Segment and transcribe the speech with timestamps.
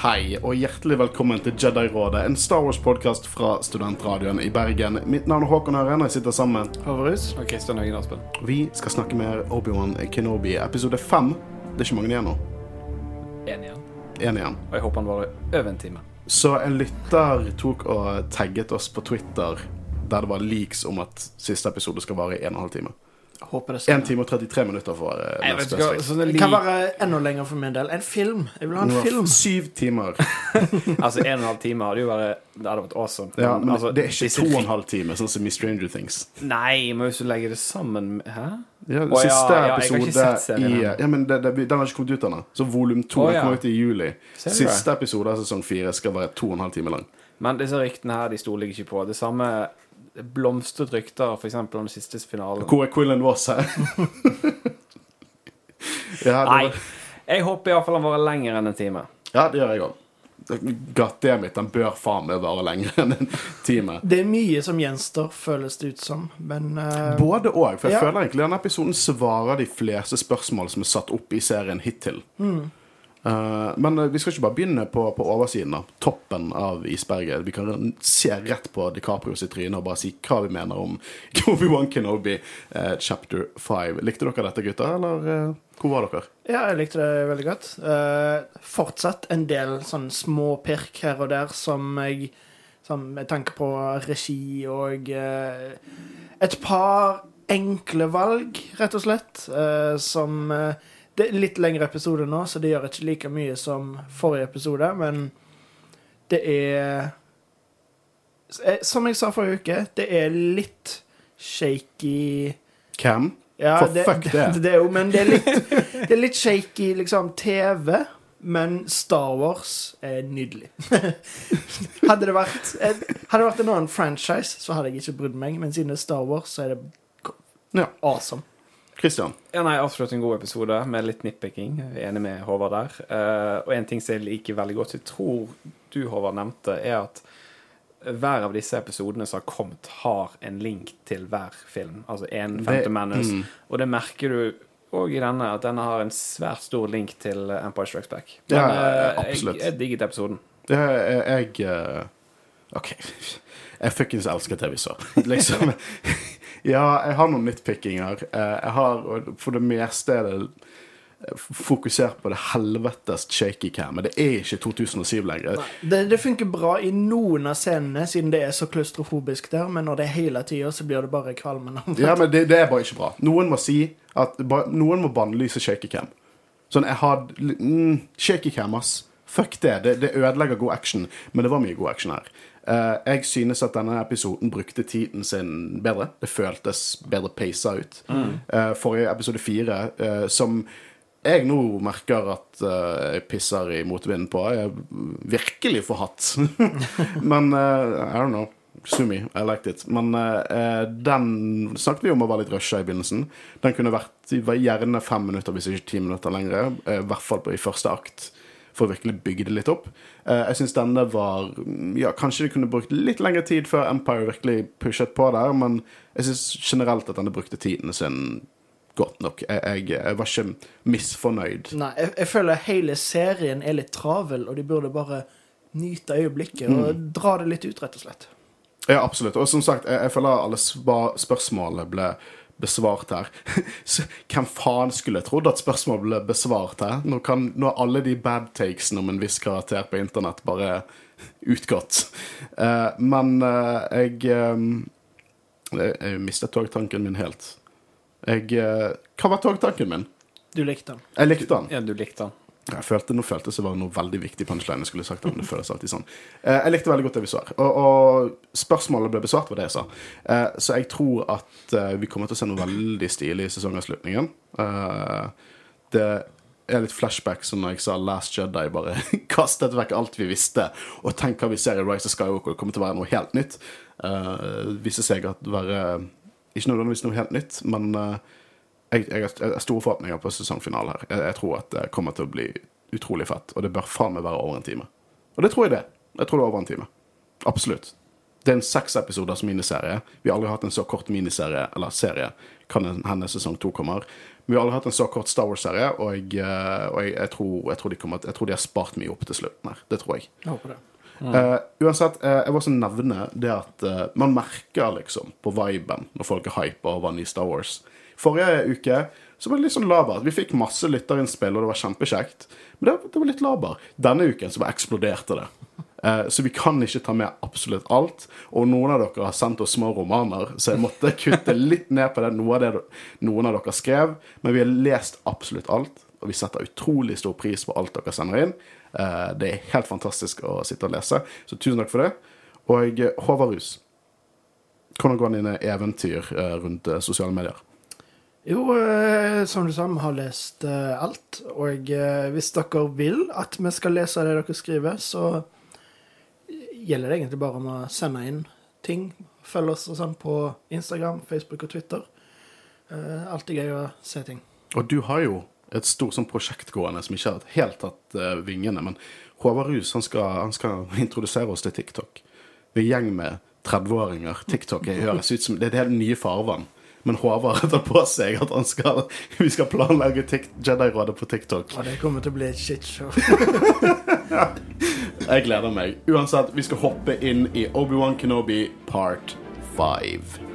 [0.00, 4.96] Hei, og hjertelig velkommen til Jedi-rådet, en Star Wars-podkast fra Studentradioen i Bergen.
[5.04, 7.26] Mitt navn er Håkon Øren, og jeg sitter sammen med Havarus.
[7.36, 8.22] Og Kristian Høgen Aspen.
[8.48, 11.34] Vi skal snakke mer Obi-Wan Kenobi, episode fem.
[11.74, 12.32] Det er ikke mange igjen nå.
[13.44, 13.84] Én igjen.
[14.22, 14.56] En igjen.
[14.70, 16.06] Og jeg håper han varer over en time.
[16.26, 19.60] Så en lytter tok og tagget oss på Twitter
[20.08, 22.78] der det var leaks om at siste episode skal vare i en og en halv
[22.78, 22.96] time.
[23.40, 26.32] Håper det 1 time og 33 minutter for å være ikke, spesifikk.
[26.34, 27.88] Det kan være enda lenger for min del.
[27.94, 28.42] En film.
[28.60, 29.28] Jeg vil ha en film.
[29.32, 30.18] Syv timer.
[31.04, 33.32] altså En og en halv time hadde jo vært Det hadde vært awesome.
[33.40, 35.54] Ja, men altså, det er ikke disse to og en halv time, sånn som i
[35.56, 36.20] Stranger Things.
[36.44, 38.46] Nei, må jo så legge det sammen Hæ?
[38.90, 40.84] Ja, Å, siste ja, episode ja, serien i.
[40.84, 42.42] Ja, men det, det, Den har ikke kommet ut ennå.
[42.56, 43.44] Så volum to Å, ja.
[43.44, 44.12] kommer ut i juli.
[44.36, 47.08] Siste episode av sesong fire skal være to og en halv time lang.
[47.40, 49.04] Men disse ryktene her, de stoler jeg ikke på.
[49.08, 49.48] Det samme
[50.14, 51.54] blomstret rykter f.eks.
[51.54, 52.64] om den siste finalen.
[52.68, 53.62] Hvor er Quillen Voss her?
[56.24, 56.64] ja, det Nei.
[56.68, 56.74] var,
[57.26, 59.04] Jeg håper iallfall han varer lenger enn en time.
[59.32, 59.96] ja, det gjør jeg òg.
[60.96, 63.28] Goddammit, den bør faen meg vare lenger enn en
[63.66, 63.98] time.
[64.02, 66.24] Det er mye som gjenstår, føles det ut som.
[66.38, 67.12] Men uh...
[67.20, 67.76] Både og.
[67.78, 68.00] For jeg Ja.
[68.02, 72.22] føler egentlig denne episoden svarer de fleste spørsmål som er satt opp i serien hittil.
[72.40, 72.58] Eh,
[73.22, 75.82] men eh, vi skal ikke bare begynne på, på oversiden, da.
[76.02, 77.44] Toppen av isberget.
[77.44, 80.96] Vi kan se rett på DiCaprio sitt tryne og bare si hva vi mener om
[81.52, 84.00] Obi-Wan Kenobi eh, chapter 5.
[84.06, 84.94] Likte dere dette, gutter?
[84.96, 86.26] Eller eh, hvor var dere?
[86.50, 87.72] ja, jeg likte det veldig godt.
[87.92, 92.32] Eh, fortsatt en del sånn små pirk her og der som jeg
[92.90, 93.66] som Med tanke på
[94.02, 95.76] regi og eh,
[96.42, 102.26] et par enkle valg, rett og slett, eh, som eh, Det er litt lengre episode
[102.28, 105.30] nå, så det gjør ikke like mye som forrige episode, men
[106.30, 107.10] det er
[108.64, 111.00] eh, Som jeg sa forrige uke, det er litt
[111.40, 112.54] shaky
[112.98, 113.32] Cam?
[113.60, 114.32] ja, For fuck det.
[114.54, 115.50] det, det er jo, men det er litt,
[116.08, 117.92] det er litt shaky liksom TV,
[118.40, 120.70] men Star Wars er nydelig.
[122.08, 125.58] hadde det vært Hadde det vært en annen franchise, så hadde jeg ikke brydd meg,
[125.60, 128.42] men siden det er Star Wars, så er det awesome.
[129.00, 129.32] Christian?
[129.52, 131.78] Ja, nei, Absolutt en god episode med litt nitpicking.
[131.94, 132.96] Jeg enig med Håvard der.
[133.08, 135.46] Uh, og en ting som jeg liker veldig godt, jeg tror
[135.90, 137.22] du, Håvard, nevnte, er at
[138.00, 142.02] hver av disse episodene som har kommet, har en link til hver film.
[142.08, 143.32] Altså en femte Phantom Menace.
[143.32, 143.56] mm.
[143.68, 144.66] Og det merker du
[145.00, 148.32] òg i denne, at denne har en svært stor link til Empire Strikes Back.
[148.52, 149.60] Ja, eh, absolutt.
[149.60, 150.40] Jeg, jeg digget episoden.
[150.68, 152.04] Det er jeg uh,
[152.76, 152.92] OK.
[153.80, 154.92] Jeg fuckings elsker TV-så.
[155.24, 155.70] Liksom.
[156.62, 158.24] Ja, jeg har noen nitpickinger.
[158.32, 160.48] Eh, Jeg har For det meste er det
[161.52, 163.94] fokusert på det helvetes shaky cam.
[163.94, 165.58] Men det er ikke 2007 lenger.
[165.82, 169.84] Det, det funker bra i noen av scenene, siden det er så klaustrofobisk der, men
[169.84, 171.82] når det er hele tida, så blir det bare kvalmende.
[172.00, 173.12] Ja, men det, det er bare ikke bra.
[173.20, 173.82] Noen må si
[174.16, 174.40] at
[174.72, 176.08] Noen må bannlyse shaky cam.
[176.72, 179.04] Sånn, jeg hadde mm, Shaky cam, ass.
[179.30, 179.76] Fuck det.
[179.84, 179.96] det.
[180.02, 181.04] Det ødelegger god action.
[181.32, 182.26] Men det var mye god action her.
[182.68, 186.10] Eh, jeg synes at denne episoden brukte tiden sin bedre.
[186.20, 188.02] Det føltes bedre pasa ut.
[188.08, 190.64] Eh, forrige episode fire, eh, som
[191.20, 194.40] jeg nå merker at uh, jeg pisser i motvinden på.
[194.56, 194.70] Jeg
[195.28, 196.30] virkelig for hatt.
[197.32, 198.48] Men uh, I don't know.
[198.88, 199.84] Sue me, I liked it.
[199.92, 203.26] Men uh, den snakket vi om å være litt rusha i begynnelsen.
[203.60, 206.72] Den kunne vært gjerne fem minutter, hvis ikke ti minutter lenger.
[206.88, 208.30] I hvert fall i første akt,
[208.80, 209.90] for å virkelig bygge det litt opp.
[210.24, 211.50] Eh, jeg syns denne var
[211.98, 215.82] Ja, kanskje de kunne brukt litt lengre tid før Empire virkelig pushet på der, men
[216.16, 218.40] jeg syns generelt at denne brukte tiden sin
[218.98, 219.44] godt nok.
[219.46, 221.72] Jeg, jeg, jeg var ikke misfornøyd.
[221.78, 225.22] Nei, jeg, jeg føler hele serien er litt travel, og de burde bare
[225.78, 228.28] nyte øyeblikket og dra det litt ut, rett og slett.
[228.88, 229.36] Ja, absolutt.
[229.38, 232.08] Og som sagt, jeg føler alle spørsmålene ble
[232.60, 233.30] besvart her.
[233.84, 237.00] Så hvem faen skulle trodd at spørsmål ble besvart her?
[237.04, 240.82] Nå kan nå er alle de bad takesene om en viss karakter på internett bare
[241.54, 242.06] utgått.
[242.56, 244.66] Uh, men uh, jeg eh,
[245.70, 247.52] Jeg, jeg mistet togtanken min helt.
[248.26, 248.90] Jeg uh,
[249.20, 250.08] Hva var togtanken min?
[250.56, 251.04] Du likte den.
[251.14, 251.68] Jeg likte den.
[251.70, 252.32] Ja, du likte den.
[252.72, 255.26] Jeg følte, Nå føltes det var noe veldig viktig punchline jeg skulle sagt.
[255.28, 257.54] Men det føles alltid sånn eh, Jeg likte veldig godt det vi så her.
[257.58, 259.86] Og, og spørsmålet ble besvart, var det jeg sa.
[260.34, 263.54] Eh, så jeg tror at eh, vi kommer til å se noe veldig stilig i
[263.56, 264.30] sesongavslutningen.
[264.64, 265.48] Eh,
[265.94, 266.10] det
[266.70, 268.96] er litt flashback som når jeg sa Last Jedi bare
[269.34, 270.70] kastet vekk alt vi visste.
[271.02, 272.54] Og tenk hva vi ser i Rise of Skywalker.
[272.54, 273.58] Det kommer til å være noe helt nytt.
[274.00, 275.80] Uh, viser seg at være
[276.56, 278.38] Ikke nødvendigvis noe helt nytt, men eh,
[278.90, 281.06] jeg, jeg, har- store forhåpninger på sesongfinalen her.
[281.10, 282.48] Jeg, jeg tror at det kommer til å bli
[282.96, 284.88] utrolig fett, og det bør faen meg være over en time.
[285.36, 285.84] Og det tror jeg det.
[286.18, 286.88] Jeg tror det er over en time.
[287.46, 287.94] Absolutt.
[288.44, 290.00] Det er en seks episoders miniserie.
[290.22, 292.30] Vi har aldri hatt en så kort miniserie eller serie
[292.70, 294.06] kan hende sesong to kommer.
[294.46, 297.30] Men vi har aldri hatt en så kort Star Wars-serie, og, eh, og jeg, jeg,
[297.34, 299.82] tror, jeg, tror de kommer, jeg tror de har spart mye opp til slutten her.
[299.92, 300.30] Det tror jeg.
[300.44, 300.78] Jeg håper det.
[301.20, 306.06] Eh, uansett, uh, jeg vil også nevne det at uh, man merker liksom på viben
[306.16, 307.82] når folk er hypa over ny Star Wars.
[308.20, 309.04] Forrige uke
[309.40, 310.24] så var det litt sånn labert.
[310.26, 312.44] Vi fikk masse lytterinnspill, og det var kjempekjekt.
[312.78, 313.86] Men det, det var litt laber.
[313.96, 315.46] Denne uken så bare eksploderte det.
[316.02, 318.26] Eh, så vi kan ikke ta med absolutt alt.
[318.50, 322.12] Og noen av dere har sendt oss små romaner, så jeg måtte kutte litt ned
[322.12, 322.72] på det, noe av det
[323.24, 324.12] noen av dere skrev.
[324.44, 328.16] Men vi har lest absolutt alt, og vi setter utrolig stor pris på alt dere
[328.16, 328.54] sender inn.
[328.92, 332.12] Eh, det er helt fantastisk å sitte og lese, så tusen takk for det.
[332.68, 333.72] Og eh, Håvard Rus,
[335.00, 337.56] hvordan går dine eventyr rundt sosiale medier?
[338.50, 341.42] Jo, eh, som du sa, vi har lest eh, alt.
[341.54, 345.44] Og eh, hvis dere vil at vi skal lese det dere skriver, så
[346.74, 348.40] gjelder det egentlig bare om å sende inn
[348.82, 349.10] ting.
[349.46, 350.40] Følg oss og sånn på
[350.74, 352.02] Instagram, Facebook og Twitter.
[352.90, 354.40] Alltid gøy å se ting.
[354.74, 355.36] Og du har jo
[355.74, 358.82] et stort sånn prosjekt gående som ikke har helt tatt eh, vingene.
[358.82, 358.98] Men
[359.44, 362.22] Håvard Rus han skal, han skal introdusere oss til TikTok.
[362.74, 364.44] Vi er gjeng med 30-åringer.
[364.50, 366.66] TikTok høres ut som det er det helt nye farvann.
[367.02, 369.06] Men Håvard har på seg at han skal,
[369.38, 370.26] vi skal planlegge
[370.64, 371.72] Jedi-rådet på TikTok.
[371.78, 373.08] Og det kommer til å bli et shitshow.
[375.30, 375.98] Jeg gleder meg.
[376.10, 379.36] Uansett, vi skal hoppe inn i Obi-Wan Kenobi part
[379.78, 380.49] 5.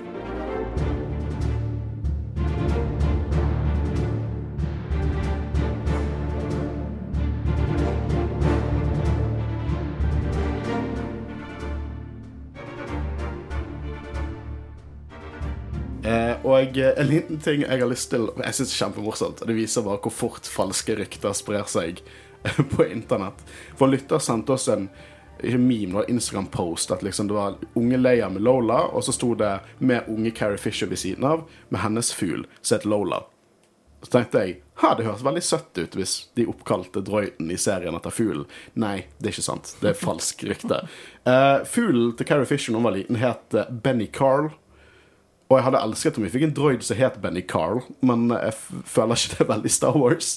[16.44, 19.42] og eh, en liten ting jeg har lyst til Jeg synes det er kjempemorsomt.
[19.42, 22.02] og Det viser bare hvor fort falske rykter sprer seg
[22.44, 23.42] eh, på internett.
[23.80, 24.90] For lytter sendte oss en
[25.44, 29.34] ikke meme, det Instagram-post at liksom det var unge Leia med Lola, og så sto
[29.36, 29.52] det
[29.84, 33.20] med unge Carrie Fisher ved siden av, med hennes fugl, som het Lola.
[34.06, 37.96] Så tenkte jeg ha, det høres veldig søtt ut hvis de oppkalte drøyten i serien
[37.98, 38.44] etter fuglen.
[38.78, 39.72] Nei, det er ikke sant.
[39.82, 40.82] Det er falsk rykte.
[41.28, 44.52] Uh, fuglen til Carrie Fisher da hun var liten, het eh, Benny Carl.
[45.50, 48.56] Og jeg hadde elsket om vi fikk en droid som het Benny Carl, men jeg
[48.56, 50.32] f føler ikke det er veldig Star Wars.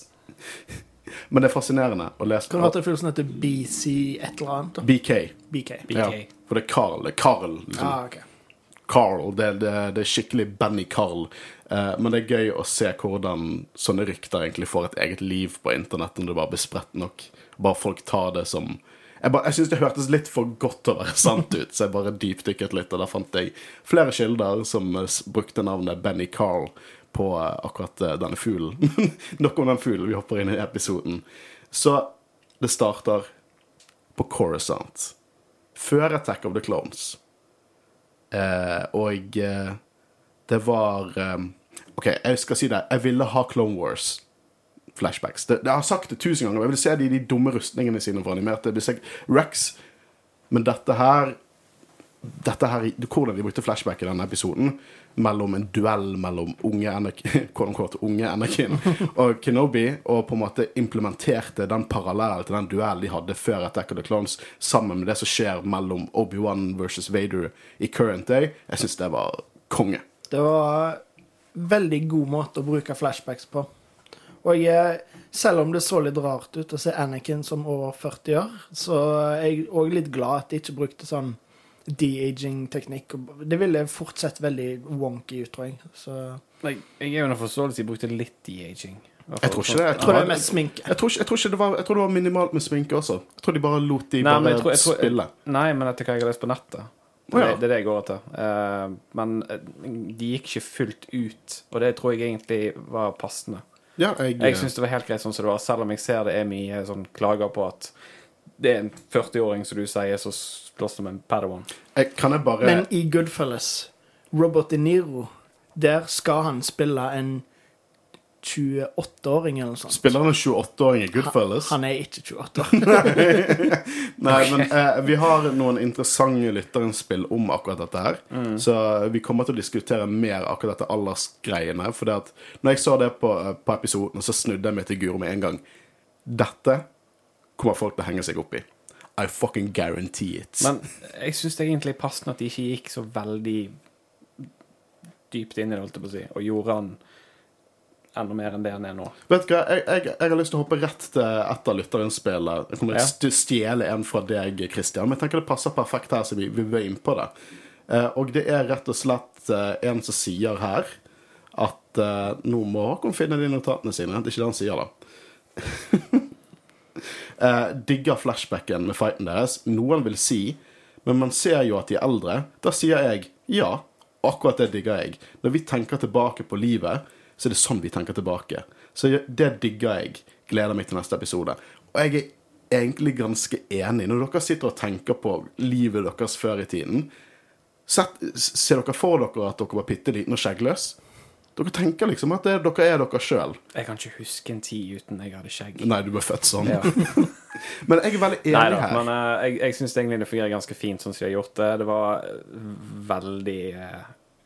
[1.32, 2.50] men det er fascinerende å lese.
[2.52, 3.84] Kan du hatt en fyr som heter BC
[4.18, 4.80] et eller annet?
[4.88, 5.12] BK.
[5.54, 5.72] BK.
[5.88, 5.96] BK.
[5.96, 6.10] Ja,
[6.48, 7.06] for det er Carl.
[7.06, 7.54] Det er Carl.
[7.64, 7.86] Liksom.
[7.88, 8.18] Ah, ok.
[8.88, 9.24] Carl.
[9.36, 11.26] Det, det, det er skikkelig Benny Carl.
[11.70, 15.58] Eh, men det er gøy å se hvordan sånne rykter egentlig får et eget liv
[15.62, 17.26] på internett når det bare blir spredt nok.
[17.56, 18.76] Bare folk tar det som
[19.22, 21.84] Jeg, bare- jeg syns det hørtes litt for godt til å være sant ut, så
[21.86, 23.52] jeg bare dypdykket litt, og da fant jeg
[23.88, 26.68] flere kilder som eh, brukte navnet Benny Carl
[27.16, 28.78] på eh, akkurat eh, denne fuglen.
[29.42, 30.08] Nok om den fuglen.
[30.08, 31.22] Vi hopper inn i episoden.
[31.70, 31.96] Så
[32.62, 33.26] det starter
[34.18, 35.12] på Coruscant.
[35.78, 37.16] Før Attack of the Clones.
[38.34, 39.70] Eh, og eh,
[40.48, 41.36] det var eh,
[41.98, 42.82] OK, jeg skal si det.
[42.90, 44.18] Jeg ville ha Clone Wars
[44.98, 45.46] flashbacks.
[45.48, 46.66] Det, jeg har sagt det tusen ganger.
[46.66, 48.74] Jeg vil se de, de dumme rustningene sine for animerte.
[49.28, 49.70] Rex.
[50.48, 51.36] Men dette her
[52.20, 54.72] dette her, Hvordan de brukte flashback i denne episoden
[55.18, 57.48] mellom en duell mellom unge Anakin,
[58.00, 58.78] unge Anakin
[59.22, 63.66] og Kenobi, og på en måte implementerte den parallellen til den duellen de hadde før
[63.66, 68.28] Attack of the Clones, sammen med det som skjer mellom Obi-Wan versus Vader i current
[68.28, 70.02] day, jeg syns det var konge.
[70.30, 71.00] Det var
[71.54, 73.66] en veldig god måte å bruke flashbacks på.
[74.48, 75.00] Og jeg,
[75.34, 79.00] selv om det så litt rart ut å se Anakin som over 40 år, så
[79.34, 81.34] er jeg òg litt glad at de ikke brukte sånn
[81.88, 83.14] de-aging-teknikk.
[83.48, 85.78] Det ville fortsatt veldig wonky ut, tror jeg.
[85.96, 86.16] Så
[86.64, 88.98] Jeg, jeg er jo under forståelse de brukte litt de-aging.
[89.28, 89.86] Jeg tror ikke det.
[89.86, 90.82] jeg tror det er mest sminke.
[90.86, 92.96] Jeg tror, ikke, jeg, tror ikke det var, jeg tror det var minimalt med sminke
[92.96, 93.18] også.
[93.36, 95.26] Jeg tror de bare lot de Nei, bare jeg tror- jeg tror- spille.
[95.44, 96.94] Nei, men etter hva jeg har lest på nettet.
[97.28, 97.56] Det, ja.
[97.56, 98.20] det er det jeg går etter.
[98.32, 99.58] Uh, men eh,
[100.16, 103.60] de gikk ikke fullt ut, og det tror jeg egentlig var passende.
[103.98, 106.00] Ja, jeg, Jeg syns det var helt greit sånn som det var, selv om jeg
[106.02, 107.90] ser det er mye sånn klager på at
[108.58, 111.64] det er en 40-åring, som du sier, som slåss som en padawan.
[111.96, 113.90] jeg, Kan jeg bare Men i Goodfellas,
[114.32, 115.26] Robert De Niro,
[115.74, 117.42] der skal han spille en
[118.42, 119.92] 28-åring eller noe sånt.
[119.92, 121.70] Spiller han en 28-åring i Goodfellas?
[121.74, 122.66] Han er ikke 28.
[124.28, 128.20] Nei, men eh, vi har noen interessante lytterinnspill om akkurat dette her.
[128.62, 128.76] Så
[129.14, 131.90] vi kommer til å diskutere mer akkurat dette aldersgreiene.
[131.96, 134.88] For det at når jeg så det på, eh, på episoden, så snudde jeg meg
[134.88, 135.60] til Guro med en gang.
[136.22, 136.80] Dette
[137.58, 138.62] kommer folk til å henge seg opp i.
[139.18, 140.62] I fucking guarantee it.
[140.62, 140.78] Men
[141.18, 143.60] jeg syns egentlig passende at de ikke gikk så veldig
[145.34, 146.92] dypt inn i det, holdt jeg på å si, og gjorde han
[148.20, 149.06] enda mer enn det han er nå.
[149.30, 151.78] Vet du hva, jeg, jeg, jeg har lyst til å hoppe rett til et av
[151.78, 152.56] lytterinnspillene.
[152.72, 153.06] Jeg kommer Ja.
[153.24, 155.08] til å stjele en fra deg, Christian.
[155.08, 157.28] Men jeg tenker det passer perfekt her, så vi, vi var inn på det.
[157.88, 160.84] Eh, og det er rett og slett eh, en som sier her
[161.58, 164.18] at eh, nå må Håkon finne de notatene sine.
[164.22, 164.88] Det er ikke det han sier, da.
[167.88, 169.60] Digger flashbacken med fighten deres.
[169.70, 170.56] Noen vil si,
[171.06, 172.40] men man ser jo at de er eldre.
[172.64, 173.76] Da sier jeg ja.
[174.26, 175.18] Akkurat det digger jeg.
[175.44, 177.06] Når vi tenker tilbake på livet,
[177.38, 178.64] så er det sånn vi tenker tilbake.
[178.98, 180.24] Så det digger jeg.
[180.50, 181.54] Gleder meg til neste episode.
[181.92, 184.08] Og jeg er egentlig ganske enig.
[184.08, 187.06] Når dere sitter og tenker på livet deres før i tiden,
[187.88, 190.90] sett, ser dere for dere at dere var bitte liten og skjeggløs?
[191.58, 193.56] Dere tenker liksom at det, dere er dere sjøl.
[193.74, 195.80] Jeg kan ikke huske en tid uten jeg hadde skjegg.
[195.90, 196.70] Nei, du ble født sånn.
[196.70, 196.82] Ja.
[197.90, 198.92] Men jeg er veldig enig Neida, her.
[198.94, 201.56] men uh, jeg, jeg syns egentlig det fungerer ganske fint sånn som de har gjort
[201.58, 201.70] det.
[201.80, 202.68] Det var eh,
[203.08, 204.04] veldig uh,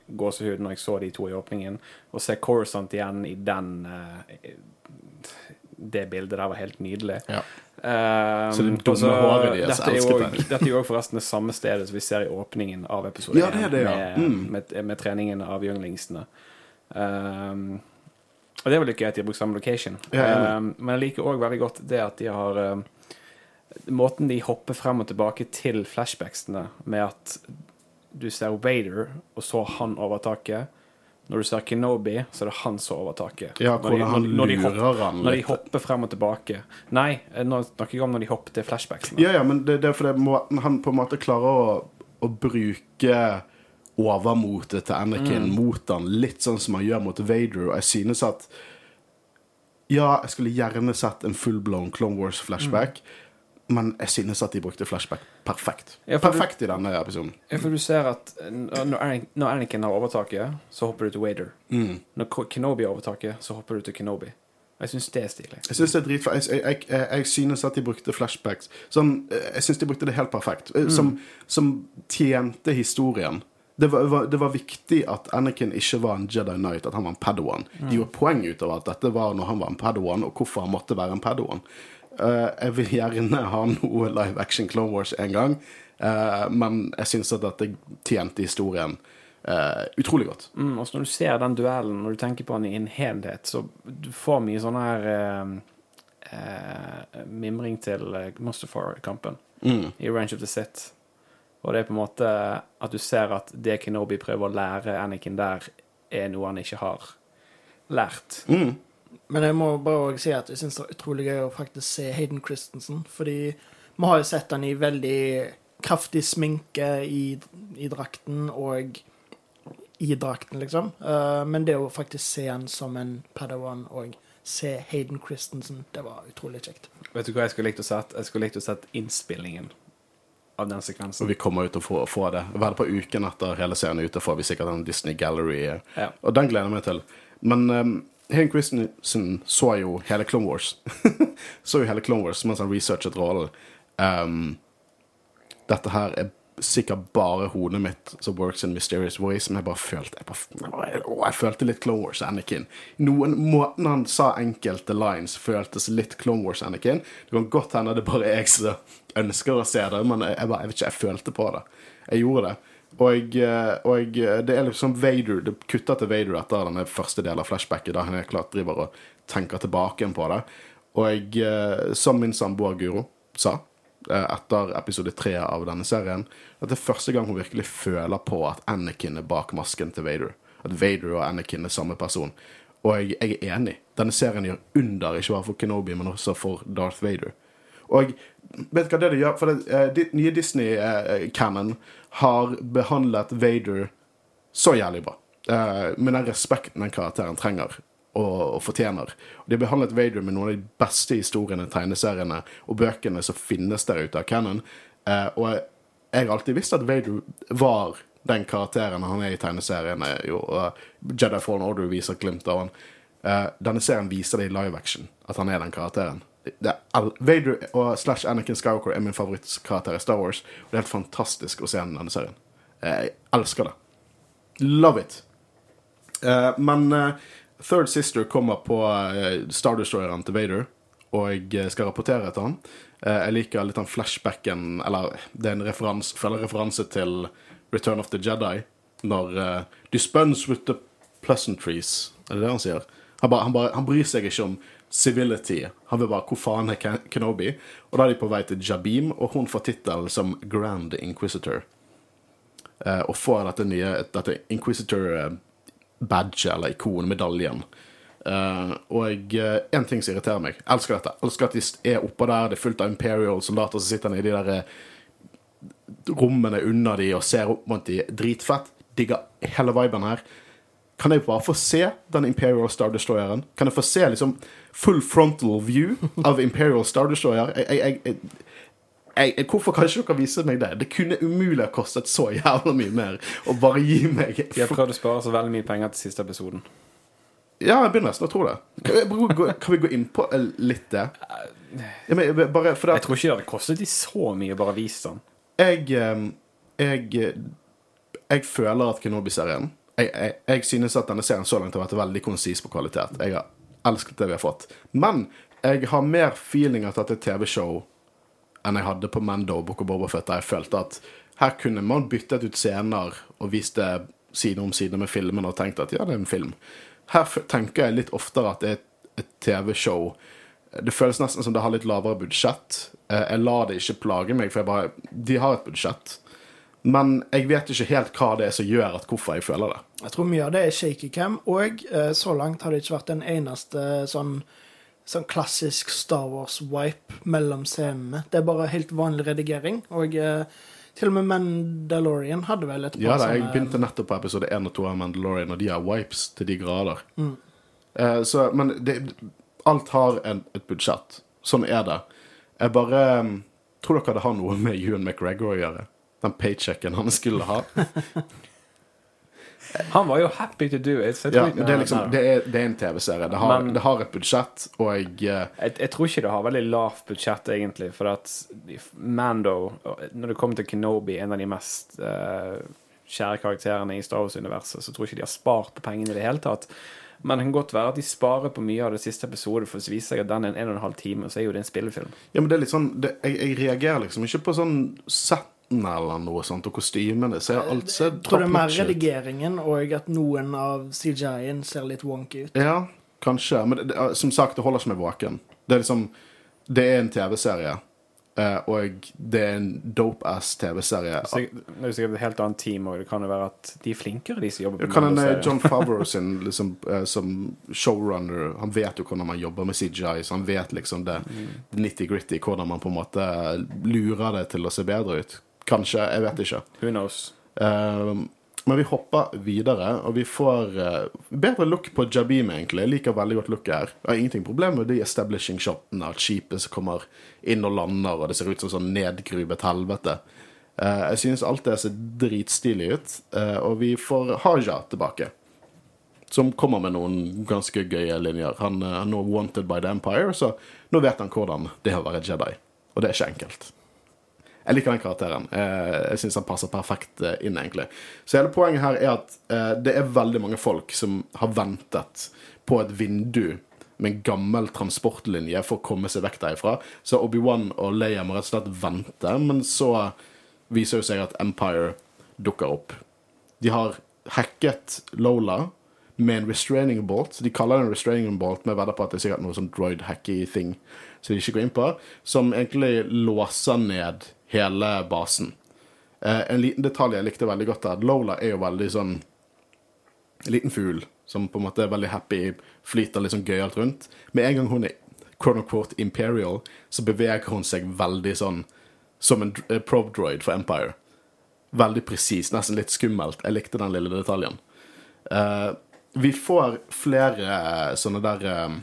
[0.08, 1.78] gåsehud når jeg så de to i åpningen.
[2.12, 4.22] Å se Coruscant igjen i den uh,
[5.76, 7.20] Det bildet der var helt nydelig.
[7.28, 7.42] Ja.
[7.82, 10.82] Um, Så det dumme også, håret deres dette er jo elsket også- Dette er jo
[10.86, 13.96] forresten det samme stedet som vi ser i åpningen av episode Ja, det det, ja.
[13.96, 14.50] med, Mm.
[14.52, 16.26] med, med treningen av junglingsene
[16.94, 17.80] Um,
[18.62, 19.96] og det er vel ikke at de har brukt samme location.
[20.12, 22.84] Ja, um, men jeg liker òg veldig godt det at de har
[23.88, 27.38] Måten de hopper frem og tilbake til flashbacksene, med at
[28.18, 30.68] du ser Vader, og så han overtaket.
[31.30, 33.60] Når du ser Kenobi, så er det han som overtaket.
[33.62, 36.10] Ja, Når de- han når- når de hopper- lurer han Når de hopper frem og
[36.10, 36.62] tilbake.
[36.90, 39.18] Nei, eh, nå snakker jeg om når de hopper til flashbacksene.
[39.20, 41.84] Ja, ja, men det, det er fordi han på en måte klarer å,
[42.22, 43.42] å bruke
[43.98, 45.54] overmotet til Anakin Mm.
[45.54, 48.48] mot han, litt sånn som han gjør mot Vader, og jeg synes at
[49.90, 53.02] Ja, jeg skulle gjerne sett en full-blown Clone Wars-flashback,
[53.68, 55.98] men jeg synes at de brukte flashback perfekt.
[56.06, 56.12] Mm.
[56.12, 57.32] Ja, for du- perfekt i denne episoden.
[57.50, 61.46] Ja, for du ser at eh, når Anakin, har overtaket, så hopper du til Vader.
[61.70, 62.00] Mm.
[62.16, 64.26] Når Kenobi har overtaket, så hopper du til Kenobi.
[64.80, 65.58] Jeg syns det er stilig.
[65.68, 66.48] Jeg synes det er dritfett.
[66.50, 70.06] Jeg, jeg, jeg, jeg synes at de brukte flashbacks Sånn, eh, Jeg synes de brukte
[70.06, 70.72] det helt perfekt.
[70.74, 71.68] Som, Som, som
[72.08, 73.42] tjente historien.
[73.80, 77.04] Det var, var, det var viktig at Anakin ikke var en Jedi Knight, at han
[77.04, 77.64] var en Padawan.
[77.80, 80.60] De gjorde poeng ut av at dette var når han var en Padawan, og hvorfor
[80.66, 81.62] han måtte være en Padawan.
[82.18, 85.56] Eh, jeg vil gjerne ha noe live action Clone Wars en gang,
[85.98, 87.70] eh, men jeg synes at dette
[88.04, 88.98] tjente historien
[89.44, 90.50] eh, utrolig godt.
[90.54, 93.46] Mm, også når du ser den duellen, når du tenker på den i en helhet,
[93.48, 95.44] så du får mye sånn her eh,
[97.26, 98.04] mimring til
[98.38, 99.92] Mustafar-kampen Mm.
[99.98, 100.90] i Range of the Sith.
[101.62, 102.26] Og det er på en måte
[102.82, 105.62] at du ser at det Kenobi prøver å lære Anakin der,
[106.10, 106.98] er noe han ikke har
[107.94, 108.40] lært.
[108.50, 108.72] Mm.
[109.32, 111.88] Men jeg må bare også si at jeg syns det er utrolig gøy å faktisk
[111.88, 113.04] se Hayden Christensen.
[113.08, 115.22] Fordi vi har jo sett han i veldig
[115.82, 117.24] kraftig sminke i,
[117.76, 119.00] i drakten og
[120.02, 120.92] i drakten, liksom.
[120.98, 126.02] Uh, men det å faktisk se han som en padawan og se Hayden Christensen, det
[126.02, 126.88] var utrolig kjekt.
[127.12, 128.14] Vet du hva jeg skulle likt å sett?
[128.18, 129.70] Jeg skulle likt å sett innspillingen
[130.58, 131.24] av den sekvensen.
[131.24, 132.42] Og vi kommer ut og får, får det.
[132.64, 135.60] Vel på uken etter hele serien er ute får vi sikkert en Disney Gallery.
[135.94, 136.10] Ja.
[136.20, 137.02] Og den gleder jeg meg til.
[137.46, 137.94] Men um,
[138.32, 140.76] Hayden Christensen så jo hele Clone Wars.
[141.62, 143.50] så jo hele Clone Wars mens han researchet rollen.
[144.00, 144.56] Um,
[145.70, 146.30] dette her er
[146.62, 150.26] sikkert bare hodet mitt som works in mysterious voice, men jeg bare følte jeg,
[150.70, 152.66] bare, jeg følte litt Clone Wars Anakin.
[153.02, 157.00] Noen Måten han sa enkelte lines, føltes litt Clone Wars Anakin.
[157.00, 160.48] Det kan godt hende det bare er jeg som ønsker å se det, men jeg,
[160.48, 161.64] bare, jeg vet ikke, jeg følte på det.
[162.10, 162.71] Jeg gjorde det.
[163.00, 164.12] Og, eh, og
[164.46, 168.08] det er liksom Vader Det kutter til Vader etter denne første delen av flashbacket, der
[168.08, 170.42] han er klart driver og tenker tilbake på det.
[171.00, 173.06] Og eh, som min samboer Guro
[173.38, 173.56] sa
[174.10, 176.26] eh, etter episode tre av denne serien,
[176.60, 180.04] at det er første gang hun virkelig føler på at Anakin er bak masken til
[180.08, 180.34] Vader.
[180.62, 182.34] At Vader og Anakin er samme person.
[182.82, 183.78] Og jeg, jeg er enig.
[183.98, 187.32] Denne serien gjør under, ikke bare for Kenobi, men også for Darth Vader.
[187.92, 188.12] Og
[188.72, 189.34] vet du hva det gjør?
[189.38, 191.74] For det, uh, nye Disney-canon
[192.20, 193.90] har behandlet Vader
[194.52, 195.16] så jævlig bra.
[195.50, 197.78] Uh, med den respekten den karakteren trenger
[198.12, 199.14] og, og fortjener.
[199.42, 203.38] Og de har behandlet Vader med noen av de beste historiene, tegneseriene og bøkene som
[203.38, 204.62] finnes der ute av canon.
[205.08, 210.12] Uh, og jeg, har alltid visst at Vader var den karakteren han er i tegneseriene.
[210.28, 212.74] Jo, og Jedi Fallen Order viser glimt av han.
[213.22, 216.22] Eh, denne serien viser det i live action, at han er den karakteren.
[216.62, 220.42] Er Vader og slash Anakin Skywalker er min favorittkarakter i Star Wars.
[220.42, 222.34] Og det er helt fantastisk å se denne serien.
[222.82, 223.74] Eh, Jeg elsker det.
[224.66, 225.22] Love it.
[226.22, 227.14] Eh, men eh,
[227.62, 230.64] Third Sister kommer på uh, Star Destroyeren til Vader
[231.12, 232.56] og jeg skal rapportere etter han.
[233.04, 237.26] Eh, jeg liker litt den flashbacken Eller det er en referanse, føler referanse til
[237.72, 238.62] Return of the Jedi.
[239.02, 240.76] Når uh, Dispense with the
[241.24, 242.12] pleasantries.
[242.30, 242.84] Er det det han sier?
[243.20, 244.56] Han, bare, han, bare, han bryr seg ikke om
[244.92, 245.62] civility.
[245.90, 247.54] Han vil bare Hvor faen er Ken- Kenobi?
[247.90, 251.62] Og da er de på vei til Jabim, og hun får tittelen som Grand Inquisitor.
[252.84, 257.64] Eh, og får dette nye dette Inquisitor-badget, eller ikon, medaljen.
[258.22, 261.10] Uh, og én ting som irriterer meg Elsker dette.
[261.26, 264.26] Elsker at de er oppå der, det er fullt av Imperial-soldater som sitter nede i
[264.28, 264.68] de der eh,
[266.20, 267.96] rommene under de og ser opp mot de.
[268.06, 268.70] Dritfett.
[268.94, 269.24] Digger
[269.56, 270.22] hele viben her.
[271.02, 273.42] Kan jeg bare få se den Imperial Star Destroyeren?
[273.58, 274.36] Kan jeg få se liksom
[274.72, 277.50] full frontal view av Imperial Star Destroyer?
[277.56, 278.00] Jeg, jeg,
[279.16, 280.70] jeg, jeg, hvorfor kan ikke dere vise meg det?
[280.84, 283.18] Det kunne umulig ha kostet så jævla mye mer
[283.50, 286.22] å bare gi meg De har prøvd å spare så veldig mye penger til siste
[286.22, 286.62] episoden.
[287.62, 288.56] Ja, jeg begynner nesten å tro det.
[288.86, 291.08] Kan vi, gå, inn på eh, litt det?
[292.06, 294.78] Ja, men, bare, det Jeg tror ikke det hadde kostet de så mye å bare
[294.78, 295.22] vise den.
[295.62, 296.26] jeg, eh,
[296.78, 297.36] jeg,
[298.22, 302.22] jeg føler at Kenobi-serien jeg, jeg, synes at denne serien så langt har vært veldig
[302.24, 303.18] konsis på kvalitet.
[303.20, 303.48] Jeg har
[303.88, 304.68] elsket det vi har fått.
[304.92, 305.26] Men
[305.62, 307.82] jeg har mer feeling at det er TV-show
[308.66, 311.00] enn jeg hadde på Mando og Book of Boba Fett, der jeg følte at
[311.42, 315.56] her kunne man byttet ut scener og vist det side om side med filmen og
[315.58, 316.52] tenkt at ja, det er en film.
[317.12, 318.80] Her tenker jeg litt oftere at det er
[319.20, 320.12] et TV-show.
[320.72, 322.86] Det føles nesten som det har litt lavere budsjett.
[323.10, 326.16] Eh, Jeg lar det ikke plage meg, for jeg bare De har et budsjett.
[326.82, 329.80] Men jeg vet ikke helt hva det er som gjør at hvorfor jeg føler det.
[330.02, 332.96] Jeg tror mye av det er shaky cam, og eh, så langt har det ikke
[332.96, 334.40] vært den eneste sånn,
[335.06, 338.24] sånn klassisk Star Wars-wipe mellom scenene.
[338.32, 340.42] Det er bare helt vanlig redigering, og eh,
[340.98, 344.50] til og med Mandalorian hadde vel et par Ja da, jeg begynte nettopp på episode
[344.50, 347.06] 1 og 2 av Mandalorian, og de har wipes til de grader.
[347.94, 348.98] Eh, så, men det,
[349.70, 351.22] alt har en, et budsjett.
[351.46, 351.98] Sånn er det.
[352.62, 353.32] Jeg bare um,
[353.82, 355.86] tror dere det har noe med Ewan McGregor å gjøre.
[356.22, 357.62] Den paychecken han skulle ha.
[359.92, 361.24] Han var jo happy to do it.
[361.24, 363.28] Ja, det, er liksom, det, er, det er en TV-serie.
[363.32, 366.44] Det, har- det har et budsjett, og jeg eh, Jeg, jeg tror ikke det har
[366.44, 367.88] veldig lavt budsjett, egentlig.
[367.96, 368.32] For at
[368.92, 369.54] Mando,
[370.12, 372.58] når det kommer til Kenobi, en av de mest uh,
[373.08, 376.18] kjære karakterene i Star Wars-universet, så tror jeg ikke de har spart på pengene i
[376.20, 376.68] det hele tatt.
[377.22, 379.78] Men det kan godt være at de sparer på mye av det siste episodet, for
[379.78, 381.52] hvis viser seg at den er en en og en halv time, så er jo
[381.54, 382.12] det en spillefilm.
[382.34, 384.74] Ja, men det er litt sånn det, jeg, jeg reagerer liksom ikke på sånn
[385.72, 387.40] settene eller noe sånt, og kostymene.
[387.40, 388.24] Ser alt ser ut.
[388.24, 392.56] tror det er mer redigeringen, og at noen av CJI-en ser litt wonky ut.
[392.56, 392.88] Ja,
[393.20, 393.64] kanskje.
[393.66, 395.40] Men det, det, som sagt, det holder ikke meg våken.
[395.66, 396.10] Det er liksom
[396.64, 397.72] Det er en TV-serie,
[398.38, 401.22] eh, og det er en dope-ass TV-serie.
[401.26, 401.40] Det
[401.82, 403.00] er jo sikkert et helt annet team, òg.
[403.02, 405.40] det kan jo være at de er flinkere, de som jobber på Kan en eh,
[405.42, 410.22] John Favreau sin liksom, eh, som showrunner Han vet jo hvordan man jobber med CGI,
[410.22, 411.18] så han vet liksom det
[411.74, 413.26] nitty-gritty, hvordan man på en måte
[413.82, 415.40] lurer det til å se bedre ut.
[415.72, 416.04] Kanskje.
[416.04, 416.62] Jeg vet ikke.
[416.82, 417.24] Who knows?
[417.56, 418.14] Eh,
[418.64, 422.84] men vi hopper videre, og vi får uh, bedre look på Jabim, egentlig.
[422.84, 423.90] Jeg liker veldig godt looket her.
[424.04, 427.08] Jeg har ingenting problem med de establishing shotene, at skipet som kommer
[427.42, 430.20] inn og lander, og det ser ut som sånn nedgrubet helvete.
[430.78, 435.32] Uh, jeg synes alt det ser dritstilig ut, uh, og vi får Haja tilbake.
[436.32, 438.54] Som kommer med noen ganske gøye linjer.
[438.62, 440.54] Han er nå wanted by the Empire, så
[440.94, 442.54] nå vet han hvordan det er å være Jedi.
[442.94, 443.72] Og det er ikke enkelt.
[444.62, 445.48] Jeg liker den karakteren.
[445.50, 447.88] Eh, Jeg syns han passer perfekt eh, inn, egentlig.
[448.24, 452.28] Så hele poenget her er at eh, det er veldig mange folk som har ventet
[452.68, 453.58] på et vindu
[454.02, 456.76] med en gammel transportlinje for å komme seg vekk derifra.
[457.06, 459.92] Så Obi-Wan og Leia må rett og slett vente, men så
[460.72, 461.92] viser det seg at Empire
[462.42, 462.96] dukker opp.
[463.62, 463.98] De har
[464.34, 465.70] hacket Lola
[466.16, 467.38] med en restraining bolt.
[467.42, 469.56] De kaller det en restraining bolt, men jeg vedder på at det er sikkert noe
[469.56, 470.74] sånn droid-hacky ting
[471.22, 471.88] som de ikke går inn på,
[472.26, 475.52] som egentlig låser ned hele basen.
[476.20, 478.06] Eh, en liten detalj jeg likte veldig godt der.
[478.06, 479.16] Lola er jo veldig sånn
[480.42, 482.40] en liten fugl som på en måte er veldig happy,
[482.84, 484.08] flyter litt sånn gøyalt rundt.
[484.36, 484.98] Med en gang hun er
[485.42, 486.60] quote unquote imperial,
[486.90, 488.64] så beveger hun seg veldig sånn
[489.22, 490.96] som en eh, probe droid for Empire.
[491.72, 493.40] Veldig presis, nesten litt skummelt.
[493.46, 494.58] Jeg likte den lille detaljen.
[495.30, 495.78] Uh,
[496.12, 498.74] vi får flere eh, sånne der eh,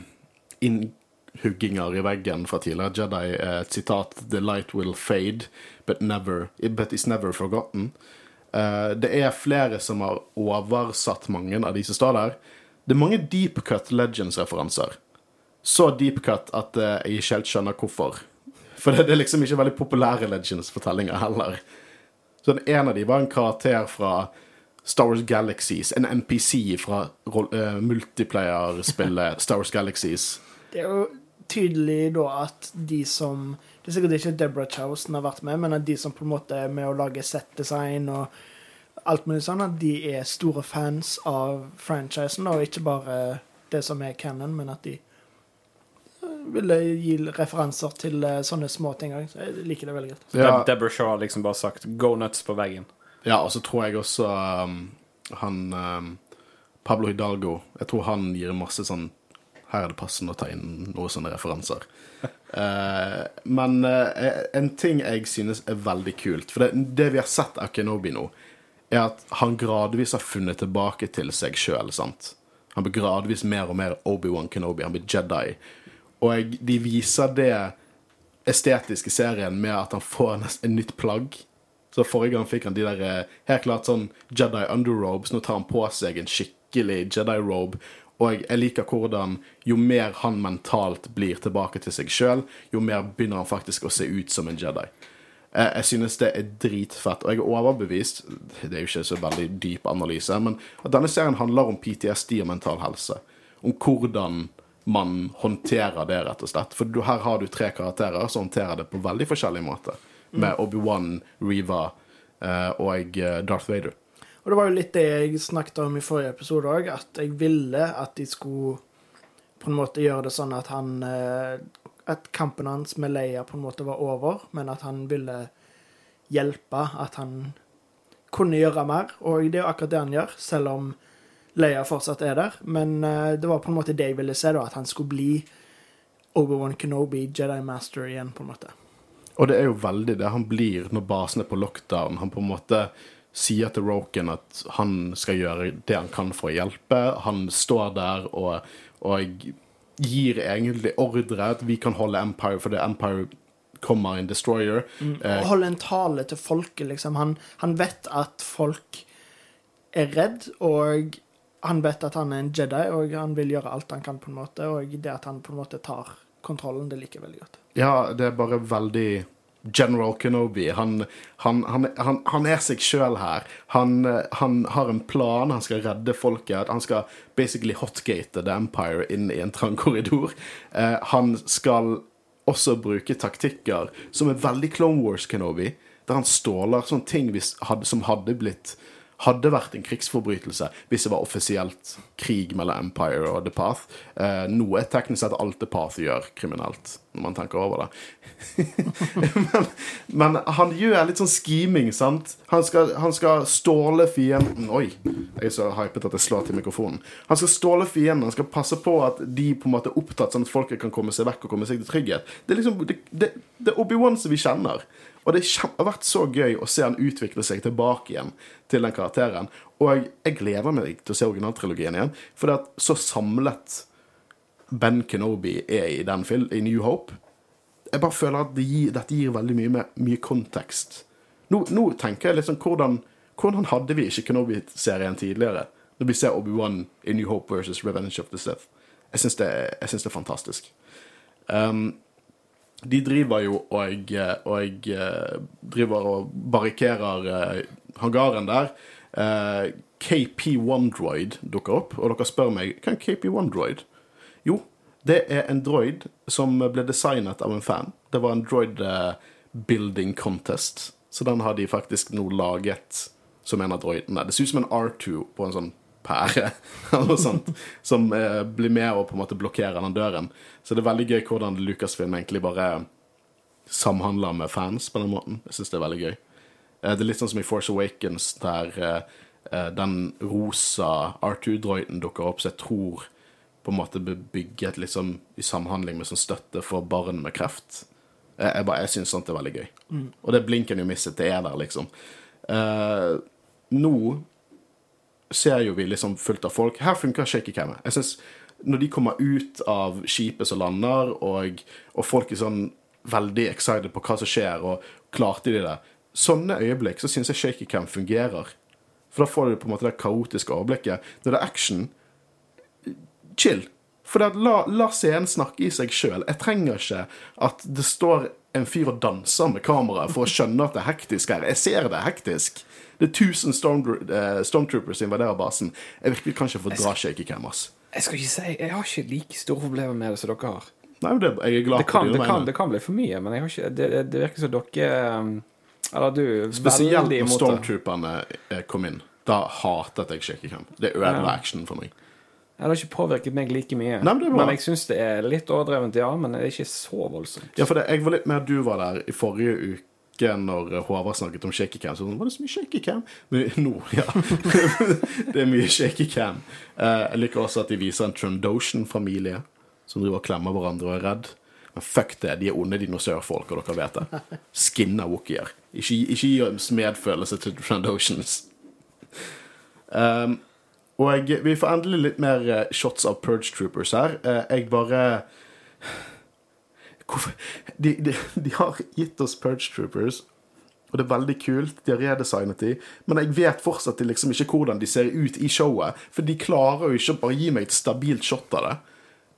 [1.40, 3.36] innhugginger i veggen fra tidligere Jedi.
[3.40, 5.44] Eh, Et sitat 'The light will fade,
[5.86, 7.90] but, never, but is never forgotten'.
[8.52, 12.34] Eh, det er flere som har oversatt mange av de som står der.
[12.84, 14.96] Det er mange deep cut Legends-referanser.
[15.62, 18.20] Så deep cut at eh, jeg ikke helt skjønner hvorfor.
[18.76, 21.60] For det, er liksom ikke veldig populære Legends-fortellinger heller.
[22.42, 24.28] Så en av de var en karakter fra
[24.84, 25.92] Star Wars Galaxies.
[25.92, 27.10] En NPC fra
[27.80, 30.40] multiplayer-spillet Star Wars Galaxies.
[30.72, 31.06] Det er jo
[31.50, 35.60] tydelig da at de som Det er sikkert ikke Deborah Chow som har vært med,
[35.62, 38.34] men at de som på en måte er med å lage settdesign og
[39.08, 43.14] alt mulig sånn, at de er store fans av franchisen, og ikke bare
[43.72, 44.98] det som er canon, men at de
[46.52, 49.28] ville gi referanser til eh, sånne små ting òg.
[49.32, 50.26] Så jeg liker det veldig godt.
[50.36, 52.86] Ja, Deborah Shaw har liksom bare sagt 'go nuts' på veggen.
[53.24, 54.26] ja og så tror jeg også
[54.64, 54.90] um,
[55.30, 56.18] han um,
[56.84, 57.60] Pablo Hidalgo.
[57.78, 59.10] Jeg tror han gir masse sånn
[59.70, 61.86] Her er det passende å ta inn noen sånne referanser.
[62.50, 64.10] Uh, men uh,
[64.56, 68.10] en ting jeg synes er veldig kult For det, det vi har sett av Kenobi
[68.12, 68.26] nå,
[68.90, 71.92] er at han gradvis har funnet tilbake til seg sjøl.
[72.74, 74.82] Han blir gradvis mer og mer Obi-Wan Kenobi.
[74.82, 75.54] Han blir Jedi.
[76.26, 77.54] Og de viser det
[78.50, 81.38] estetiske serien med at han får en nytt plagg.
[81.94, 85.32] Så Forrige gang fikk han de der eh, helt klart sånn Jedi underrobes.
[85.34, 87.80] Nå tar han på seg en skikkelig Jedi-robe.
[88.20, 93.06] Og jeg liker hvordan jo mer han mentalt blir tilbake til seg sjøl, jo mer
[93.16, 94.84] begynner han faktisk å se ut som en Jedi.
[95.52, 98.22] Eh, Jeg synes det er dritfett, og jeg er overbevist
[98.62, 102.40] Det er jo ikke så veldig dyp analyse, men at denne serien handler om PTSD
[102.42, 103.18] og mental helse.
[103.62, 104.48] Om hvordan
[104.84, 106.74] man håndterer det, rett og slett.
[106.74, 109.96] For her har du tre karakterer som håndterer det på veldig forskjellig måte.
[110.30, 111.90] Med Obi-Wan, Reva
[112.40, 113.92] eh, og eh, Darth Vader.
[114.42, 117.34] Og det var jo litt det jeg snakket om i forrige episode òg, at jeg
[117.40, 118.78] ville at de skulle
[119.60, 121.60] på en måte gjøre det sånn at han eh,
[122.10, 125.50] At kampen hans med Leia på en måte var over, men at han ville
[126.32, 127.52] hjelpe, at han
[128.34, 129.12] kunne gjøre mer.
[129.20, 130.88] Og det er jo akkurat det han gjør, selv om
[131.60, 132.56] Leia fortsatt er der.
[132.62, 135.12] Men eh, det var på en måte det jeg ville se, da, at han skulle
[135.12, 135.30] bli
[136.40, 138.74] Obi-Wan Kenobi, Jedi Master igjen, på en måte.
[139.36, 142.18] Og det er jo veldig det han blir når basen er på lockdown.
[142.24, 142.84] Han på en måte
[143.32, 147.00] sier til Roken at han skal gjøre det han kan for å hjelpe.
[147.26, 148.66] Han står der og,
[149.06, 149.44] og
[150.00, 153.28] gir egentlig ordre at vi kan holde Empire, fordi Empire
[153.80, 154.82] kommer en destroyer.
[155.00, 157.16] Eh, Og holde en tale til folket, liksom.
[157.16, 159.04] Han, han vet at folk
[159.96, 161.16] er redd, og
[161.64, 164.30] han vet at han er en Jedi, og han vil gjøre alt han kan, på
[164.32, 164.68] en måte.
[164.68, 166.12] Og det at han på en måte tar
[166.44, 167.58] kontrollen, det liker jeg veldig godt.
[167.78, 169.08] Ja, det er bare veldig
[169.62, 170.70] General Kenobi.
[170.70, 171.04] Han,
[171.36, 173.46] han, han, han, er seg sjøl her.
[173.74, 175.52] Han, eh, han har en plan.
[175.52, 176.70] Han skal redde folket.
[176.72, 180.32] Han skal basically hotgate The Empire inn i en trang korridor.
[180.72, 182.00] Eh, han skal
[182.50, 185.74] også bruke taktikker som er veldig Clone Wars Kenobi,
[186.08, 187.28] der han ståler sånne ting
[187.86, 188.74] som hadde blitt
[189.26, 193.86] hadde vært en krigsforbrytelse hvis det var offisielt krig mellom Empire og The Path.
[194.16, 197.88] Eh, nå er teknisk sett alt The Path gjør kriminelt, når man tenker over det.
[199.50, 199.68] men,
[200.22, 202.36] men han gjør litt sånn scheming, sant?
[202.52, 206.56] Han skal, han skal ståle fienden Oi, jeg er så hypet at jeg slår til
[206.60, 207.02] mikrofonen.
[207.28, 210.32] Han skal ståle fienden, han skal passe på at de på en måte er opptatt,
[210.32, 212.36] sånn at folket kan komme seg vekk og komme seg til trygghet.
[212.46, 214.86] Det er liksom, det, det, det Obi-Wan som vi kjenner.
[215.30, 218.32] Og det har vært så gøy å se han utvikle seg tilbake igjen
[218.70, 219.46] til den karakteren.
[219.78, 219.92] Og
[220.26, 223.76] jeg, gleder meg til å se originaltrilogien igjen, for det at så samlet
[224.74, 227.14] Ben Kenobi er i den film, i New Hope.
[227.92, 231.04] Jeg bare føler at det gir, dette gir veldig mye, med, mye kontekst.
[231.54, 232.98] Nå, nå tenker jeg sånn hvordan,
[233.38, 235.68] hvordan hadde vi ikke Kenobi-serien tidligere?
[236.02, 238.66] Når vi ser Obi-Wan i New Hope versus Revenge of the Sith.
[239.14, 240.72] Jeg syns det, det er fantastisk.
[241.46, 242.00] Um,
[242.84, 244.12] de driver jo og,
[244.48, 245.36] og eh,
[245.74, 247.62] driver og barrikerer eh,
[248.00, 248.72] hangaren der.
[249.12, 253.84] Eh, KP1 Droid dukker opp, og dere spør meg hva er KP1 Droid?
[254.48, 254.62] Jo,
[255.04, 257.92] det er en droid som ble designet av en fan.
[258.12, 258.80] Det var en droid
[259.52, 263.10] building contest, så den har de faktisk nå laget
[263.44, 264.24] som en av droidene.
[264.24, 265.70] Det ser ut som en R2 på en sånn
[266.06, 266.46] pære
[266.92, 267.50] eller noe sånt,
[267.84, 270.30] som eh, blir med og på en måte blokkerer den døren.
[270.64, 272.70] Så det er veldig gøy hvordan Lucasfilm egentlig bare
[273.70, 275.40] samhandler med fans på den måten.
[275.46, 276.14] Jeg syns det er veldig gøy.
[276.82, 279.18] Eh, det er litt sånn som i Force Awakens, der eh,
[279.52, 280.90] eh, den rosa
[281.22, 283.06] R2-droiden dukker opp, så jeg tror
[283.60, 287.82] på en måte bygget liksom i samhandling med sånn støtte for barn med kreft.
[288.40, 289.66] Jeg, bare- jeg syns sånt er veldig gøy.
[290.24, 291.90] Og det blinken you misset, det er der, liksom.
[292.48, 293.18] Eh,
[293.76, 293.92] nå
[295.30, 296.80] ser jo vi liksom fullt av folk.
[296.82, 297.76] Her funker shaky cam.
[297.84, 298.18] Jeg synes
[298.62, 301.62] Når de kommer ut av skipet som lander, og,
[301.94, 302.58] og folk er sånn
[303.08, 304.84] veldig excited på hva som skjer, og
[305.16, 305.78] klarte de det
[306.12, 308.50] Sånne øyeblikk så syns jeg shaky cam fungerer.
[309.14, 311.06] For da får du på en måte det kaotiske overblikket.
[311.22, 311.84] Når det er action,
[313.38, 313.62] chill.
[314.04, 316.24] For det at la, la scenen snakke i seg sjøl.
[316.26, 317.04] Jeg trenger ikke
[317.46, 320.88] at det står en fyr og danser med kameraet for å skjønne at det er
[320.90, 321.46] hektisk her.
[321.46, 322.64] Jeg ser det er hektisk.
[323.00, 325.72] Det er 1000 storm, eh, stormtroopers som invaderer basen.
[326.04, 327.46] Jeg virkelig kan ikke fordra shaky cam.
[327.94, 330.64] Jeg skal ikke si Jeg har ikke like store problemer med det som dere har.
[331.00, 332.78] Nei, men det, jeg er glad Det kan, for det, det, kan, det kan bli
[332.84, 335.30] for mye, men ikke, det, det- virker som dere um,
[335.94, 338.12] Eller du Spesielt når stormtrooperne
[338.50, 339.00] eh, kom inn.
[339.26, 340.66] Da hatet jeg shaky cam.
[340.78, 341.34] Det ødela Ja.
[341.34, 341.90] action for meg.
[342.60, 344.02] Ja, Det har ikke påvirket meg like mye.
[344.04, 347.08] Nei, men er jeg syns det er litt overdrevent, ja, men det er ikke så
[347.08, 347.56] voldsomt.
[347.56, 349.54] Ja, for det, jeg var litt mer du var der i forrige
[350.20, 351.96] huske når Håvard snakket om shaky cam.
[351.96, 353.02] Så sånn, var det så mye shaky cam?
[353.30, 354.04] Men nå, ja.
[355.32, 356.42] det er mye shaky cam.
[356.76, 359.42] Eh, jeg liker også at de viser en Trandoshan-familie
[359.86, 361.32] som driver og klemmer hverandre og er redd.
[361.74, 364.38] Men fuck det, de er onde dinosaurfolk, og dere vet det.
[364.52, 365.50] Skinna wookier.
[365.72, 368.44] Ikke, ikke gi oss medfølelse til Trandoshans.
[369.90, 370.40] Um,
[371.00, 374.18] og vi får endelig litt mer eh, shots av Purge Troopers her.
[374.20, 375.22] Eh, jeg bare
[377.76, 380.22] de, de, de, har gitt oss Purge Troopers,
[380.90, 381.82] og det er veldig kult.
[381.86, 382.72] De har redesignet de,
[383.06, 385.98] men jeg vet fortsatt liksom ikke hvordan de ser ut i showet.
[386.10, 388.74] For de klarer jo ikke å bare gi meg et stabilt shot av det.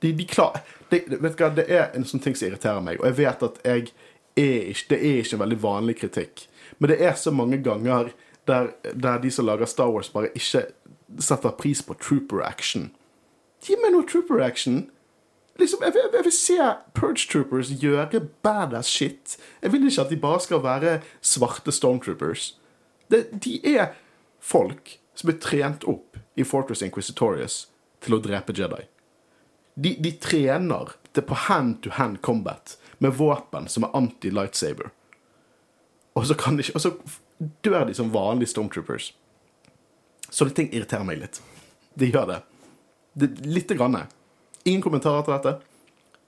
[0.03, 0.57] De, de klar,
[0.91, 3.61] vet du hva, det er en sånn ting som irriterer meg, og jeg vet at
[3.63, 3.85] jeg
[4.33, 6.47] er ikke, det er ikke veldig vanlig kritikk.
[6.81, 8.09] Men det er så mange ganger
[8.49, 10.65] der, der de som lager Star Wars, bare ikke
[11.21, 12.89] setter pris på trooper action.
[13.63, 14.87] Gi meg noe trooper action!
[15.59, 16.57] Liksom, jeg, vil, jeg vil se
[16.97, 19.37] Purge Troopers gjøre badass shit.
[19.61, 22.55] Jeg vil ikke at de bare skal være svarte Stormtroopers.
[23.11, 23.93] Det, de er
[24.41, 27.67] folk som er trent opp i Fortress Inquisitorius
[28.01, 28.87] til å drepe Jedi.
[29.75, 34.89] De, de trener det på hand-to-hand combat med våpen som er anti-lightsaber.
[36.17, 36.91] Og så, de, og så
[37.65, 39.11] dør de som vanlige Stormtroopers.
[40.33, 41.39] Sånne ting irriterer meg litt.
[41.93, 42.41] De gjør det.
[43.21, 44.01] det Lite grann.
[44.63, 45.55] Ingen kommentarer til dette?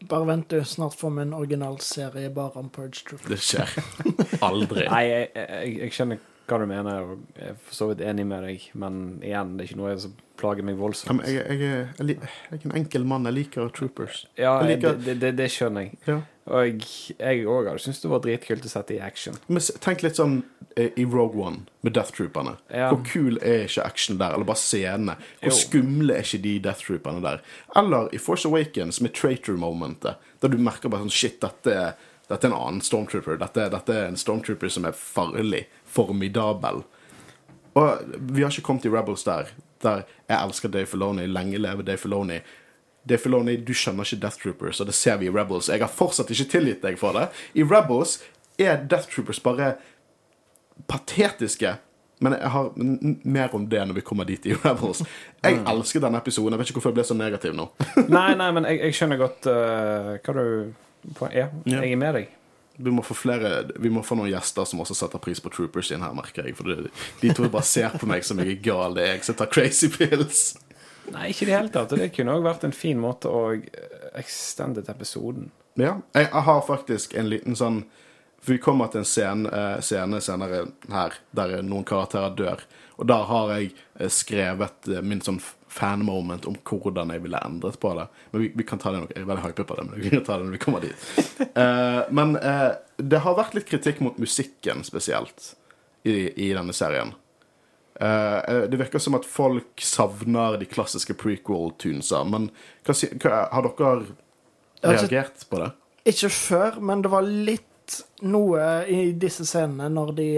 [0.09, 0.63] Bare vent, du.
[0.67, 3.29] Snart får vi en originalserie bare om Purge Troopers.
[3.31, 3.75] Det skjer
[4.49, 4.87] aldri.
[4.91, 8.25] Nei, jeg, jeg, jeg, skjønner hva du mener, og jeg er for så vidt enig
[8.29, 11.23] med deg, men igjen, det er ikke noe som plager meg voldsomt.
[11.25, 13.25] Jeg, jeg, jeg, jeg, er en enkel mann.
[13.31, 14.25] Jeg liker Troopers.
[14.37, 14.99] Ja, liker...
[14.99, 16.01] det, det, det, skjønner jeg.
[16.09, 16.19] Ja.
[16.45, 16.83] Og
[17.17, 19.39] jeg òg hadde syntes det var dritkult å sette i action.
[19.47, 20.41] Men tenk litt sånn
[20.75, 22.57] i Rogue One med Death Trooperne.
[22.69, 22.89] Ja.
[22.91, 24.33] Hvor kul er ikke action der?
[24.35, 25.15] Eller bare scenene?
[25.39, 25.59] Hvor jo.
[25.59, 27.43] skumle er ikke de Death Trooperne der?
[27.79, 31.93] Eller i Force Awakens med Traitor-momentet, der du merker bare sånn Shit, dette,
[32.27, 33.39] dette er en annen Stormtrooper.
[33.39, 35.63] Dette, dette er en Stormtrooper som er farlig.
[35.95, 36.83] Formidabel.
[37.75, 39.55] Og vi har ikke kommet i Rebels der.
[39.83, 41.27] Der jeg elsker Dave Filoni.
[41.27, 42.39] Lenge leve Dave Filoni.
[43.05, 45.69] Dave Filoni, du skjønner ikke Death Troopers, og det ser vi i Rebels.
[45.69, 47.27] Jeg har fortsatt ikke tilgitt deg for det.
[47.53, 48.17] I Rebels
[48.57, 49.75] er Death Troopers bare
[50.87, 51.75] patetiske.
[52.23, 52.71] Men jeg har
[53.27, 55.03] mer om det når vi kommer dit i Rebels.
[55.43, 55.67] Jeg mm.
[55.73, 56.55] elsker denne episoden.
[56.55, 57.67] Jeg vet ikke hvorfor jeg ble så negativ nå.
[58.17, 60.47] nei, nei, men jeg, jeg skjønner godt uh, hva du
[61.35, 62.31] Ja, jeg er med deg.
[62.75, 65.93] Vi må, få flere, vi må få noen gjester som også setter pris på Troopers
[65.95, 66.57] inn her, merker jeg.
[66.57, 66.89] For de,
[67.21, 68.97] de to bare ser på meg som jeg er gal.
[68.97, 70.41] Det er jeg som tar crazy pills.
[71.13, 71.93] Nei, ikke i det hele tatt.
[71.95, 73.45] Det kunne òg vært en fin måte å
[74.17, 75.51] extende episoden.
[75.79, 75.99] Ja.
[76.15, 77.83] Jeg har faktisk en liten sånn
[78.45, 82.61] For vi kommer til en scene, eh, scene senere her der noen karakterer dør.
[82.99, 85.41] Og da har jeg eh, skrevet eh, min sånn
[85.75, 88.05] fan-moment om hvordan jeg ville endret på det.
[88.31, 89.13] Men vi, vi kan ta det nok.
[89.15, 91.09] Jeg er veldig hypet på det, men vi kan ta det når vi kommer dit.
[91.57, 95.51] Uh, men uh, det har vært litt kritikk mot musikken spesielt
[96.07, 97.11] i, i denne serien.
[97.99, 102.47] Uh, det virker som at folk savner de klassiske prequel-tunesa, men
[102.87, 103.93] hva, hva, har dere
[104.85, 105.73] reagert på det?
[106.13, 107.71] Ikke før, men det var litt
[108.25, 110.29] noe i disse scenene når de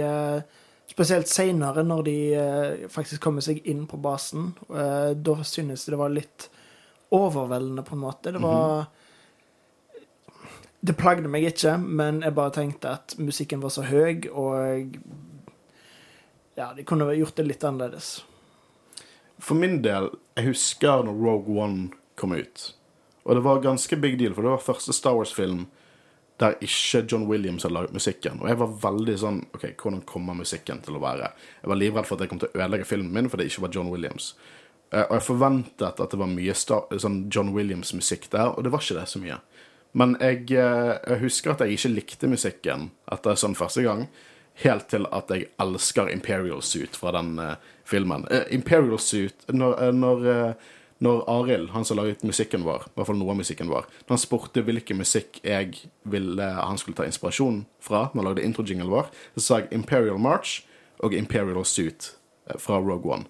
[0.87, 4.53] Spesielt seinere, når de eh, faktisk kommer seg inn på basen.
[4.71, 6.47] Eh, da synes jeg det var litt
[7.13, 8.31] overveldende, på en måte.
[8.31, 8.85] Det var -hmm.
[10.79, 14.97] Det plagde meg ikke, men jeg bare tenkte at musikken var så høy, og
[16.55, 18.25] Ja, de kunne gjort det litt annerledes.
[19.39, 22.75] For min del, jeg husker når Rogue One kom ut.
[23.23, 25.67] Og det var ganske big deal, for det var første Star Wars-film
[26.37, 28.41] der ikke John Williams hadde laget musikken.
[28.41, 31.31] Og jeg var veldig sånn OK, hvordan kommer musikken til å være?
[31.63, 33.65] Jeg var livredd for at jeg kom til å ødelegge filmen min fordi det ikke
[33.65, 34.35] var John Williams.
[34.93, 38.85] Uh, og jeg forventet at det var mye sånn John Williams-musikk der, og det var
[38.85, 39.41] ikke det så mye.
[39.97, 44.05] Men jeg, uh, jeg, husker at jeg ikke likte musikken etter sånn første gang.
[44.61, 48.25] Helt til at jeg elsker Imperial Suit fra den uh, filmen.
[48.53, 50.25] Imperial Suit Når, når
[51.03, 54.15] når Arild, han som laget musikken vår, i hvert fall noe av musikken vår, når
[54.15, 58.91] han spurte hvilken musikk jeg ville han skulle ta inspirasjon fra når han lagde introjinglen
[58.91, 60.63] vår, så sa jeg Imperial March
[61.05, 62.13] og Imperial Suit
[62.49, 63.29] eh, fra Rogue One.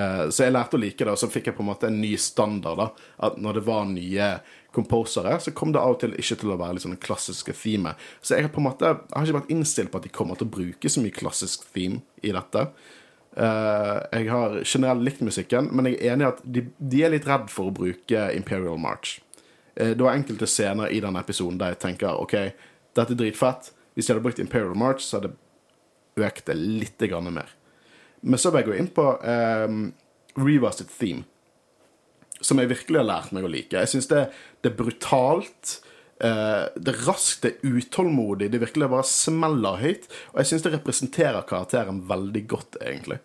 [0.00, 2.00] Eh, så jeg lærte å like det, og så fikk jeg på en måte en
[2.00, 2.80] ny standard.
[2.80, 2.88] da,
[3.28, 4.30] At når det var nye
[4.74, 8.00] composere, så kom det av og til ikke til å være liksom det klassiske themet.
[8.20, 10.40] Så jeg har på en måte, jeg har ikke vært innstilt på at de kommer
[10.40, 12.66] til å bruke så mye klassisk theme i dette.
[13.34, 17.10] Uh, jeg har generelt likt musikken, men jeg er enig i at de, de, er
[17.16, 19.16] litt redd for å bruke Imperial March.
[19.74, 22.36] Uh, det var enkelte scener i denne episoden der jeg tenker OK,
[22.94, 23.72] dette er dritfett.
[23.94, 27.50] Hvis jeg hadde brukt Imperial March, så hadde det økt det litt mer.
[28.22, 29.80] Men så vil jeg gå inn på um,
[30.38, 31.24] Reva sitt theme,
[32.40, 33.76] som jeg virkelig har lært meg å like.
[33.76, 34.28] Jeg syns det,
[34.62, 35.78] det, er brutalt.
[36.20, 40.08] Eh, det er raskt, det er utålmodig, det virkelig bare smeller høyt.
[40.32, 43.20] Og jeg syns det representerer karakteren veldig godt, egentlig.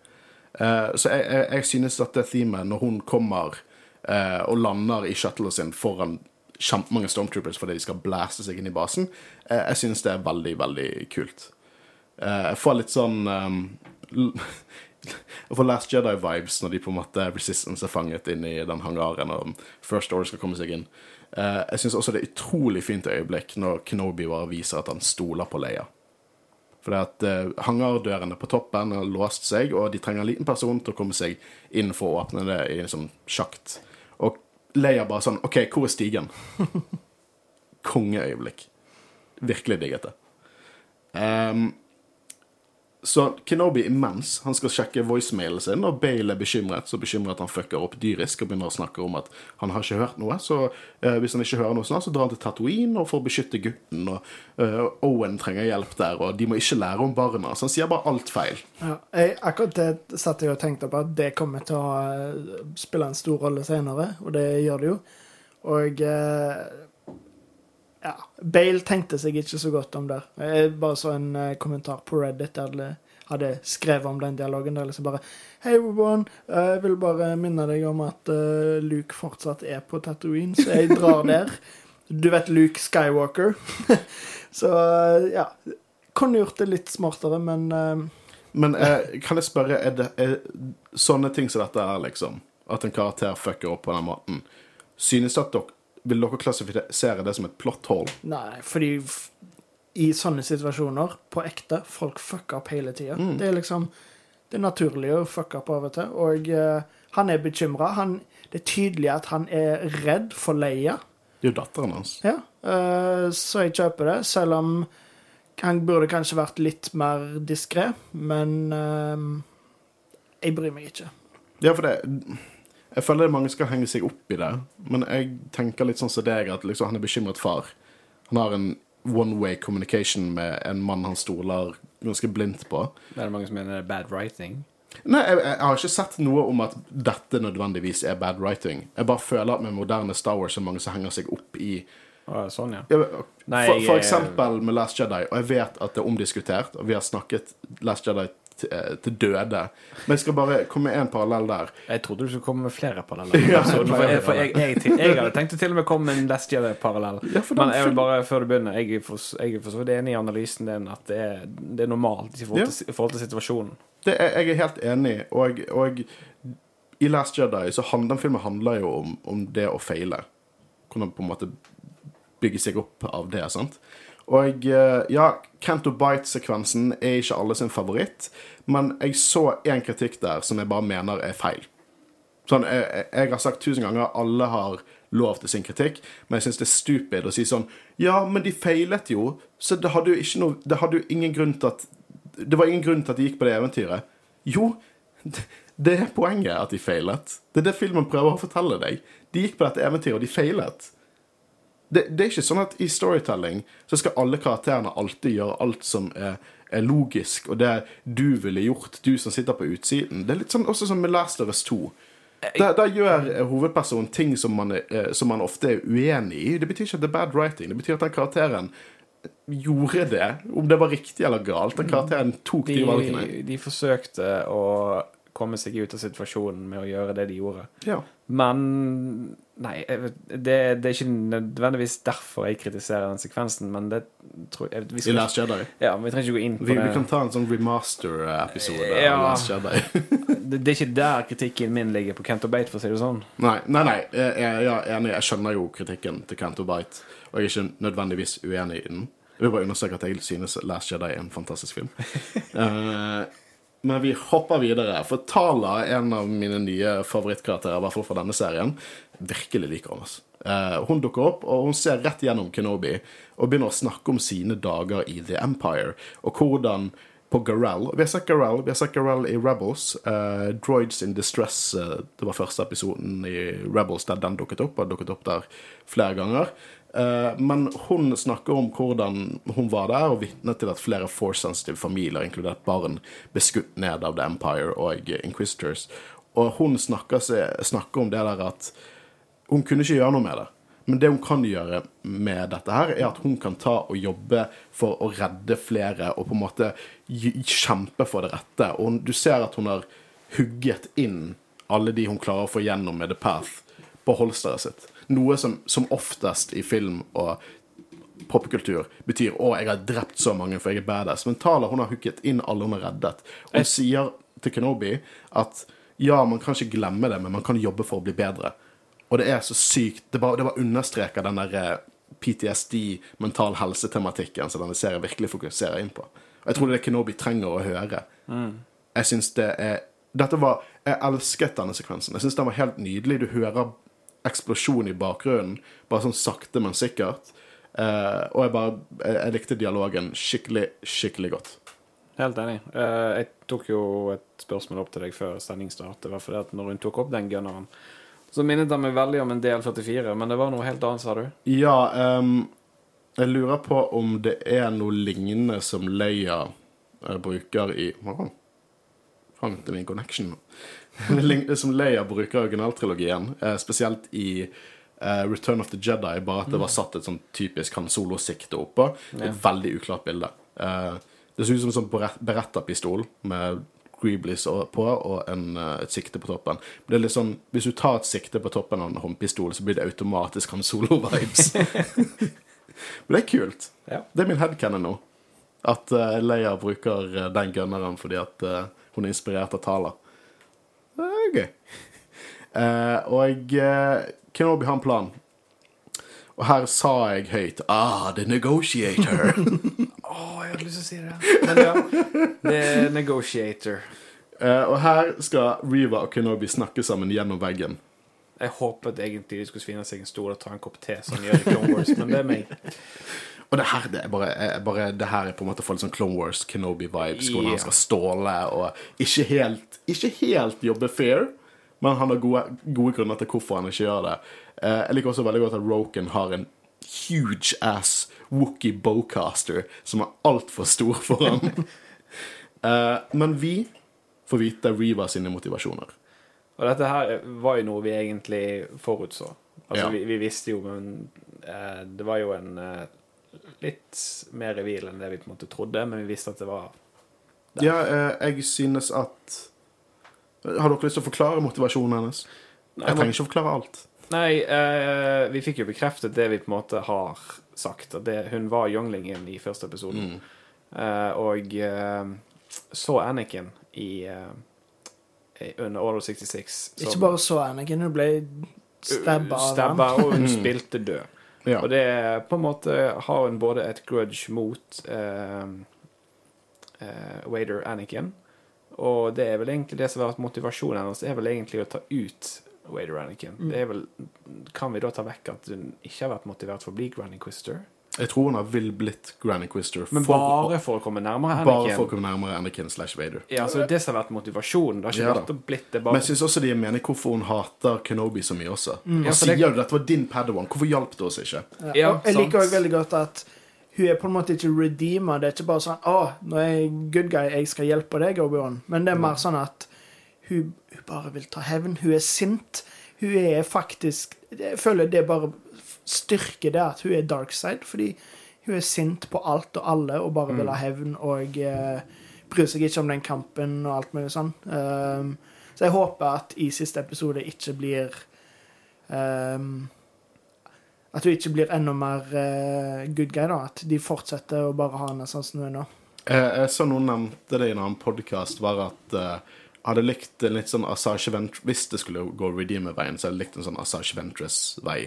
[0.60, 3.54] Uh, så jeg, jeg, jeg synes at det themet, når hun kommer
[4.10, 6.18] uh, og lander i shuttlen sin foran
[6.60, 9.06] kjempemange stormtroopers fordi de skal blæste seg inn i basen,
[9.48, 11.46] jeg synes det er veldig, veldig kult.
[12.20, 13.62] Jeg får litt sånn um,
[15.50, 18.84] Jeg får Last Jedi-vibes når de på en måte Resistance er fanget inn i den
[18.84, 20.86] hangaren og First Order skal komme seg inn.
[21.38, 25.02] Eh, jeg syns også det er utrolig fint øyeblikk når Kenobi bare viser at han
[25.04, 25.86] stoler på Leia.
[26.80, 30.48] For det at eh, hangardørene på toppen har låst seg, og de trenger en liten
[30.48, 31.38] person til å komme seg
[31.76, 33.80] inn for å åpne det i sånn sjakt.
[34.26, 34.40] Og
[34.80, 36.32] Leia bare sånn OK, hvor er stigen?
[37.90, 38.66] Kongeøyeblikk.
[39.40, 40.16] Virkelig digget det.
[41.16, 41.72] Um,
[43.04, 46.90] så Kenobi imens han skal sjekke voicemailen sin, og Bale er bekymret.
[46.92, 49.30] Så bekymret at han fucker opp dyrisk og begynner å snakke om at
[49.62, 50.36] han har ikke hørt noe.
[50.44, 53.24] Så eh, hvis han ikke hører noe snart, så drar han til Tatooine og får
[53.30, 54.04] beskytte gutten.
[54.12, 57.56] Og eh, Owen trenger hjelp der, og de må ikke lære om barna.
[57.56, 58.60] Så han sier bare alt feil.
[58.82, 62.68] Ja, jeg, akkurat det satt jeg og tenkte på, at det kommer til å eh,
[62.80, 65.00] spille en stor rolle senere, og det gjør det jo.
[65.72, 66.88] Og eh,
[68.02, 70.22] ja, Bale tenkte seg ikke så godt om det.
[70.40, 72.90] Jeg bare så en uh, kommentar på Reddit der de
[73.30, 74.78] hadde skrevet om den dialogen.
[74.80, 75.20] Der liksom bare
[75.66, 76.24] Hei, Robon.
[76.48, 80.96] Jeg vil bare minne deg om at uh, Luke fortsatt er på Tatooine, så jeg
[80.96, 81.52] drar der.
[82.10, 83.54] Du vet Luke Skywalker.
[84.62, 84.72] så
[85.30, 85.50] ja.
[86.18, 87.70] Kunne gjort det litt smartere, men
[88.52, 88.74] Men
[89.22, 90.40] kan jeg spørre, er det er
[90.98, 92.40] sånne ting som dette er, liksom?
[92.66, 94.42] At en karakter fucker opp på den måten.
[94.98, 98.14] Synes at dere Vil dere klassifisere det som et plot hole?
[98.30, 98.94] Nei, fordi
[100.00, 103.18] i sånne situasjoner, på ekte, folk fucker opp hele tida.
[103.18, 103.90] Det er liksom
[104.50, 106.14] Det er naturlig å fucke opp av og til.
[106.18, 106.80] Og uh,
[107.14, 107.92] han er bekymra.
[108.50, 110.96] Det er tydelig at han er redd for Leia.
[111.38, 112.16] Det er jo datteren hans.
[112.26, 114.72] Ja, uh, så jeg kjøper det, selv om
[115.62, 117.92] han burde kanskje vært litt mer diskré.
[118.18, 119.38] Men uh,
[120.42, 121.12] jeg bryr meg ikke.
[121.62, 122.00] Ja, for det
[123.00, 124.50] Jeg føler det mange skal henge seg opp i det,
[124.92, 127.70] men jeg tenker litt sånn som deg, at liksom, han er bekymret far.
[128.28, 128.66] Han har en
[129.08, 132.84] one way communication med en mann han stoler ganske blindt på.
[133.16, 134.60] Det er mange som mener det er bad writing.
[135.06, 138.90] Nei, jeg, jeg har ikke sett noe om at dette nødvendigvis er bad writing.
[138.98, 141.80] Jeg bare føler at med moderne Star Wars er mange som henger seg opp i
[142.52, 142.84] sånn, ja.
[142.86, 146.94] for, for eksempel med Last Jedi, og jeg vet at det er omdiskutert, og vi
[146.94, 148.28] har snakket Last Jedi
[148.62, 149.62] til, eh, døde.
[150.06, 151.74] Men jeg skal bare komme med en parallell der.
[151.88, 153.50] Jeg trodde du skulle komme med flere paralleller.
[153.56, 156.24] Ja, Så, for jeg, for jeg, jeg, jeg hadde tenkt til og med komme med
[156.24, 157.22] en Last Jedi-parallell.
[157.34, 160.20] Ja, Men jeg vil bare, før du begynner, jeg er for, så vidt enig i
[160.20, 163.72] analysen din at det er, det er normalt i forhold, til, i forhold til situasjonen.
[164.06, 166.04] Det er, jeg er helt enig, og, og
[167.00, 170.24] i Last Jedi så handler, den filmen handler jo om, om det å feile.
[170.92, 171.50] Hvordan på en måte
[172.44, 173.80] bygge seg opp av det, sant?
[174.30, 178.30] Og eh, ja, Canto Bite-sekvensen er ikke alle sin favoritt,
[178.70, 181.64] men jeg så en kritikk der som jeg bare mener er feil.
[182.50, 184.80] Sånn, jeg, jeg- har sagt tusen ganger alle har
[185.12, 187.66] lov til sin kritikk, men jeg syns det er stupid å si sånn
[187.98, 191.54] Ja, men de feilet jo, så det hadde jo noe Det hadde jo ingen grunn
[191.60, 191.86] til at
[192.38, 194.04] Det var ingen grunn til at de gikk på det eventyret.
[194.46, 194.76] Jo,
[195.78, 197.34] det er poenget at de feilet.
[197.54, 199.02] Det er det filmen prøver å fortelle deg.
[199.34, 200.88] De gikk på dette eventyret, og de feilet.
[201.90, 205.86] Det, det er ikke sånn at i storytelling så skal alle karakterene alltid gjøre alt
[205.88, 206.38] som er,
[206.70, 207.74] er logisk, og det
[208.04, 210.28] du ville gjort, du som sitter på utsiden.
[210.28, 211.82] Det er litt sånn også som med Last of Us 2.
[212.40, 216.54] Der, der gjør hovedpersonen ting som man, er, eh, som man ofte er uenig i.
[216.62, 217.74] Det betyr ikke at det er bad writing.
[217.74, 218.70] Det betyr at den karakteren
[219.50, 220.30] gjorde det.
[220.56, 221.76] Om det var riktig eller galt.
[221.78, 223.26] Den karakteren tok de, valgene.
[223.28, 224.64] De, de forsøkte å
[225.36, 227.68] komme seg ut av situasjonen med å gjøre det de gjorde.
[227.88, 228.00] Ja.
[228.32, 234.06] Men Nei, det, det er ikke nødvendigvis derfor jeg kritiserer den sekvensen, men det
[234.56, 235.58] tror jeg vi I Last Jedi.
[235.84, 236.86] Ja, men vi trenger ikke gå inn på Vi, det.
[236.88, 239.18] vi kan ta en sånn remaster-episode Ja.
[239.18, 239.82] av Last Jedi.
[240.54, 240.62] det.
[240.64, 243.02] Det er ikke der kritikken min ligger på Kent og Bate, for å si det
[243.02, 243.20] sånn.
[243.44, 243.98] Nei, nei, nei.
[244.16, 245.12] Jeg, jeg, jeg.
[245.12, 247.04] Jeg skjønner jo kritikken til Canto Bate,
[247.34, 249.04] og jeg er ikke nødvendigvis uenig i den.
[249.40, 251.92] Jeg vil bare understreke at jeg synes Last Jedi er en fantastisk film.
[252.56, 253.28] uh,
[253.88, 258.08] men vi hopper videre, for Tala er en av mine nye favorittkarakterer, i hvert fall
[258.10, 258.74] fra denne serien.
[259.20, 260.10] Virkelig liker henne.
[260.46, 262.96] Eh, hun dukker opp, og hun ser rett gjennom Kenobi
[263.36, 266.92] og begynner å snakke om sine dager i The Empire, og hvordan
[267.30, 267.92] på Garell.
[267.94, 269.94] Vi har sett Garell, vi har sett Garell i Rebels.
[270.08, 274.80] Uh, Droids in Distress, uh, det var første episoden i Rebels der den dukket opp,
[274.82, 275.46] og dukket opp der
[275.86, 276.54] flere ganger.
[277.38, 279.20] Men hun snakker om hvordan
[279.54, 282.98] hun var der, og vitne til at flere force-sensitive familier, inkludert barn,
[283.30, 285.86] ble skutt ned av The Empire og Inquisitors.
[286.34, 287.22] Og hun snakker,
[287.62, 288.72] snakker om det der at
[289.50, 290.48] hun kunne ikke gjøre noe med det.
[290.90, 294.48] Men det hun kan gjøre med dette her, er at hun kan ta og jobbe
[294.74, 296.72] for å redde flere og på en måte
[297.10, 298.72] kjempe for det rette.
[298.78, 299.86] Og hun, du ser at hun har
[300.38, 301.36] hugget inn
[301.70, 303.62] alle de hun klarer å få gjennom med The Path
[304.06, 304.88] på holsteret sitt.
[305.14, 307.38] Noe som, som oftest i film og
[308.30, 311.26] popkultur betyr 'Å, jeg har drept så mange, for jeg er badass'.
[311.26, 313.22] Men Tala hun har hooket inn alle hun har reddet.
[313.54, 314.10] Hun sier
[314.42, 314.98] til Kenobi
[315.32, 315.66] at
[315.98, 318.54] ja, man kan ikke glemme det, men man kan jobbe for å bli bedre.
[319.10, 320.06] Og det er så sykt.
[320.14, 321.76] Det bare, det bare understreker den der eh,
[322.20, 322.76] PTSD,
[323.18, 326.06] mental helse-tematikken som denne serien virkelig fokuserer inn på.
[326.06, 328.04] Og jeg tror det er det Kenobi trenger å høre.
[328.30, 329.86] Jeg syns det er
[330.18, 332.16] Dette var Jeg elsket denne sekvensen.
[332.18, 333.20] Jeg syns den var helt nydelig.
[333.22, 333.74] Du hører
[334.26, 337.30] eksplosjon i bakgrunnen, bare sånn sakte, men sikkert.
[337.78, 338.72] Uh, og jeg bare
[339.04, 341.52] jeg, jeg likte dialogen skikkelig, skikkelig godt.
[342.20, 342.58] Helt enig.
[342.74, 343.82] Uh, jeg tok jo
[344.16, 346.02] et spørsmål opp til deg før sending startet.
[346.08, 347.70] Det var fordi at når hun tok opp den gunneren,
[348.32, 351.16] så minnet han meg veldig om en del44, men det var noe helt annet, sa
[351.18, 351.24] du?
[351.50, 351.76] Ja,
[352.20, 352.48] um,
[353.18, 358.36] jeg lurer på om det er noe lignende som Leia eh, bruker i Hva faen?
[359.64, 360.34] Det er min connection.
[361.24, 364.50] Ling- som Leia bruker i originaltrilogien, eh, spesielt i
[365.00, 368.58] Uh, Return of the Jedi, bare at det var satt et sånn typisk Han Solo-sikte
[368.60, 368.90] oppå.
[369.16, 370.28] Et veldig uklart bilde.
[370.60, 370.98] Uh,
[371.38, 373.62] det ser ut som en sånn bere- Beretta-pistol med
[374.02, 376.60] Greeblies på og en, eh, et sikte på toppen.
[376.86, 379.54] Men det er litt sånn, Hvis du tar et sikte på toppen av en håndpistol,
[379.54, 381.54] så blir det automatisk Han Solo-vibes.
[383.08, 383.72] Men det er kult.
[383.86, 384.04] Ja.
[384.14, 385.00] Det er min headcanon nå.
[385.68, 389.92] At uh, Leia bruker eh, den gunneren fordi at uh, hun er inspirert av Tala.
[390.96, 391.50] Det er gøy.
[392.56, 395.12] Uh, og uh, Kenobi har en plan.
[396.40, 399.36] Og her sa jeg høyt Ah, the negotiator.
[400.10, 401.36] Å, jeg hadde lyst til å si det.
[401.46, 401.74] Men ja,
[402.42, 403.84] det er Negotiator.
[404.40, 407.78] Uh, og her skal Riva og Kenobi snakke sammen gjennom veggen.
[408.40, 411.20] Jeg håpet egentlig de skulle finne seg en stol og ta en kopp te, som
[411.20, 412.54] gjør i Clone Wars, men det er meg.
[413.50, 415.76] Og det her, det er bare, er bare, det her er på en måte for
[415.76, 417.56] litt sånn Clone Wars, Kenobi-vibes, hvor yeah.
[417.56, 421.28] han skal ståle og ikke helt, ikke helt jobbe fair,
[421.84, 424.16] men han har gode, gode grunner til hvorfor han ikke gjør det.
[424.62, 426.48] Uh, jeg liker også veldig godt at Roken har en
[426.86, 431.64] huge ass Wookie bowcaster som er altfor stor for ham.
[432.66, 433.68] uh, men vi
[434.30, 435.96] får vite Reva sine motivasjoner.
[436.60, 438.44] Og dette her var jo noe vi egentlig
[438.84, 439.32] forutså.
[439.70, 439.90] Altså, Ja.
[439.94, 441.10] vi, vi visste jo, men
[441.48, 442.86] uh, det var jo en uh,
[443.64, 444.00] litt
[444.38, 446.70] mer reveal enn det vi på en måte trodde, men vi visste at det var
[447.60, 449.40] Ja, eh, jeg synes at
[450.46, 452.24] Har dere lyst til å forklare motivasjonen hennes?
[452.80, 453.80] Jeg trenger ikke å forklare alt.
[454.14, 457.20] Nei, eh, vi fikk jo bekreftet det vi på en måte har
[457.60, 460.18] sagt, at det, hun var younglingen i første episoden.
[460.72, 462.12] Uh, og uh,
[462.72, 464.32] så Anakin i uh,
[465.66, 466.58] under Order 66.
[466.76, 468.10] som- Ikke bare så Anakin, hun ble
[468.82, 471.16] stabba av Stabba, og hun spilte død.
[471.48, 471.62] Ja.
[471.64, 472.74] Og det er på en måte
[473.08, 474.82] har hun både et grudge mot
[477.26, 478.14] Wader Anakin,
[478.80, 481.68] og det er vel egentlig det som har vært motivasjonen hennes, er vel egentlig å
[481.74, 482.30] ta ut
[482.72, 483.36] Wader Anakin.
[483.40, 483.50] Mm.
[483.50, 483.86] Det er vel,
[484.54, 487.18] kan vi da ta vekk at hun ikke har vært motivert for å bli Granny
[487.20, 487.62] Quister?
[487.98, 489.88] Jeg tror hun har vil blitt Granny Quister.
[489.92, 491.50] Men for, bare for å komme nærmere Anakin?
[491.50, 493.24] bare for å komme nærmere Anakin slash Vader.
[493.34, 494.82] Ja, så det som har vært motivasjonen.
[494.82, 496.82] Det har ikke Ja vært å blitt det Men jeg syns også de er menig
[496.86, 498.78] hvorfor hun hater Kenobi så mye også.
[498.86, 501.44] Ja, Og jo det- at dette var din Padawan, hvorfor hjalp det oss ikke?
[501.60, 502.26] Ja, Ja, jeg sant.
[502.26, 503.26] liker òg veldig godt at
[503.76, 505.20] hun er på en måte ikke redeemer.
[505.20, 508.18] Det er ikke bare sånn 'Å, nå er jeg good guy, jeg skal hjelpe deg,
[508.20, 508.62] Obi-Wan'.
[508.68, 509.68] Men det er mer sånn at
[510.30, 511.78] hun, hun bare vil ta hevn.
[511.82, 512.64] Hun er sint.
[513.00, 515.32] Hun er faktisk Jeg føler det bare
[515.90, 517.96] styrker det at hun er dark side, fordi
[518.46, 521.80] hun er sint på alt og alle og bare vil ha hevn og uh,
[522.30, 524.30] bryr seg ikke om den kampen og alt mulig sånn.
[524.46, 525.16] Um,
[525.56, 527.98] så jeg håper at i siste episode ikke blir
[528.88, 529.68] um,
[530.94, 533.42] At hun ikke blir enda mer uh, good guy, da.
[533.50, 535.66] At de fortsetter å bare ha henne sånn som hun er nå.
[536.06, 539.36] Eh, Jeg så noen nevnte det i en annen podkast, var at eh,
[539.70, 543.24] hadde likt en litt sånn Asage Ventress Hvis det skulle gå Redeemer-veien, så hadde jeg
[543.24, 544.82] likt en sånn Asage Ventress-vei.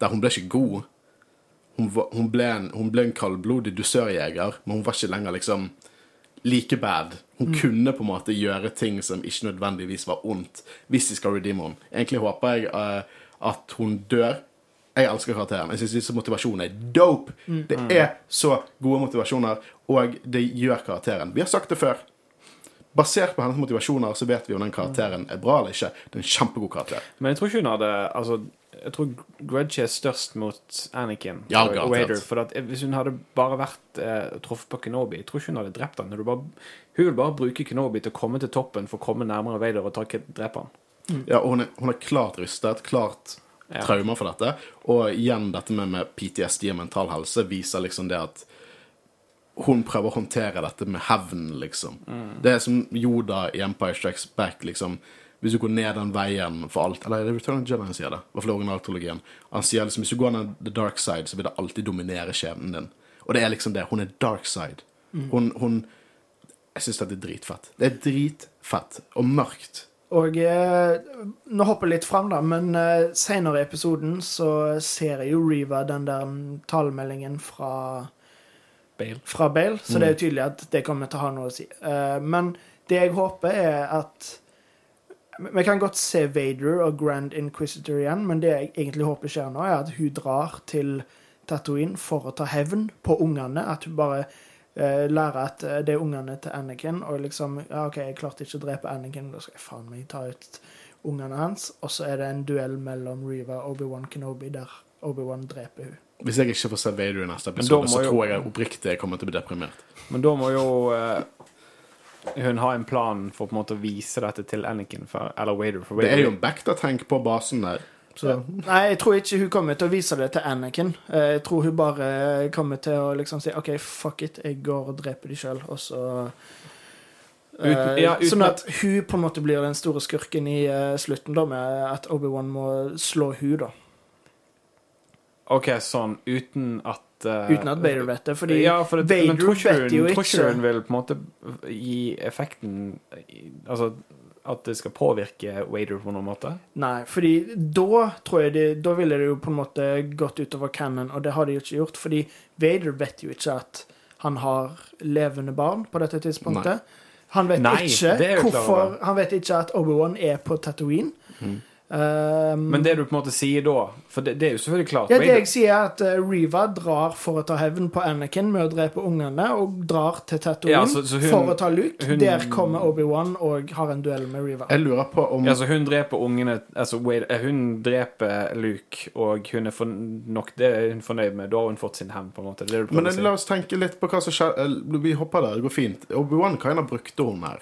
[0.00, 0.86] Der hun ble ikke god.
[1.76, 5.36] Hun, var, hun, ble en, hun ble en kaldblodig dusørjeger, men hun var ikke lenger
[5.36, 5.68] liksom
[6.46, 7.18] like bad.
[7.38, 11.36] Hun kunne på en måte gjøre ting som ikke nødvendigvis var ondt, hvis de skal
[11.36, 11.88] redeeme henne.
[11.92, 14.42] Egentlig håper jeg uh, at hun dør.
[14.96, 15.72] Jeg elsker karakteren.
[15.74, 17.34] Jeg syns disse motivasjonene er dope.
[17.68, 19.58] Det er så gode motivasjoner,
[19.92, 21.34] og det gjør karakteren.
[21.34, 22.00] Vi har sagt det før.
[22.96, 25.90] Basert på hennes motivasjoner så vet vi om den karakteren er bra eller ikke.
[26.10, 27.10] Det er en kjempegod karakter.
[27.18, 28.38] Men jeg tror ikke hun hadde Altså,
[28.76, 29.12] jeg tror
[29.52, 31.90] Grudge er størst mot Anakin Ja, og.
[31.92, 32.20] Vader.
[32.24, 35.60] For at hvis hun hadde bare vært eh, truffet på Kenobi, jeg tror ikke hun
[35.62, 36.12] hadde drept han.
[36.12, 36.44] Hun, bare,
[36.96, 39.84] hun vil bare bruke Kenobi til å komme til toppen for å komme nærmere Vader
[39.88, 40.74] og ta, drepe han.
[41.28, 43.36] Ja, og hun er, hun er klart rystet, klart
[43.68, 43.80] Ja.
[43.82, 44.52] traumer for dette.
[44.86, 48.44] Og igjen dette med, med PTSD og mental helse viser liksom det at
[49.64, 52.00] hun prøver å håndtere dette med hevn, liksom.
[52.44, 54.98] Det er som Yoda i Empire Strikes Back, liksom.
[55.40, 57.84] Hvis du går ned den veien for alt Eller er det Return of the Jedi
[57.84, 58.18] han sier det?
[58.18, 59.20] I hvert fall originaltologien.
[59.52, 62.34] Han sier liksom hvis du går ned the dark side, så vil det alltid dominere
[62.36, 62.88] skjebnen din.
[63.26, 63.86] Og det er liksom det.
[63.90, 64.84] Hun er dark side.
[65.30, 65.84] Hun, hun
[66.76, 67.70] Jeg syns dette er dritfett.
[67.80, 68.98] Det er dritfett.
[69.16, 69.86] Og mørkt.
[70.16, 70.96] Og eh,
[71.50, 75.40] nå hopper jeg litt fram, da, men eh, senere i episoden så ser jeg jo
[75.48, 76.34] Riva den der
[76.70, 77.72] talemeldingen fra
[78.98, 79.20] Bale.
[79.24, 81.54] fra Bale, så det er jo tydelig at det kommer til å ha noe å
[81.54, 81.66] si.
[81.84, 82.54] Uh, men
[82.88, 84.40] det jeg håper, er at
[85.36, 89.50] Vi kan godt se Vader og Grand Inquisitor igjen, men det jeg egentlig håper skjer
[89.52, 91.02] nå, er at hun drar til
[91.44, 93.66] Tatooine for å ta hevn på ungene.
[93.68, 97.84] At hun bare uh, lærer at eh, det er ungene til Anakin, og liksom ja,
[97.84, 100.60] OK, jeg klarte ikke å drepe Anakin, da skal jeg faen meg ta ut
[101.04, 101.68] ungene hans.
[101.82, 104.72] Og så er det en duell mellom Reva og Obi-Wan Kenobi der
[105.04, 106.05] Obi-Wan dreper hun.
[106.24, 108.98] Hvis jeg ikke får se Vader i neste episode, så jo- tror jeg oppriktig jeg
[108.98, 109.82] kommer til å bli deprimert.
[110.10, 110.62] Men da må jo
[110.94, 111.22] uh,
[112.36, 115.54] hun ha en plan for på en måte å vise dette til Anakin, for, eller
[115.54, 115.82] Vader.
[115.84, 116.08] For Vader.
[116.08, 117.84] Det er jo en backta-tank på basen der.
[118.16, 118.32] Så
[118.64, 120.94] Nei, jeg tror ikke hun kommer til å vise det til Anakin.
[121.12, 124.88] Eh, Jeg tror hun bare kommer til å liksom si OK, fuck it, jeg går
[124.88, 126.00] og dreper de sjøl, og så
[127.60, 130.48] eh, Uten- ja, uten Sånn at- at hun på en måte blir den store skurken
[130.48, 133.70] i eh, slutten, da, med at Obi-Wan må slå hun da.
[135.54, 138.34] OK, sånn uten at uh, Uten at Vader vet det.
[138.38, 140.92] Fordi ja, for det, Vader tror ikke, vet jo ikke tror ikke hun vil på
[140.92, 141.18] en måte
[141.70, 142.78] gi effekten
[143.66, 143.92] Altså
[144.46, 146.52] at det skal påvirke Wader på noen måte?
[146.78, 149.86] Nei, fordi da tror jeg det, Da ville det jo på en måte
[150.18, 151.98] gått utover canon, og det har de jo ikke gjort.
[151.98, 152.20] Fordi
[152.62, 153.82] Vader vet jo ikke at
[154.22, 156.86] han har levende barn på dette tidspunktet.
[157.34, 158.98] Han vet Nei, ikke det er jo hvorfor.
[159.02, 161.10] Han vet ikke at Obi-Wan er på Tatooine.
[161.88, 164.88] Um, Men det du på en måte sier da For det, det er jo selvfølgelig
[164.90, 168.02] klart ja, det jeg sier, er at eh, Riva drar for å ta hevn på
[168.02, 171.56] Anakin med å drepe ungene, og drar til Tatooine Ja, så- så hun- for å
[171.56, 172.02] ta Luke.
[172.04, 174.66] hun- Der kommer Obi-Wan og har en duell med Riva.
[174.68, 179.08] jeg lurer på om Ja, så hun dreper ungene altså, Wader, eh, Hun dreper Luke,
[179.14, 181.50] og hun er for, nok det er hun fornøyd med.
[181.50, 182.66] Da har hun fått sin hevn, på en måte.
[182.66, 183.20] Det er det du Men si.
[183.22, 184.58] la oss tenke litt på hva som skjer.
[184.58, 186.08] eh, Vi hopper der, det går fint.
[186.10, 187.60] Obi-Wan kind of brukte hun her.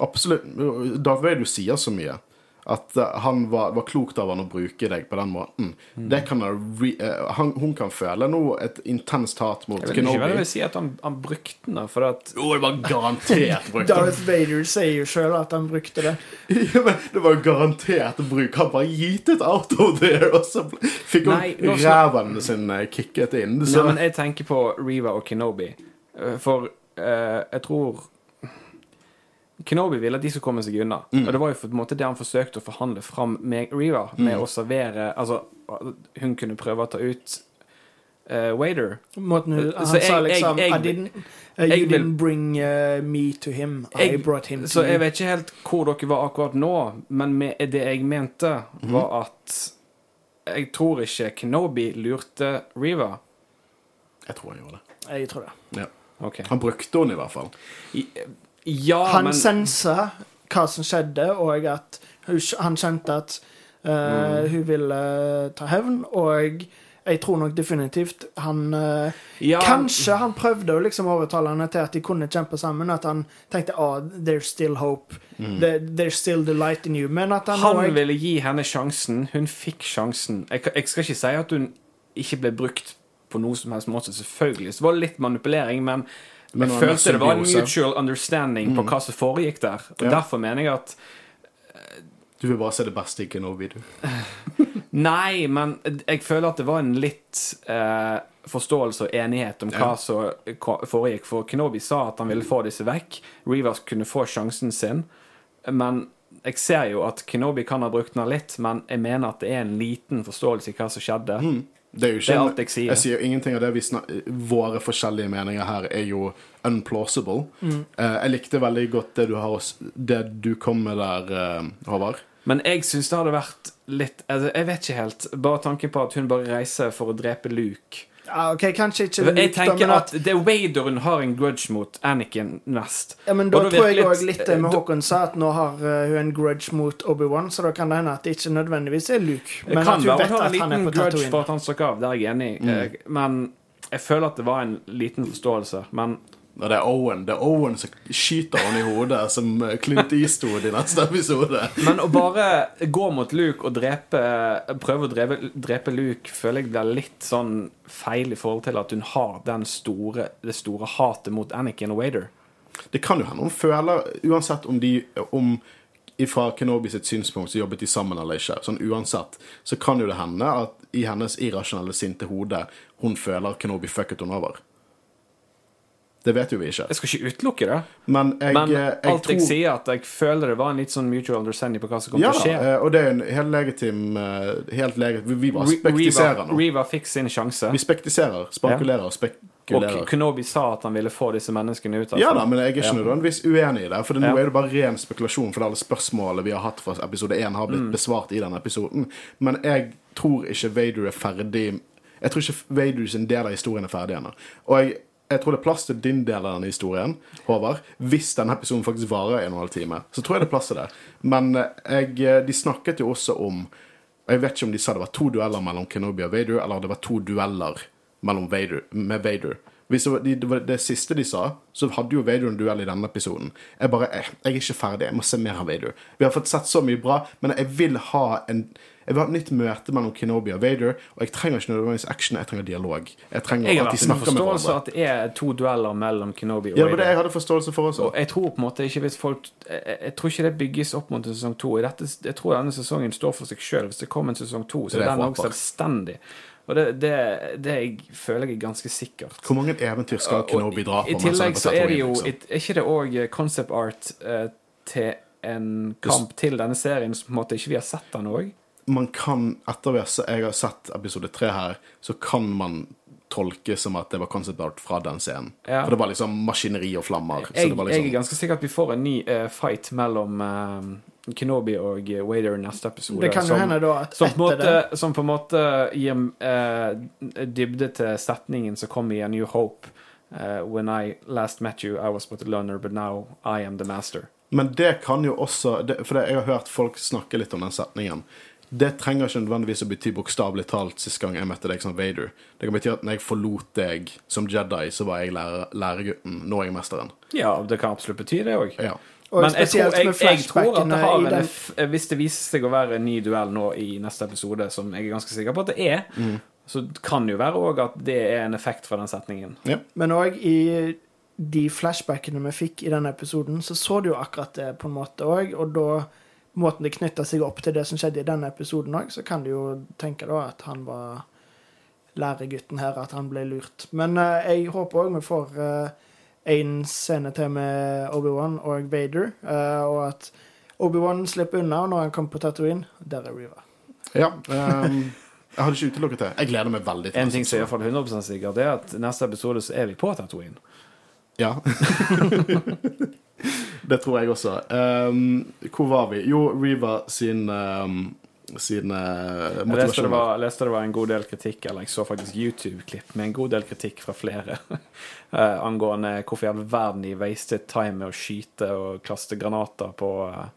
[0.00, 1.02] Absolutt.
[1.02, 2.18] Darth Vader sier så mye.
[2.64, 5.72] At eh, han var, var klokt av han å bruke deg på den måten.
[5.96, 9.96] Det kan re, eh, han, Hun kan føle nå et intenst hat mot Kenobi.
[9.98, 12.78] Jeg vil ikke vel si at han, han brukte den, for at Jo, det var
[12.86, 13.90] garantert brukt.
[13.90, 16.16] Darth Vader sier jo sjøl at han brukte det.
[16.72, 18.54] Ja, men det var garantert bruk.
[18.56, 20.62] Han bare gitet out of there, og så
[21.10, 23.58] fikk hun ræven sin kicket inn.
[23.62, 25.72] Nei, men jeg tenker på Riva og Kenobi.
[26.18, 28.06] Eh, For uh, jeg tror
[29.64, 31.02] Kenobi ville at de skulle komme seg unna.
[31.12, 34.08] Og det var jo på en måte det han forsøkte å forhandle fram med Riva.
[34.18, 35.42] Med å servere Altså,
[36.20, 37.38] hun kunne prøve å ta ut
[38.30, 38.98] uh, waiter.
[39.16, 41.10] Måten hun, han Så sa liksom jeg- jeg- I didn't,
[41.58, 43.86] uh, You vil- didn't bring uh, me to him.
[43.94, 47.02] I Jeg- brought him to Så jeg vet ikke helt hvor dere var akkurat nå,
[47.08, 49.72] men med, det jeg mente, var at
[50.46, 53.18] jeg tror ikke Kenobi lurte Riva.
[54.26, 55.20] jeg tror han gjorde det.
[55.20, 55.80] Jeg tror det.
[55.80, 55.86] Ja.
[56.26, 56.44] Okay.
[56.48, 57.50] Han brukte henne i hvert fall.
[57.94, 58.06] I-
[58.66, 60.10] Ja, Han men sensa
[60.52, 61.98] hva som skjedde, og at
[62.60, 63.40] han kjente at
[63.84, 64.48] uh, Mm.
[64.52, 66.62] hun ville ta hevn, og
[67.06, 69.10] jeg tror nok definitivt han uh,
[69.40, 72.90] ja, Kanskje han prøvde å liksom overtale henne til at de kunne kjempe sammen.
[72.94, 75.14] At han tenkte oh, there's still hope.
[75.38, 77.08] There, there's still the light in you.
[77.08, 79.28] Men at han, Han også- ville gi henne sjansen.
[79.32, 80.46] Hun fikk sjansen.
[80.50, 81.72] Jeg, jeg skal ikke si at hun
[82.14, 82.94] ikke ble brukt
[83.30, 84.12] på noe som helst måte.
[84.14, 86.06] Selvfølgelig så var det litt manipulering, men,
[86.54, 89.86] Men jeg følte det var en mutual understanding på hva som foregikk der.
[89.96, 90.10] Og Ja.
[90.18, 90.96] Derfor mener jeg at
[92.42, 93.78] Du vil bare se det beste i Kenobi, du.
[94.90, 95.76] Nei, men
[96.08, 97.38] jeg føler at det var en litt
[97.70, 98.18] eh,
[98.50, 99.94] forståelse og enighet om hva Ja.
[99.96, 100.32] som
[100.90, 101.24] foregikk.
[101.24, 103.20] For Kenobi sa at han ville få disse vekk.
[103.46, 105.04] Reavers kunne få sjansen sin.
[105.70, 106.08] Men
[106.44, 109.50] jeg ser jo at Kenobi kan ha brukt den litt, men jeg mener at det
[109.54, 111.38] er en liten forståelse i hva som skjedde.
[111.92, 112.88] Det er jo ikke Det er alt jeg sier.
[112.88, 113.82] Jeg sier jo ingenting av det vi
[114.48, 116.30] Våre forskjellige meninger her er jo
[116.64, 117.46] unplausible.
[117.60, 117.82] Mm.
[117.98, 122.22] Eh, jeg likte veldig godt det du, har, det du kom med der, eh, Håvard.
[122.48, 125.26] Men jeg syns det hadde vært litt altså, Jeg vet ikke helt.
[125.44, 128.06] Bare tanken på at hun bare reiser for å drepe Luke.
[128.26, 131.36] Ja, OK, kanskje ikke Jeg da, tenker men at det er Vader hun har en
[131.36, 133.16] grudge mot Anakin mest.
[133.26, 135.34] Ja, men da Og da tror jeg òg litt- litt det med Håkon sa, at
[135.36, 138.36] nå har uh, hun en grudge mot Obi-Wan, så da kan det hende at det
[138.36, 139.64] ikke nødvendigvis er Luke.
[139.66, 141.18] Det Men kan at hun være vet at en han er liten på grudge for
[141.18, 141.40] Tatooine.
[141.40, 142.00] at han stakk av.
[142.00, 142.58] Det er jeg enig i.
[142.62, 143.12] Mm.
[143.12, 143.52] Men
[143.90, 145.84] jeg føler at det var en liten forståelse.
[145.92, 146.18] Men
[146.62, 150.12] Og det er Owen Det er Owen som skyter han i hodet, som eh, Clint
[150.14, 151.64] Eastwood i neste episode.
[151.82, 152.46] Men å bare
[152.86, 154.20] gå mot Luke og drepe
[154.82, 158.94] prøve å drepe, drepe Luke, føler jeg blir litt sånn feil i forhold til at
[158.94, 162.30] hun har den store, det store hatet mot Anakin og Wader.
[162.94, 165.00] Det kan jo hende hun føler, uansett om de
[165.30, 165.56] om
[166.30, 170.06] fra Kenobi sitt synspunkt så jobbet de sammen eller ikke, sånn uansett, så kan jo
[170.06, 172.60] det hende at i hennes irrasjonelle, sinte hode
[173.02, 174.60] hun føler Kenobi fucket hun over.
[176.24, 176.84] Det vet jo vi ikke.
[176.88, 179.86] Jeg skal ikke utelukke det, Men jeg, men jeg, jeg alt jeg tror sier, at
[179.90, 182.40] jeg føler det var en litt sånn mutual understanding på hva som kommer Ja til
[182.40, 182.68] å skje.
[182.72, 186.58] eh, og det er en helt legitim eh, Helt legitim, Vi, bare Re- spektiserer nå.
[186.60, 190.06] Reva fikk sin sjanse, Vi spektiserer, spekulerer og.
[190.06, 192.12] Kenobi sa at han ville få disse menneskene ut.
[192.18, 194.00] Ja da, men jeg er ikke nødvendigvis uenig i det.
[194.06, 194.36] For nå Ja.
[194.38, 197.66] er det bare ren spekulasjon, for alle spørsmålene vi har hatt fra episode 1, har
[197.66, 197.70] Mm.
[197.72, 199.06] blitt besvart i denne episoden.
[199.40, 201.80] Men jeg tror ikke Vader er ferdig
[202.22, 204.32] Jeg tror ikke Vader sin del av historien er ferdig ennå.
[204.68, 204.96] Og jeg,
[205.32, 207.16] jeg tror det er plass til din del av denne historien,
[207.46, 207.82] Håvard.
[207.98, 210.54] Hvis denne episoden faktisk varer en og en halv time, så tror jeg det er
[210.54, 210.86] plass til det.
[211.34, 213.66] Men eh, jeg, de snakket jo også om
[214.30, 216.80] Jeg vet ikke om de sa det var to dueller mellom Kenobi og Vader, eller
[216.80, 217.80] det var to dueller
[218.22, 219.56] Vader, med Vader.
[219.90, 222.80] Hvis det var, det var det siste de sa, så hadde jo Vader en duell
[222.80, 223.50] i denne episoden.
[223.80, 225.92] Jeg bare, jeg, jeg er ikke ferdig, jeg må se mer av Vader.
[226.18, 228.62] Vi har fått sett så mye bra, men jeg vil ha en
[229.06, 232.04] jeg vil ha et nytt møte mellom Kenobi og Vader, og jeg trenger ikke nødvendigvis
[232.10, 233.08] action, jeg trenger dialog.
[233.32, 236.32] Jeg trenger Jeg har at de snakker med forståelse at det er to dueller mellom
[236.32, 237.22] Kenobi og Ja, det var det jeg Vader.
[237.22, 238.02] hadde forståelse for også.
[238.02, 240.94] Og jeg tror på en måte ikke hvis folk jeg, jeg tror ikke det bygges
[240.94, 241.76] opp mot en sesong to.
[241.78, 243.90] Jeg tror denne sesongen står for seg sjøl.
[243.90, 246.16] Hvis det kommer en sesong to, så Det er den jeg også selvstendig.
[246.66, 247.12] Og det, det,
[247.64, 249.40] det jeg føler jeg er ganske sikkert.
[249.46, 251.10] Hvor mange eventyr skal Kenobi dra på?
[251.10, 252.26] I tillegg så er det jo liksom?
[252.48, 254.46] Er ikke det òg concept art eh,
[254.86, 258.30] til en kamp til denne serien som på en måte ikke vi har sett den
[258.30, 258.52] òg?
[258.84, 262.86] Man kan, etter at jeg har sett episode tre her, så kan man
[263.32, 265.52] tolke som at det var concept art fra den scenen.
[265.64, 265.84] Ja.
[265.84, 267.46] For det var liksom maskineri og flammer.
[267.48, 269.46] så Jeg, det var jeg er liksom, ganske sikker at vi får en ny uh,
[269.48, 273.22] fight mellom uh, Kenobi og Wader i neste episode.
[273.24, 275.64] Det kan jo som- hende da at Som på, måte, som på en måte
[275.94, 276.12] gir
[276.44, 279.88] uh, dybde til setningen som kom i A New Hope.
[280.64, 283.84] When I last met you, I was but a learner, but now I am the
[283.84, 284.28] master.
[284.52, 287.60] men det kan jo også det, For det, jeg har hørt folk snakke litt om
[287.64, 288.22] den setningen.
[288.72, 292.30] Det trenger ikke nødvendigvis å bety bokstavelig talt sist gang jeg møtte deg som Vader.
[292.58, 296.38] Det kan bety at når jeg forlot deg som Jedi, så var jeg lærer, læregutten.
[296.48, 297.10] Nå er jeg mesteren.
[297.36, 298.72] Ja, det kan absolutt bety det òg.
[298.80, 298.94] Ja.
[299.32, 301.28] Og Men jeg tror, jeg, jeg tror at det har en
[301.76, 304.90] den Hvis det viser seg å være en ny duell nå i neste episode, som
[304.92, 306.40] jeg er ganske sikker på at det er, Mm.
[306.66, 309.56] så kan det jo være òg at det er en effekt fra den setningen.
[309.64, 309.78] ja.
[309.94, 310.96] Men òg i
[311.36, 314.94] de flashbackene vi fikk i denne episoden, så så du jo akkurat det på en
[314.94, 315.54] måte òg.
[315.54, 316.04] Og da
[316.58, 319.44] måten det knytta seg opp til det som skjedde i denne episoden òg, så kan
[319.44, 319.64] du jo
[320.00, 321.24] tenke da at han var
[322.18, 323.86] læregutten her, at han ble lurt.
[323.90, 325.60] Men uh, jeg håper òg vi får
[326.52, 330.32] én scene til med Obi-Wan og Vader, uh, og at
[330.82, 332.84] Obi-Wan slipper unna når han kommer på Tatooine.
[333.00, 333.62] Der er Riva.
[334.14, 335.12] ja um,
[335.56, 336.30] jeg hadde ikke utelukket det.
[336.38, 339.24] Jeg gleder meg veldig En ting som er iallfall 100 sikkert, det er at neste
[339.28, 340.56] episode så er vi på Tatooine.
[341.38, 341.54] Ja.
[343.88, 344.56] det tror jeg også.
[344.70, 346.22] Um, hvor var vi?
[346.30, 348.02] Jo, Riva sin um,
[348.60, 348.98] sine
[349.64, 349.66] motivasjoner.
[349.66, 352.36] Jeg leste det, var, leste det var en god del kritikk, eller jeg så faktisk
[352.36, 354.58] YouTube-klipp med en god del kritikk fra flere
[355.30, 359.94] eh, angående hvorfor i all verden de wastet time med å skyte og kaste granater
[359.96, 360.50] på eh,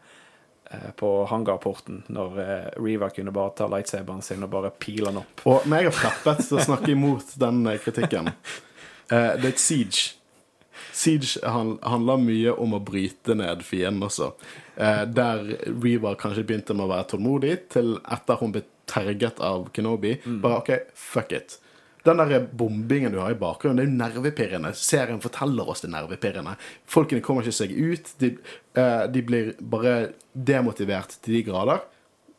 [0.96, 5.44] på hangarporten, når eh, Riva kunne bare ta lightsaberen sin og bare pile den opp.
[5.46, 9.52] Og når jeg har preppet til å snakke imot den eh, kritikken eh, Det er
[9.52, 10.16] et siege.
[10.96, 14.30] Siege han, handler mye om å bryte ned fienden også.
[14.76, 19.68] Eh, der Reaver kanskje begynte med å være tålmodig, til etter hun ble terget av
[19.76, 20.14] Kenobi.
[20.40, 21.58] Bare OK, fuck it.
[22.06, 24.70] Den der bombingen du har i bakgrunnen, det er jo nervepirrende.
[24.78, 26.54] Serien forteller oss det er nervepirrende.
[26.86, 28.12] Folkene kommer ikke seg ut.
[28.22, 28.30] De,
[28.78, 29.96] eh, de blir bare
[30.32, 31.82] demotivert til de grader.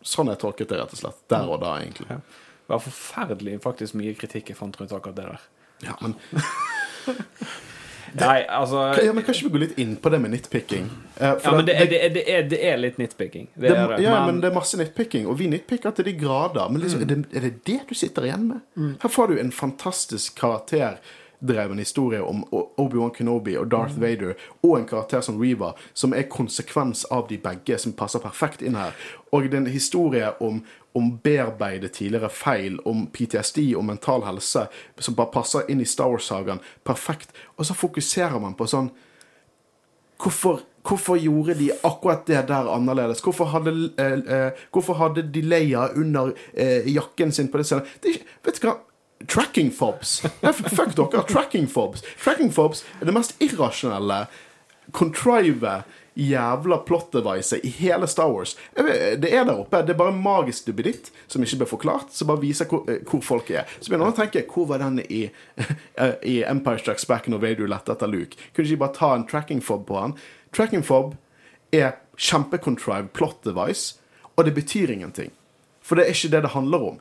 [0.02, 1.20] Sånn jeg tolket det, rett og slett.
[1.30, 2.08] Der og da, egentlig.
[2.08, 5.48] Det var forferdelig faktisk mye kritikk jeg fant rundt akkurat det der.
[5.84, 6.16] Ja, men
[8.14, 10.90] Nei, altså Ja, men Kanskje vi går litt inn på det med nitpicking?
[11.20, 13.48] Eh, Ja, men det det, det, er, det, er, litt nitpicking.
[13.56, 14.02] Det er det.
[14.04, 16.70] ja, men, men det er masse nitpicking, og vi nitpicker til de grader.
[16.70, 18.60] Men liksom, det, er det det du sitter igjen med?
[18.76, 18.96] Mm.
[19.02, 20.98] Her får du en fantastisk karakter
[21.40, 24.02] dreven historie om Obi-Wan Kenobi og Darth Mm.
[24.02, 24.34] Vader,
[24.64, 28.76] og en karakter som Reva, som er konsekvens av de begge, som passer perfekt inn
[28.76, 28.92] her.
[29.32, 30.64] Og det er en historie om,
[30.98, 34.68] om bearbeide tidligere feil, om PTSD og mental helse,
[35.00, 37.36] som bare passer inn i Star Wars-sagaen perfekt.
[37.58, 38.92] Og så fokuserer man på sånn
[40.18, 43.20] Hvorfor, hvorfor gjorde de akkurat det der annerledes?
[43.22, 47.86] Hvorfor hadde, eh, eh, hvorfor hadde de Leia under eh, jakken sin på det stedet?
[48.02, 48.80] Det vet du hva?
[49.28, 50.22] Tracking fobs.
[50.42, 51.22] Fuck dere.
[51.30, 52.02] Tracking fobs.
[52.24, 54.26] Tracking fobs er det mest irrasjonelle,
[54.92, 55.84] contrive,
[56.18, 58.58] jævla plot-devicet i hele Star Wars.
[58.76, 59.84] Det er der oppe.
[59.86, 63.22] Det er bare magisk duppeditt som ikke blir forklart, som bare viser hvor, eh, hvor
[63.22, 63.70] folk er.
[63.80, 65.28] Så begynner man å tenke hvor var den i,
[66.34, 68.38] i Empire Strikes Back når Vader lette etter Luke?
[68.54, 70.18] Kunne ikke bare ta en tracking fob på han?
[70.56, 71.16] Tracking fob
[71.76, 74.00] er kjempecontrived plot device,
[74.36, 75.32] og det betyr ingenting.
[75.88, 76.98] For det er ikke det det handler om.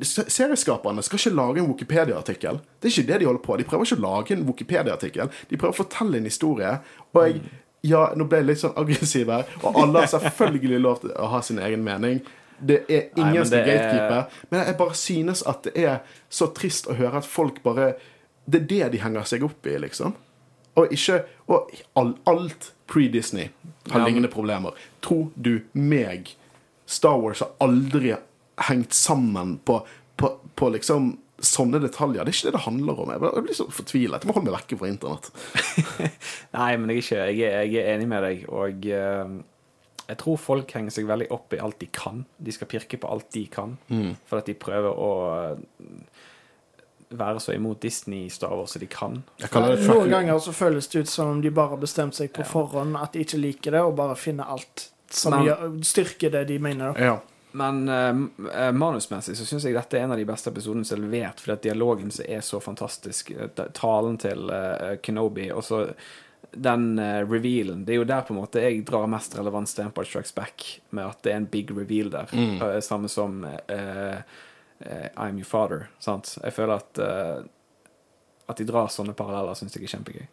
[0.00, 2.62] Serieskaperne skal ikke lage en Wikipedia-artikkel.
[2.80, 3.56] Det er ikke det de holder på.
[3.60, 5.32] De prøver ikke å lage en Wikipedia-artikkel.
[5.50, 6.70] De prøver å fortelle en historie.
[7.12, 7.42] Og jeg,
[7.86, 11.30] ja, nå ble jeg litt sånn aggressiv her, og alle har selvfølgelig lov til å
[11.32, 12.20] ha sin egen mening.
[12.58, 14.38] Det er ingen som er er- gatekeeper.
[14.50, 15.98] Men jeg bare synes at det er
[16.32, 17.94] så trist å høre at folk bare
[18.48, 20.14] Det er det de henger seg opp i, liksom.
[20.78, 21.72] Og ikke Og
[22.26, 23.48] alt pre-Disney
[23.90, 24.70] har Ja, lignende problemer.
[25.02, 26.36] Tror du meg
[26.86, 28.14] Star Wars har aldri
[28.68, 29.80] hengt sammen på,
[30.16, 32.24] på, på liksom sånne detaljer.
[32.24, 33.10] Det er ikke det det handler om.
[33.12, 34.24] Jeg blir så fortvilet.
[34.24, 35.28] Jeg må holde meg vekke fra internett.
[36.56, 39.34] Nei, men jeg er, ikke, jeg er, jeg er enig med deg, og uh,
[40.06, 42.22] jeg tror folk henger seg veldig opp i alt de kan.
[42.38, 43.76] De skal pirke på alt de kan,
[44.28, 45.86] for at de prøver å eh,
[47.18, 49.18] være så imot Disney Star Wars som de kan.
[49.42, 52.94] Noen ganger så føles det ut som om de bare har bestemt seg på forhånd
[53.00, 55.34] at de ikke liker det, og bare finner alt som
[55.86, 56.94] styrker det de mener.
[57.02, 57.18] Ja.
[57.56, 61.06] Men eh, manusmessig så syns jeg dette er en av de beste episodene som er
[61.06, 63.30] levert, fordi at dialogen som er så fantastisk.
[63.32, 63.48] eh,
[63.78, 65.86] Talen til uh, Kenobi, og så
[66.52, 67.86] den uh, revealen.
[67.88, 70.66] Det er jo der på en måte jeg drar mest relevans til Empire Strikes Back,
[70.90, 72.36] med at det er en big reveal der.
[72.36, 73.40] Eh, samme som
[75.16, 75.88] I'm your father.
[75.98, 76.36] Sant?
[76.42, 76.98] Jeg føler at
[78.46, 80.26] at de drar sånne paralleller, syns jeg er kjempegøy.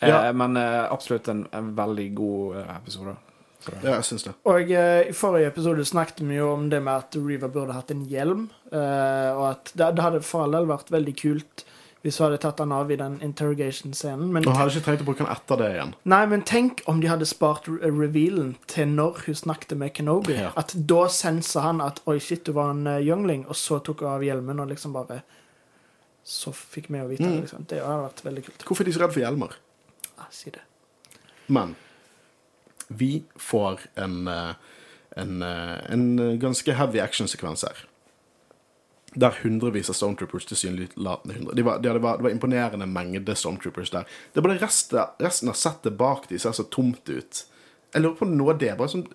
[0.00, 0.32] Ja.
[0.32, 3.14] Men absolutt en, en veldig god episode.
[3.60, 4.32] Så, ja, jeg syns det.
[4.48, 7.92] Og eh, i forrige episode snakket vi jo om det med at Reeva burde hatt
[7.92, 11.66] en hjelm, eh, og at det, det hadde for all del vært veldig kult
[12.00, 14.30] hvis hun hadde tatt han av i den interrogation-scenen.
[14.32, 15.90] Men Og hadde ikke trengt å bruke han etter det igjen.
[16.08, 20.38] Nei, men tenk om de hadde spart revealen til når hun snakket med Kenobi.
[20.38, 20.54] Ja.
[20.56, 24.00] At da sensa han at 'oi, shit, du var en uh, youngling', og så tok
[24.00, 25.20] hun av hjelmen og liksom bare
[26.24, 27.40] Så fikk vi å vite det.
[27.42, 27.64] liksom.
[27.68, 28.64] Det hadde vært veldig kult.
[28.64, 29.54] Hvorfor er de så redde for hjelmer?
[30.16, 30.60] Ja, si det.
[31.48, 31.74] Men
[32.92, 34.52] vi får en, eh,
[35.16, 37.86] en, eh, en ganske heavy actionsekvens her.
[39.14, 41.54] Der hundrevis av Stormtroopers tilsynelatende hundre.
[41.54, 44.06] De var, de, det, var, det var imponerende mengde Stormtroopers der.
[44.32, 47.44] Det er bare resten, resten av settet bak de ser så tomt ut.
[47.94, 48.76] Jeg lurer på noe av det.
[48.78, 49.06] Bare som...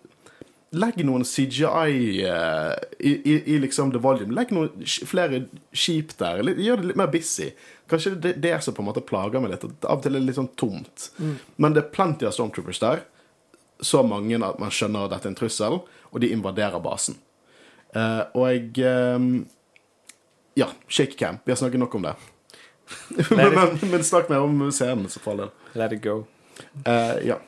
[0.76, 4.36] Legg noen CGI uh, i, i, i liksom The Volume.
[4.36, 6.42] Legg noen flere skip der.
[6.44, 7.54] Gjør det litt mer busy.
[7.88, 9.64] Kanskje det er det som på en måte plager meg litt.
[9.64, 11.12] At av og til er det litt sånn tomt.
[11.56, 13.06] Men det er plenty av Stormtroopers der.
[13.84, 17.18] Så mange at man skjønner at dette er en trussel, og de invaderer basen.
[17.96, 19.28] Eh, og jeg eh,
[20.56, 21.42] Ja, Shake cam.
[21.44, 22.16] Vi har snakket nok om det.
[23.36, 25.52] men, men, men snakk mer om scenen, så for all del.
[25.74, 26.24] let it go.
[26.86, 27.40] Eh, ja.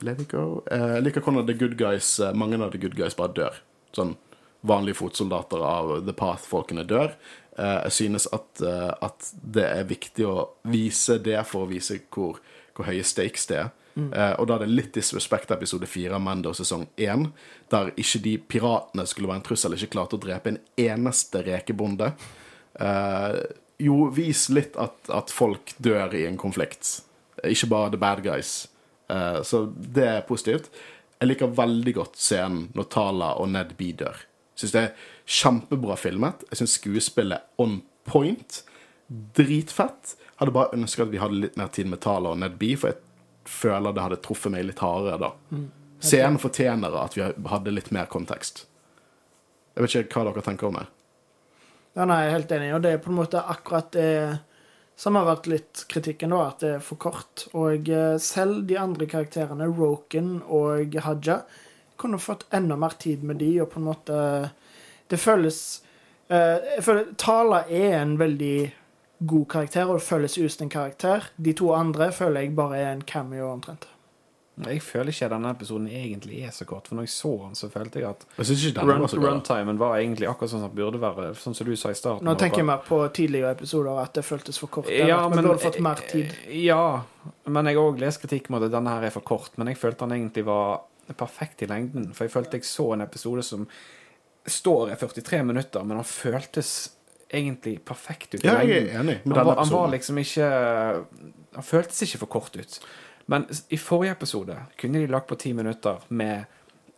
[0.00, 0.62] Let it go.
[0.70, 3.60] Eh, liker hvordan the good guys, eh, mange av the good guys bare dør.
[3.94, 4.16] Sånn
[4.64, 7.14] vanlige fotsoldater av The Path-folkene dør.
[7.58, 12.40] Eh, jeg synes at, at det er viktig å vise det for å vise hvor,
[12.74, 13.72] hvor høye stakes det er.
[13.94, 17.28] Eh, og da er det litt disrespect episode fire av Mando sesong én,
[17.70, 22.10] der ikke de piratene skulle være en trussel, ikke klarte å drepe en eneste rekebonde.
[22.74, 23.38] Uh,
[23.78, 27.04] jo, vis litt at, at folk dør i en konflikt.
[27.46, 28.64] Ikke bare the bad guys.
[29.10, 30.72] Uh, så det er positivt.
[31.20, 34.18] Jeg liker veldig godt scenen når Tala og Ned B dør.
[34.58, 36.42] Syns det er kjempebra filmet.
[36.50, 37.78] Jeg syns skuespillet on
[38.08, 38.60] point.
[39.38, 40.16] Dritfett.
[40.40, 42.90] Hadde bare ønska at vi hadde litt mer tid med Tala og Ned B, for
[42.90, 43.13] jeg
[43.48, 45.32] føler det hadde truffet meg litt hardere da.
[46.04, 48.66] Scenen fortjener at vi hadde litt mer kontekst.
[49.74, 50.86] Jeg vet ikke hva dere tenker om det.
[51.94, 54.10] Ja, nei, jeg er helt enig, og det er på en måte akkurat det
[54.96, 57.46] som har vært litt kritikken, da, at det er for kort.
[57.58, 61.40] Og eh, selv de andre karakterene, Roken og Haja,
[61.98, 64.16] kunne fått enda mer tid med de, og på en måte
[65.06, 65.58] Det føles
[66.26, 68.56] eh, Jeg føler Tala er en veldig
[69.26, 71.26] god karakter, og det føles ut som en karakter.
[71.36, 73.88] De to andre føler jeg bare er en cameo, omtrent.
[74.54, 77.68] Jeg føler ikke denne episoden egentlig er så kort, for når jeg så den, så
[77.72, 79.32] følte jeg at runtimen var så bra.
[79.32, 82.28] runtimen var egentlig akkurat sånn som den burde være, sånn som du sa i starten.
[82.28, 84.92] Nå tenker jeg mer på tidligere episoder, at det føltes for kort.
[84.94, 86.36] Ja, at vi men, burde fått mer tid.
[86.54, 87.02] Ja,
[87.50, 89.58] men jeg har òg lest kritikk om at denne her er for kort.
[89.58, 90.84] Men jeg følte den egentlig var
[91.18, 92.12] perfekt i lengden.
[92.14, 93.66] For jeg følte jeg så en episode som
[94.46, 96.76] står i 43 minutter, men han føltes
[97.34, 100.48] egentlig perfekt ut Ja, jeg er enig Han var, han var liksom ikke
[101.54, 102.80] Han føltes ikke for kort ut.
[103.30, 106.44] Men i forrige episode kunne de lagt på ti minutter med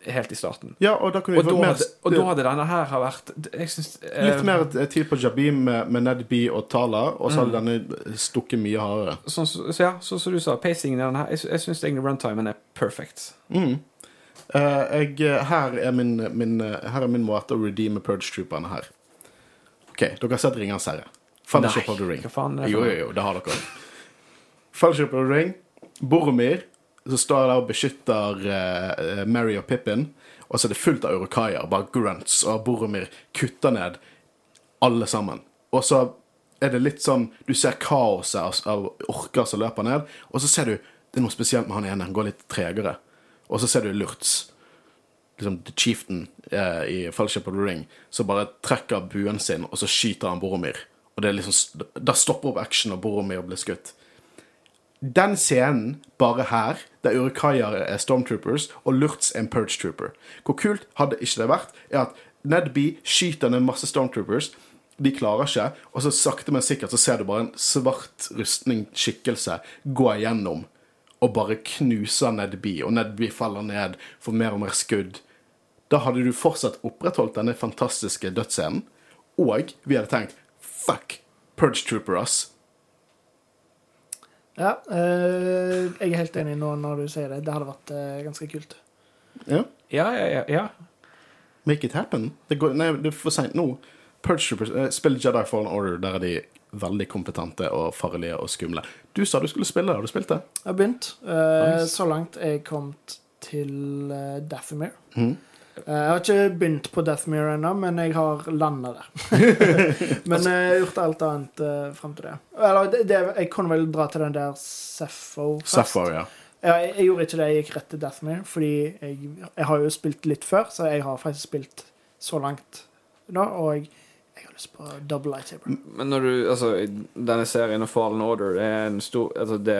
[0.07, 0.75] helt i starten.
[0.79, 3.69] Ja, og da kunne vi fått mer, hadde, og da hadde denne her vært Jeg
[3.73, 4.63] syns litt mer
[4.93, 7.67] tid på Jabim med, med Ned B og Tala, og så hadde Mm.
[7.87, 9.17] denne stukket mye hardere.
[9.27, 11.83] Sånn så, så ja, sånn som du sa, pacingen i denne her Jeg, jeg syns
[11.83, 13.33] egentlig runtimen er perfect.
[13.49, 13.79] Mm.
[14.55, 15.17] Uh, jeg,
[15.49, 18.87] her, er min, min, her er min måte å redeeme Purge Trooperne her.
[19.97, 21.07] OK, dere har sett Ringenes herre.
[21.47, 22.21] Fellowship of the Ring.
[22.21, 23.55] hva faen er det Jo, jo, jo, det har dere.
[24.77, 25.53] Fellowship of the Ring.
[25.99, 26.67] Boromir,
[27.07, 30.11] som står der og beskytter uh, Mary og Pippin.
[30.51, 33.97] Og så er det fullt av urukaier, bare grunts, og Boromir kutter ned
[34.85, 35.41] alle sammen.
[35.73, 36.03] Og så
[36.61, 40.51] er det litt sånn Du ser kaoset av, av orker som løper ned, og så
[40.51, 42.05] ser du det er noe spesielt med han ene.
[42.05, 42.97] Han går litt tregere.
[43.49, 44.51] Og så ser du Lurtz,
[45.37, 49.77] liksom the chieftain eh, i Fellowship of the Ring, som bare trekker buen sin, og
[49.77, 50.85] så skyter han Boromir.
[51.15, 53.93] Og det er liksom Da stopper opp action, og Boromir blir skutt.
[55.01, 60.57] Den scenen, bare her, der Urukaier er Stormtroopers og Lurtz er en Purge Trooper Hvor
[60.57, 64.51] kult hadde ikke det vært, er at Ned B skyter ned masse Stormtroopers.
[64.97, 69.59] De klarer ikke, og så sakte, men sikkert så ser du bare en svart rustning-skikkelse
[69.83, 70.65] gå igjennom
[71.21, 75.19] og bare knuser Ned B, og Ned B faller ned, får mer og mer skudd.
[75.91, 78.83] Da hadde du fortsatt opprettholdt denne fantastiske dødsscenen,
[79.37, 81.21] og vi hadde tenkt fuck,
[81.55, 82.51] Purge Trooper, ass.
[84.57, 87.43] Ja, øh, jeg er helt enig nå når du sier det.
[87.45, 88.77] Det hadde vært øh, ganske kult.
[89.45, 89.63] Ja.
[89.93, 90.43] Ja, ja, ja.
[90.49, 90.67] ja.
[91.63, 92.31] Make it happen.
[92.49, 93.75] Det, går, nei, det er for seint nå.
[94.25, 96.33] Purge Troopers, eh, Spill Jedi Fallen Order, der er de
[96.77, 98.81] veldig kompetente og farlige og skumle.
[99.15, 100.41] Du sa du skulle spille, har du spilt det?
[100.63, 101.11] Jeg har begynt.
[101.21, 101.93] Uh, Nice.
[101.93, 103.71] Så langt er jeg kommet til
[104.11, 104.97] uh, Dathomir.
[105.15, 105.37] Mhm.
[105.85, 109.09] Eh, jeg har ikke begynt på Deathmere ennå, men jeg har landa der.
[110.25, 112.33] men Altså- eh, jeg har gjort alt annet uh, fram til det.
[112.57, 115.75] Eller det, det, jeg kunne vel dra til den der Sappho først.
[115.75, 116.25] Sapphire, ja.
[116.63, 117.47] Ja, jeg, jeg gjorde ikke det.
[117.53, 118.71] Jeg gikk rett til Deathmere, fordi
[119.01, 119.17] jeg,
[119.57, 121.85] jeg har jo spilt litt før, så jeg har faktisk spilt
[122.19, 122.83] så langt
[123.29, 123.89] nå, og jeg,
[124.37, 125.77] jeg har lyst på double lightsaber.
[125.99, 126.71] Men når du Altså,
[127.13, 129.77] denne serien og Fallen Order det er en stor Altså, det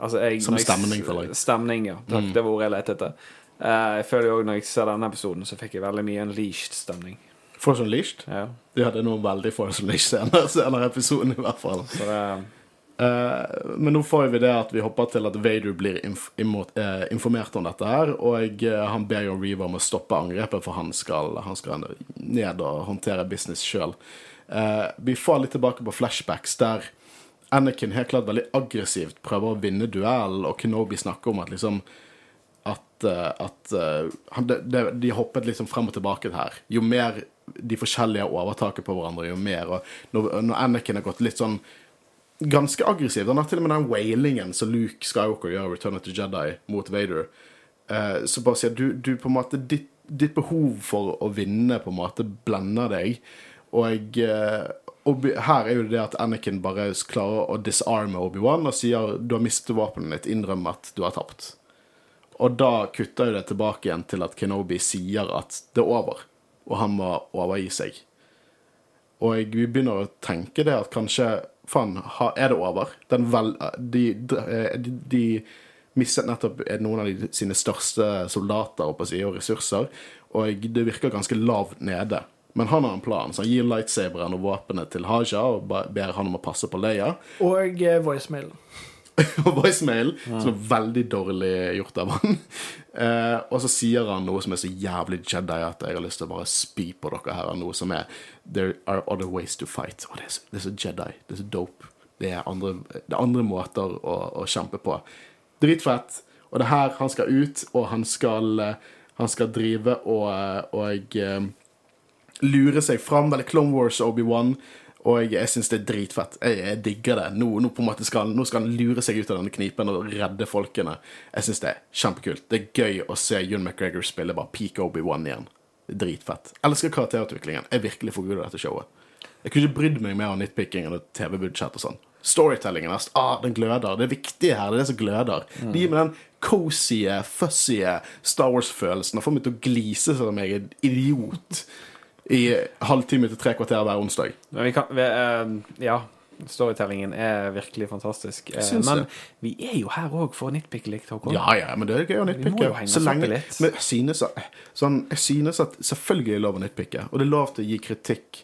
[0.00, 1.36] Altså, jeg Som stemning, føler jeg.
[1.36, 1.96] Stemning, ja.
[2.08, 2.32] Takk, Mm.
[2.32, 3.12] det var ordet jeg lette etter.
[3.60, 6.28] Eh, jeg føler jo òg når jeg ser denne episoden, så fikk jeg veldig mye
[6.28, 7.18] unleashed stemning.
[7.60, 8.24] Force Unleashed?
[8.24, 11.84] Ja, De hadde noen veldig Force Unleashed senere episoden, i hvert fall.
[11.92, 12.22] så det
[13.00, 16.74] Uh, men nå får vi det at vi hopper til at Vader blir inf imot,
[16.76, 20.60] uh, informert om dette her, og uh, han ber jo Reaver om å stoppe angrepet,
[20.66, 21.86] for han skal, han skal
[22.20, 23.94] ned og håndtere business sjøl.
[24.98, 26.90] vi får litt tilbake på flashbacks der
[27.54, 31.80] Anakin helt klart veldig aggressivt prøver å vinne duellen, og Kenobi snakker om at liksom
[33.04, 36.56] at, eh, at eh, det, De hoppet liksom frem og tilbake her.
[36.68, 39.70] Jo mer de forskjellige overtaket på hverandre, jo mer.
[39.70, 41.58] Og når, når Anakin har gått litt sånn
[42.40, 45.98] ganske aggressiv Han har til og med den wailingen som Luke Skywalker gjør i Return
[45.98, 47.28] of the Jedi mot Vader.
[47.90, 51.80] Eh, så bare sier du, du på en måte ditt, ditt behov for å vinne
[51.82, 53.20] på en måte blender deg.
[53.76, 54.66] Og, eh,
[55.08, 59.36] og her er jo det at Anakin bare klarer å disarme Obi-Wan og sier du
[59.36, 61.54] har mistet våpenet ditt, innrøm at du har tapt.
[62.40, 66.22] Og da kutter jo det tilbake igjen til at Kenobi sier at det er over,
[66.70, 67.98] og han må overgi seg.
[69.20, 71.32] Og vi begynner å tenke det at kanskje
[71.70, 72.00] Faen,
[72.34, 72.90] er det over?
[73.30, 75.20] Vel, de, de, de
[76.00, 79.04] mistet nettopp noen av de, sine største soldater og
[79.36, 79.86] ressurser,
[80.34, 82.24] og det virker ganske lavt nede.
[82.58, 86.16] Men han har en plan, så han gir lightsaberen og våpenet til Haja og ber
[86.16, 87.12] han om å passe på Leia.
[87.38, 88.50] Og uh,
[89.46, 92.38] og voicemail, som er veldig dårlig gjort av han.
[92.90, 96.18] Eh, og så sier han noe som er så jævlig Jedi at jeg har lyst
[96.22, 97.52] til å bare spy på dere her.
[97.58, 98.08] Noe som er
[98.44, 100.06] There are other ways to fight.
[100.10, 101.12] Og det er så, det er så Jedi.
[101.28, 101.92] Det er så dope.
[102.20, 104.98] Det er andre, det er andre måter å, å kjempe på.
[105.62, 106.20] Dritfett.
[106.50, 108.90] Og det er her han skal ut, og han skal, eh,
[109.20, 111.48] han skal drive og, eh, og eh,
[112.42, 113.30] lure seg fram.
[113.30, 114.56] Veldig Clone Wars Obi-Wan.
[115.08, 116.36] Og jeg syns det er dritfett.
[116.44, 117.28] Jeg, jeg digger det.
[117.40, 119.92] Nå, nå, på en måte skal, nå skal han lure seg ut av denne knipen
[119.92, 120.98] og redde folkene.
[121.32, 122.44] Jeg syns det er kjempekult.
[122.52, 125.48] Det er gøy å se Jun McGregor spille bare peak Obi-Wan igjen.
[125.90, 126.52] Dritfett.
[126.58, 127.66] Jeg elsker karakterutviklingen.
[127.72, 128.90] Jeg virkelig forguder dette showet.
[129.40, 132.00] Jeg kunne ikke brydd meg mer om nitpicking og TV-budsjett og sånn.
[132.20, 133.96] Storytellingen er ah, den gløder.
[133.96, 134.68] Det viktige her.
[134.68, 135.46] Det er det som gløder.
[135.62, 135.70] Mm.
[135.72, 136.10] De med den
[136.44, 137.80] cozy, fussy
[138.20, 141.64] Star Wars-følelsen og får meg til å glise som jeg er en idiot
[142.30, 142.40] i
[142.86, 144.34] halvtime til tre kvarter hver onsdag.
[144.54, 146.00] Men vi kan vi, uh, Ja,
[146.46, 148.50] storytellingen er virkelig fantastisk.
[148.50, 149.06] Eh, men det.
[149.40, 151.34] vi er jo her òg for å nitpicke litt, Håkon.
[151.36, 152.70] Ja, ja, men det er gøy å nitpicke.
[152.90, 153.58] Så lenge, litt.
[153.60, 154.24] men jeg synes,
[154.78, 157.66] sånn, jeg synes at selvfølgelig er det lov å nitpicke, og det er lov til
[157.66, 158.42] å gi kritikk.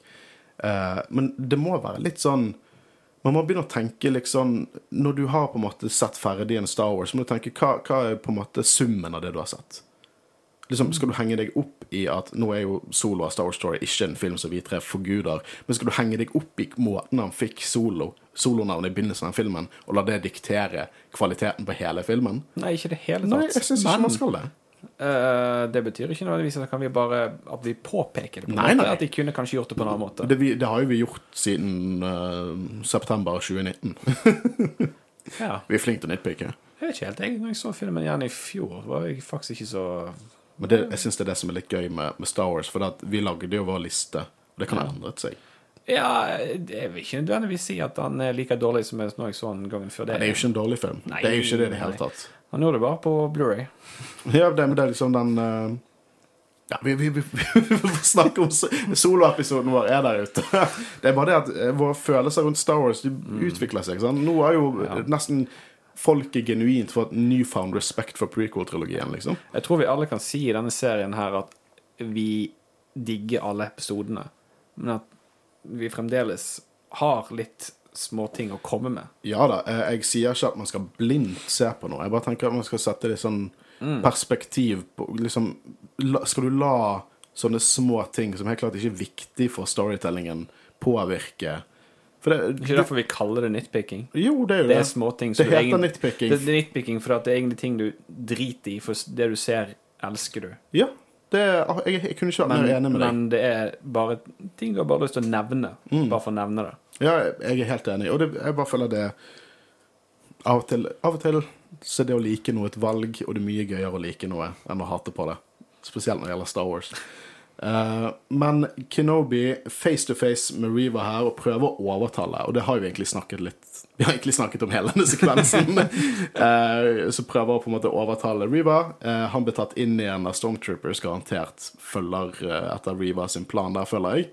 [0.57, 2.55] Uh, men det må være litt sånn
[3.27, 4.55] Man må begynne å tenke liksom
[4.97, 7.53] Når du har på en måte sett ferdig en Star Wars, så må du tenke
[7.59, 9.83] hva, hva er på en måte summen av det du har sett?
[10.69, 13.59] Liksom, Skal du henge deg opp i at Nå er jo Solo av Star Wars
[13.61, 16.69] Story ikke en film som vi tre forguder, men skal du henge deg opp i
[16.83, 21.77] måten han fikk solo solonavnet i begynnelsen av filmen, og la det diktere kvaliteten på
[21.79, 22.43] hele filmen?
[22.61, 23.33] Nei, ikke det hele tatt.
[23.33, 24.43] Nei, jeg syns ikke man skal det.
[25.01, 27.21] Uh, det betyr ikke nødvendigvis at vi bare
[27.53, 28.87] At vi påpeker det på Nei, nei.
[28.87, 30.29] At de kunne kanskje gjort det på en annen måte.
[30.29, 33.97] Det, vi, det har jo vi gjort siden uh, september 2019.
[35.41, 35.61] Ja.
[35.69, 36.53] Vi er flinke til å nitpicke.
[36.77, 37.21] Jeg vet ikke helt.
[37.25, 39.87] Jeg, når jeg så filmen igjen i fjor, var jeg faktisk ikke så
[40.59, 42.69] Men det, jeg syns det er det som er litt gøy med, med Star Wars,
[42.73, 45.35] for vi lagde jo vår liste, og det kan ha endret seg.
[45.87, 46.07] Ja,
[46.41, 49.53] jeg vil ikke nødvendigvis si at han er like dårlig som jeg- når jeg så
[49.55, 50.17] den gangen før det.
[50.19, 51.03] Det er jo ikke en dårlig film.
[51.07, 52.29] Nei, det er jo ikke det i det hele tatt.
[52.51, 53.67] Han gjorde det bare på Blu-ray
[54.39, 55.77] Ja, det, det er liksom den uh...
[56.71, 57.21] Ja, vi, vi, vi,
[57.55, 58.51] vi får snakke om
[58.97, 60.43] soloepisoden vår er der ute.
[61.03, 63.13] Det er bare det at eh, våre følelser rundt Star Wars de
[63.47, 64.01] utvikler seg.
[64.03, 64.19] Sant?
[64.27, 64.83] Nå er jo Mm.
[64.89, 64.97] Ja.
[65.07, 65.45] nesten
[65.97, 69.37] folket genuint fått newfound respect for prequel-trilogien, liksom.
[69.55, 71.55] Jeg tror vi alle kan si i denne serien her at
[71.99, 72.53] vi
[72.95, 74.27] digger alle episodene,
[74.77, 75.07] men at
[75.67, 76.61] vi fremdeles
[77.01, 79.09] har litt småting å komme med.
[79.25, 82.05] Ja da, jeg, jeg sier ikke at man skal blindt se på noe.
[82.05, 83.99] Jeg bare tenker at man skal sette det i sånn Mm.
[84.01, 85.51] perspektiv på liksom,
[85.99, 87.03] la, Skal du la
[87.37, 90.47] sånne små ting som helt klart ikke er viktig for storytellingen,
[90.81, 91.76] påvirke For
[92.33, 94.05] det, Det ikke derfor vi kaller det nitpicking.
[94.15, 96.31] Jo, det er jo Det er småting Det heter nitpicking.
[96.33, 99.29] Det, det er nitpicking for at det er egentlig ting du driter i, for det
[99.31, 100.49] du ser, elsker du.
[100.77, 100.89] Ja,
[101.35, 103.07] det ah, jeg, jeg kunne ikke vært mer enig med deg.
[103.15, 104.19] men det er bare
[104.61, 106.09] ting du har bare lyst til å nevne, Mm.
[106.11, 106.75] bare for å nevne det.
[107.03, 108.11] Ja, jeg er helt enig.
[108.13, 109.05] Og det, jeg bare føler det
[110.47, 111.41] av og, til, av og til
[111.83, 114.29] så er det å like noe et valg, og det er mye gøyere å like
[114.31, 115.35] noe enn å hate på det.
[115.87, 116.93] Spesielt når det gjelder Star Wars.
[117.63, 122.67] Eh, men Kenobi face to face med Reva her og prøver å overtale, og det
[122.67, 123.63] har vi egentlig snakket litt
[123.97, 125.79] Vi har egentlig snakket om hele denne sekvensen.
[126.37, 128.93] uh, så prøver å på en måte overtale Reva.
[129.01, 132.45] Uh, han blir tatt inn igjen av Stormtroopers, garantert følger
[132.75, 134.29] etter Reva sin plan der, føler jeg.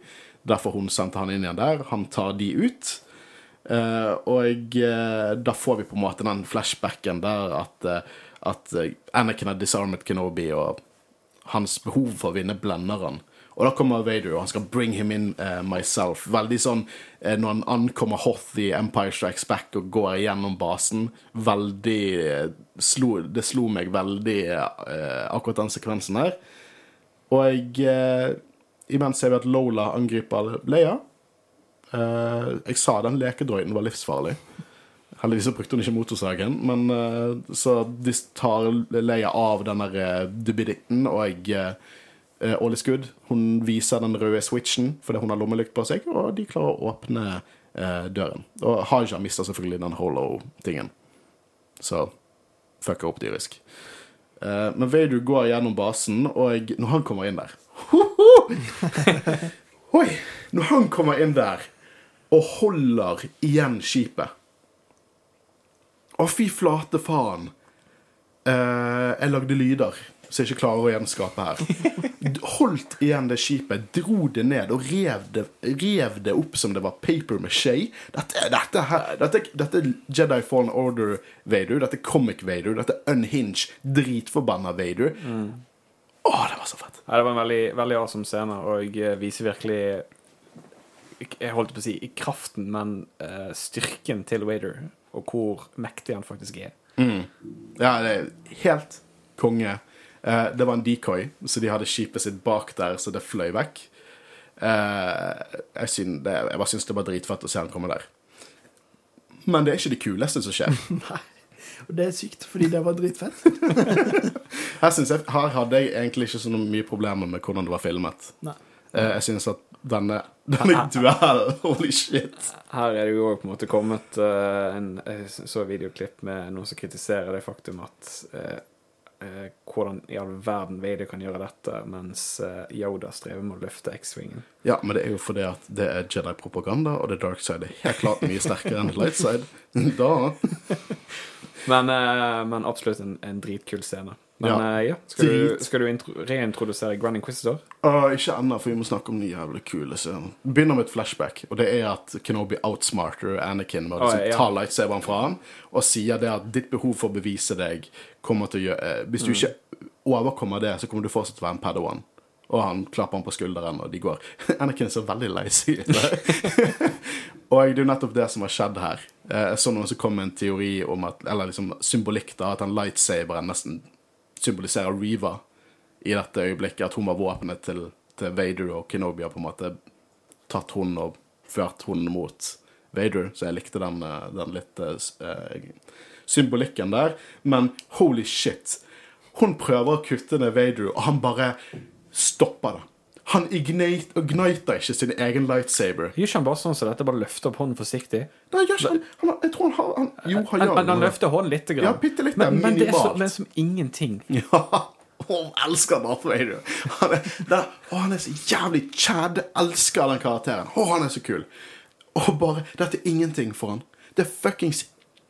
[0.52, 1.86] Derfor hun sendte han inn igjen der.
[1.94, 2.92] Han tar de ut.
[4.28, 4.76] Og
[5.40, 7.88] da får vi på en måte den flashbacken der at,
[8.44, 8.74] at
[9.16, 10.84] Anakin har disarmet Kenobi, og
[11.52, 13.22] hans behov for å vinne blender han.
[13.54, 16.26] Og da kommer Vader, og han skal bring him in uh, myself.
[16.32, 21.12] Veldig sånn uh, når han ankommer Hoth i Empire Strikes Back og går gjennom basen.
[21.38, 22.48] Veldig uh,
[22.82, 24.40] slo, Det slo meg veldig,
[25.30, 26.34] akkurat den sekvensen her.
[27.34, 28.34] Og eh,
[28.94, 30.98] imens ser vi at Lola angriper Leia.
[31.94, 34.34] Jeg sa den lekedroiden var livsfarlig.
[35.24, 40.26] Heldigvis brukte hun ikke motorsagen, men uh, så de tar Leia av den der uh,
[40.28, 41.78] duppeditten, og uh,
[42.44, 43.08] All is good.
[43.30, 46.92] hun viser den røde switchen fordi hun har lommelykt på seg, og de klarer å
[46.92, 48.44] åpne uh, døren.
[48.60, 50.92] Og Haja mister selvfølgelig den hollow-tingen,
[51.80, 52.10] så
[52.84, 53.62] fucker opp dyrisk.
[54.44, 57.56] Uh, men Vader går gjennom basen, og når han kommer inn der
[59.98, 60.08] Oi!
[60.52, 61.64] Når han kommer inn der
[62.34, 64.34] og holder igjen skipet
[66.20, 67.50] Å, fy flate faen.
[68.46, 69.98] Eh, jeg lagde lyder
[70.34, 71.60] som jeg ikke klarer å gjenskape her.
[72.56, 76.82] Holdt igjen det skipet, dro det ned og rev det, rev det opp som det
[76.84, 77.76] var paper maché.
[78.16, 78.86] Dette, dette,
[79.22, 81.84] dette, dette er Jedi Fallen Order Vader.
[81.84, 82.74] Dette er Comic Vader.
[82.80, 85.14] Dette er Unhinged, dritforbanna Vader.
[86.24, 87.04] Å, det var så fett.
[87.06, 89.82] Ja, det var en veldig, veldig awesome scene, og jeg viser virkelig
[91.40, 96.18] Jeg holdt på å si ikke kraften, men uh, styrken til Wader, og hvor mektig
[96.18, 96.74] han faktisk er.
[96.98, 98.30] Ja, det er
[98.64, 99.00] helt
[99.40, 99.80] konge.
[100.22, 103.52] Eh, det var en decoy, så de hadde skipet sitt bak der, så det fløy
[103.56, 103.82] vekk.
[104.64, 108.06] Eh, jeg, synes det, jeg bare syns det var dritfett å se han komme der.
[109.44, 110.72] Men det er ikke det kuleste som skjer.
[111.90, 113.36] Og det er sykt, fordi det var dritfett.
[114.84, 118.26] Her, jeg, her hadde jeg egentlig ikke så mye problemer med hvordan det var filmet.
[118.44, 118.56] Nei.
[118.92, 122.54] Eh, jeg syns at denne, denne duellen Holy shit.
[122.74, 126.68] Her er det jo på en måte kommet uh, en Jeg så videoklipp med noen
[126.68, 128.62] som kritiserer det faktum at uh,
[129.24, 133.64] uh, hvordan i all verden Vader kan gjøre dette, mens eh, Yoda strever med å
[133.64, 134.44] løfte X-Wingen.
[134.68, 137.80] Ja, men det er jo fordi at det er Jedi-propaganda, og det dark side er
[137.86, 139.48] helt klart mye sterkere enn light side.
[139.98, 140.32] Da
[141.66, 144.18] Men, eh, men absolutt en, en dritkul scene.
[144.44, 144.58] Men Ja.
[144.60, 144.96] ja, ja.
[145.08, 145.86] Skal du, skal du
[146.30, 147.58] reintrodusere Grand Inquisitor?
[147.86, 150.34] Uh, ikke ennå, for vi må snakke om den jævlig kule scenen.
[150.44, 154.38] Begynner med et flashback, og det er at Kenobi outsmarter Anakin med å liksom, ja.
[154.38, 155.38] ta lightsaberen fra ham,
[155.72, 157.88] og sier det at ditt behov for å bevise deg
[158.22, 159.38] kommer til å gjøre eh, Hvis du Mm.
[159.40, 159.54] ikke
[160.06, 162.04] overkommer det, så kommer du fortsatt til å være en padawan.
[162.54, 164.20] Og han klapper han på skulderen, og de går.
[164.62, 165.80] Anakin er så veldig lei seg.
[167.50, 169.02] og det er jo nettopp det som har skjedd her.
[169.30, 172.54] Eh, Jeg så noen som kom med en teori om at Eller liksom symbolikk, da,
[172.54, 173.82] at den lightsaberen nesten
[174.44, 175.38] symboliserer Reva
[176.04, 176.86] i dette øyeblikket.
[176.90, 177.86] At hun var våpenet til,
[178.20, 179.74] til Vader, og Kenobi har på en måte
[180.52, 181.18] tatt hun og
[181.50, 182.50] ført hun mot
[182.94, 183.32] Vader.
[183.34, 185.68] Så jeg likte den, eh, den litt uh,
[186.30, 187.18] symbolikken der.
[187.42, 188.80] Men holy shit.
[189.42, 191.54] Hun prøver å kutte ned Vader, og han bare
[192.14, 192.90] stopper det.
[193.32, 196.12] Han igniter ikke sin egen lightsaber.
[196.18, 197.06] Gjør ikke han bare sånn som dette?
[197.08, 198.26] Bare løfter opp hånden forsiktig?
[198.52, 201.06] Nei, gjør ikke han, han Jeg tror han har han, Jo, han Han, han, han
[201.06, 201.72] løfter hånden litt.
[201.72, 201.88] Grann.
[201.88, 204.20] Ja, bitte litt, men, men det er så, som ingenting.
[204.44, 204.64] Ja.
[205.24, 206.58] Å, jeg elsker Darth Vader.
[207.00, 207.60] Han er, det,
[207.94, 209.40] oh, han er så jævlig Chad.
[209.56, 210.68] Elsker den karakteren.
[210.76, 211.46] Å, han er så kul.
[212.20, 213.86] Og bare Dette er ingenting for han.
[214.18, 214.84] Det er fuckings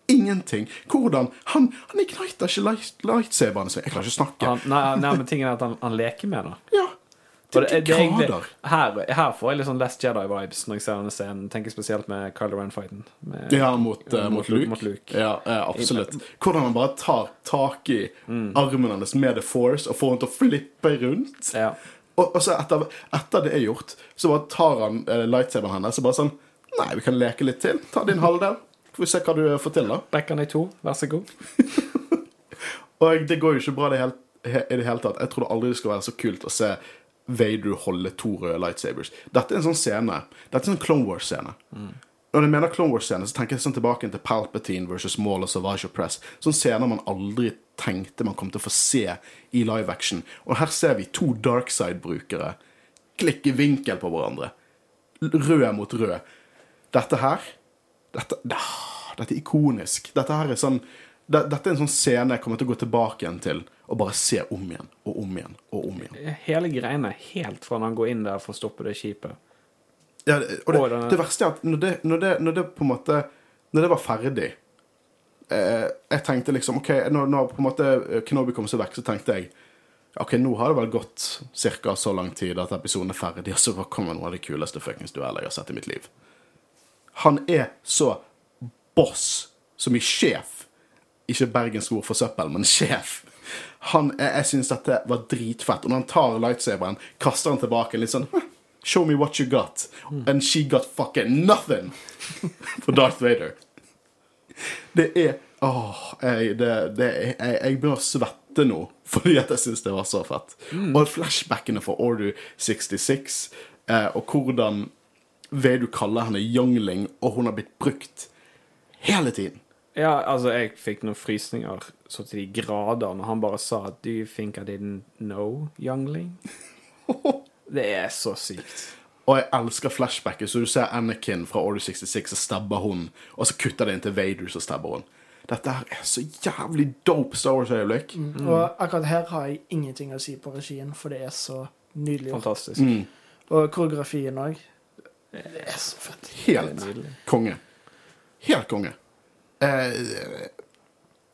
[0.09, 0.65] ingenting.
[0.89, 3.85] Hvordan Han, han igniter ikke light, lightsaberen sin.
[3.85, 4.49] Jeg klarer ikke å snakke.
[4.49, 6.57] Han, nei, nei, men tingen er at han, han leker med det.
[6.79, 6.87] Ja.
[7.53, 8.27] Det, det, er egentlig-
[8.73, 11.49] her, her får jeg litt sånn Last Jedi-vibes når jeg ser denne scenen.
[11.53, 13.03] Tenker spesielt med Kylo Ren-fighten.
[13.53, 15.13] Ja, mot, uh, mot mot, Luke- mot Luke.
[15.19, 15.35] Ja,
[15.67, 16.17] absolutt.
[16.41, 20.31] Hvordan han bare tar tak i armen hennes med The Force og får henne til
[20.31, 21.53] å flippe rundt.
[21.53, 21.73] Ja.
[22.15, 22.83] Og, og så etter,
[23.13, 26.33] etter det er gjort, så bare tar han eh, lightsaberen hennes og bare sånn
[26.73, 27.77] Nei, vi kan leke litt til.
[27.93, 28.55] Ta din halvdel.
[28.95, 29.99] Får vi se hva du får til, da.
[30.09, 31.29] Brekker den i to, vær så god.
[33.03, 35.19] Og det går jo ikke bra det helt, he, i det hele tatt.
[35.21, 36.69] Jeg trodde aldri det skulle være så kult å se
[37.25, 39.11] Vader holde to røde lightsabers.
[39.31, 40.23] Dette er en sånn scene.
[40.51, 41.55] Dette er en Clone Wars-scene.
[42.33, 45.51] Når jeg mener Clone Wars-scene, så tenker jeg sånn tilbake til Palpatine versus Maul og
[45.51, 46.19] Savage og Press.
[46.43, 49.05] Sånne scener man aldri tenkte man kom til å få se
[49.53, 50.23] i live action.
[50.47, 52.55] Og her ser vi to darkside-brukere
[53.21, 54.51] klikke vinkel på hverandre.
[55.23, 56.33] Rød mot rød.
[56.93, 57.51] Dette her
[58.13, 60.11] Dette, dette er ikonisk.
[60.13, 60.75] Dette her er sånn
[61.25, 63.97] det, Dette er en sånn scene jeg kommer til å gå tilbake igjen til og
[63.99, 66.35] bare se om igjen og om igjen og om igjen.
[66.45, 69.35] Hele greiene helt fra når han går inn der for å stoppe det skipet.
[70.25, 72.63] Ja, og det, Og den- det verste er at når det, når, det, når det
[72.77, 73.23] på en måte
[73.73, 74.53] Når det var ferdig
[75.51, 78.95] eh, Jeg tenkte liksom OK, når, når på en måte eh, Kenobi kom seg vekk,
[78.95, 79.49] så tenkte jeg
[80.21, 81.41] OK, nå har det vel gått
[81.81, 81.95] ca.
[81.97, 85.11] så lang tid at episoden er ferdig, og så kommer noe av de kuleste fuckings
[85.11, 86.05] dueller jeg har sett i mitt liv.
[87.25, 88.19] Han er så
[88.95, 90.67] boss, som i sjef.
[91.27, 93.22] Ikke bergensk ord for søppel, men sjef.
[93.91, 95.83] Han, jeg syns dette var dritfett.
[95.83, 98.29] Og når han tar lightsaberen, kaster han tilbake litt sånn
[98.83, 99.87] Show me what you got.
[100.27, 101.91] And she got fucking nothing
[102.83, 103.55] for Darth Vader.
[104.91, 107.05] Det er Åh, jeg, det, det,
[107.39, 110.57] jeg, jeg begynner å svette nå fordi at jeg syns det var så fett.
[110.73, 113.37] Og flashbackene fra Order 66,
[113.87, 114.89] eh, og hvordan
[115.53, 118.27] Vedu kaller henne youngling, og hun har blitt brukt
[119.07, 119.62] hele tiden.
[119.95, 124.09] Ja, altså, jeg fikk noen frysninger så til de grader når han bare sa Do
[124.09, 126.37] you think I didn't know, youngling?
[127.73, 128.97] Det er så sykt.
[129.25, 130.49] Og jeg elsker flashbacket.
[130.49, 133.07] Så du ser Anakin fra Order 66, så stabber hun.
[133.33, 135.05] Og så kutter det inn til Vader, så stabber hun.
[135.49, 138.13] Dette her er så jævlig dope Star Wars-øyeblikk.
[138.45, 141.65] Og akkurat her har jeg ingenting å si på regien, for det er så
[141.95, 142.31] nydelig.
[142.35, 142.79] Fantastisk.
[142.83, 143.05] Mm.
[143.49, 144.59] Og koreografien òg.
[145.33, 146.29] Det er så fett.
[146.45, 147.15] Helt Nydelig.
[147.25, 147.55] konge.
[148.47, 148.93] Helt konge.
[149.63, 150.49] Eh,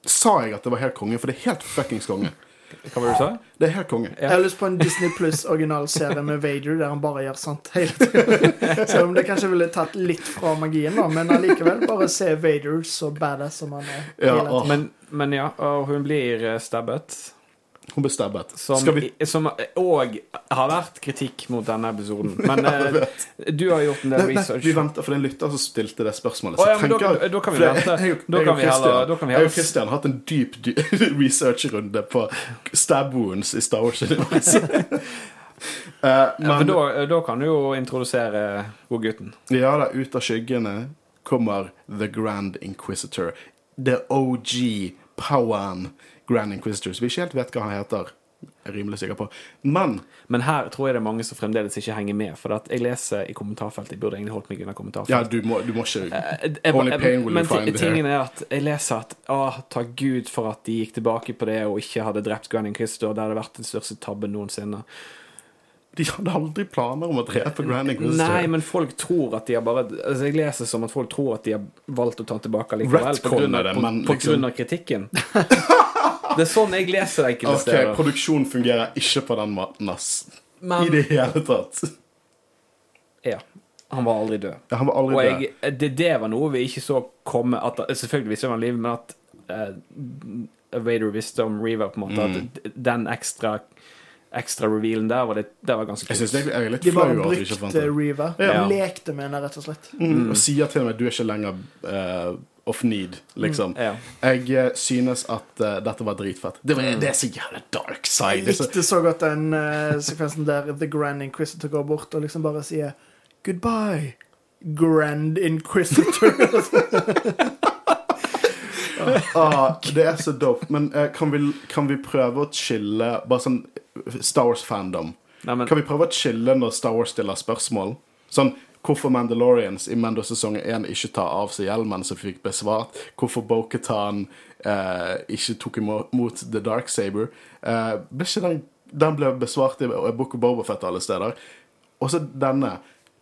[0.10, 1.20] sa jeg at det var helt konge?
[1.20, 2.32] For det er helt fuckings konge.
[2.70, 3.30] Hva var det du sa?
[3.58, 4.12] Det er helt konge.
[4.20, 7.72] Jeg har lyst på en Disney Pluss originalserie med Vader der han bare gjør sånt
[7.74, 8.86] hele tiden.
[8.88, 12.84] Selv om det kanskje ville tatt litt fra magien, da, men allikevel bare se Vader
[12.86, 14.06] så badass som han er.
[14.22, 14.70] Ja, hele tiden.
[14.70, 17.18] Men, men ja, og hun blir eh, stabbet.
[17.96, 18.52] Hun ble stabbet.
[18.60, 18.78] Som,
[19.26, 19.48] som
[19.80, 20.20] òg
[20.52, 22.36] har vært kritikk mot denne episoden.
[22.50, 23.08] Men eh,
[23.52, 24.64] du har gjort en del Nei, nei, research.
[24.66, 26.60] vi venter, for det er en lytter som stilte det spørsmålet.
[26.62, 27.98] Så ja, men da- da kan vi vente.
[28.06, 30.80] jeg- Da kan vi heller- Jeg og Christian har hatt en dyp, dyp
[31.22, 32.28] researchrunde på
[32.74, 33.92] stab wounds i Star.
[36.02, 39.34] Eh, Ja, men for da, da kan du jo introdusere godgutten.
[39.52, 40.90] ja da, ut av skyggene
[41.24, 43.34] kommer The Grand Inquisitor.
[43.76, 44.54] The OG
[45.20, 45.90] Powan
[46.30, 46.94] Grand Inquisitor.
[46.94, 48.14] Så vi ikke helt vet hva han heter.
[48.40, 49.26] Jeg er rimelig sikker på.
[49.68, 49.98] Men
[50.32, 52.38] Men her tror jeg det er mange som fremdeles ikke henger med.
[52.40, 55.60] For at jeg leser i kommentarfeltet Jeg burde egentlig holdt meg unna ja, du må,
[55.66, 59.16] du må ikke jeg- Only pain will you find tingen er at jeg leser at
[59.28, 59.40] å,
[59.70, 63.14] takk Gud for at de gikk tilbake på det og ikke hadde drept Grand Inquisitor.
[63.14, 64.84] Det hadde vært den største tabben noensinne.
[65.98, 68.24] De hadde aldri planer om å drepe Grand Inquisitor.
[68.24, 71.34] Nei, men folk tror at de har bare altså Jeg leser som at folk tror
[71.36, 73.20] at de har valgt å ta tilbake likevel.
[73.20, 75.10] På grunn av, det, på, men på liksom- grunn av kritikken.
[76.40, 77.94] det er sånn jeg leser det enkelte Ok, steder.
[77.98, 80.10] produksjon fungerer ikke på den måten, ass.
[80.60, 81.84] Men- I det hele tatt.
[83.28, 83.40] Ja.
[83.90, 84.56] Han var aldri død.
[84.70, 87.80] Ja, han var aldri Og jeg, det, det var noe vi ikke så komme at,
[87.98, 89.16] Selvfølgelig visste han liv, men at
[89.50, 89.74] uh,
[90.86, 92.28] Vader visste om Reaver, på en måte.
[92.28, 92.50] Mm.
[92.66, 93.56] At den ekstra
[94.30, 96.46] Ekstra revealen der var, det, det var ganske Jeg synes kult.
[96.46, 97.86] det jeg er litt De bare brukte det.
[97.90, 98.36] Reaver.
[98.38, 98.60] Ja.
[98.70, 99.88] Lekte med henne, rett og slett.
[99.98, 100.28] Mm.
[100.30, 101.58] Og sier til og med du er ikke lenger
[101.90, 102.28] eh,
[102.70, 103.74] of need, liksom.
[103.78, 103.96] Ja.
[104.22, 106.60] Jeg eh, synes at uh, dette var dritfett.
[106.62, 108.46] Det, var, det er så jævla dark side.
[108.46, 112.46] Jeg likte så godt den uh, sekvensen der The Grand Inquisitor går bort og liksom
[112.46, 112.94] bare sier
[113.46, 114.14] Goodbye,
[114.78, 116.36] Grand Inquisitor.
[119.36, 120.66] ah, det er så dope.
[120.70, 123.64] Men uh, kan, vi, kan vi prøve å chille Bare sånn
[124.22, 125.16] Star Wars-fandom.
[125.44, 127.96] Kan vi prøve å chille når Star Wars stiller spørsmål?
[128.30, 128.54] Sånn
[128.86, 132.96] Hvorfor Mandalorians i Mando sesong 1 ikke tar av seg hjelmen som fikk besvart?
[133.20, 134.24] Hvorfor Bo-Katan
[134.64, 137.28] eh, ikke tok imot The Dark Saber?
[137.60, 138.62] Eh, den,
[138.92, 141.36] den ble besvart i Book of Bobafett alle steder.
[142.00, 142.78] Og så denne.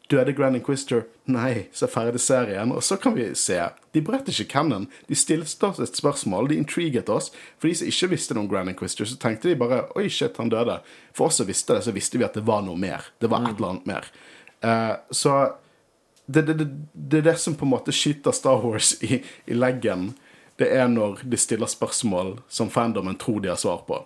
[0.08, 1.02] Døde Grand Inquisitor?
[1.28, 2.72] Nei, så er ferdig serien.
[2.72, 3.58] Og så kan vi se.
[3.92, 4.86] De beretter ikke canon.
[5.10, 6.48] De stilte oss et spørsmål.
[6.48, 7.34] De intriget oss.
[7.60, 10.38] For de som ikke visste noe om Grand Inquisitor, så tenkte de bare Oi, shit,
[10.40, 10.80] han døde.
[11.12, 13.10] For oss som visste det, så visste vi at det var noe mer.
[13.20, 14.08] Det var et eller annet mer.
[14.62, 15.34] Eh, så
[16.26, 19.58] det, det, det, det er det som på en måte skyter Star Wars i, i
[19.58, 20.12] leggen.
[20.58, 24.02] Det er når de stiller spørsmål som fandomen tror de har svar på.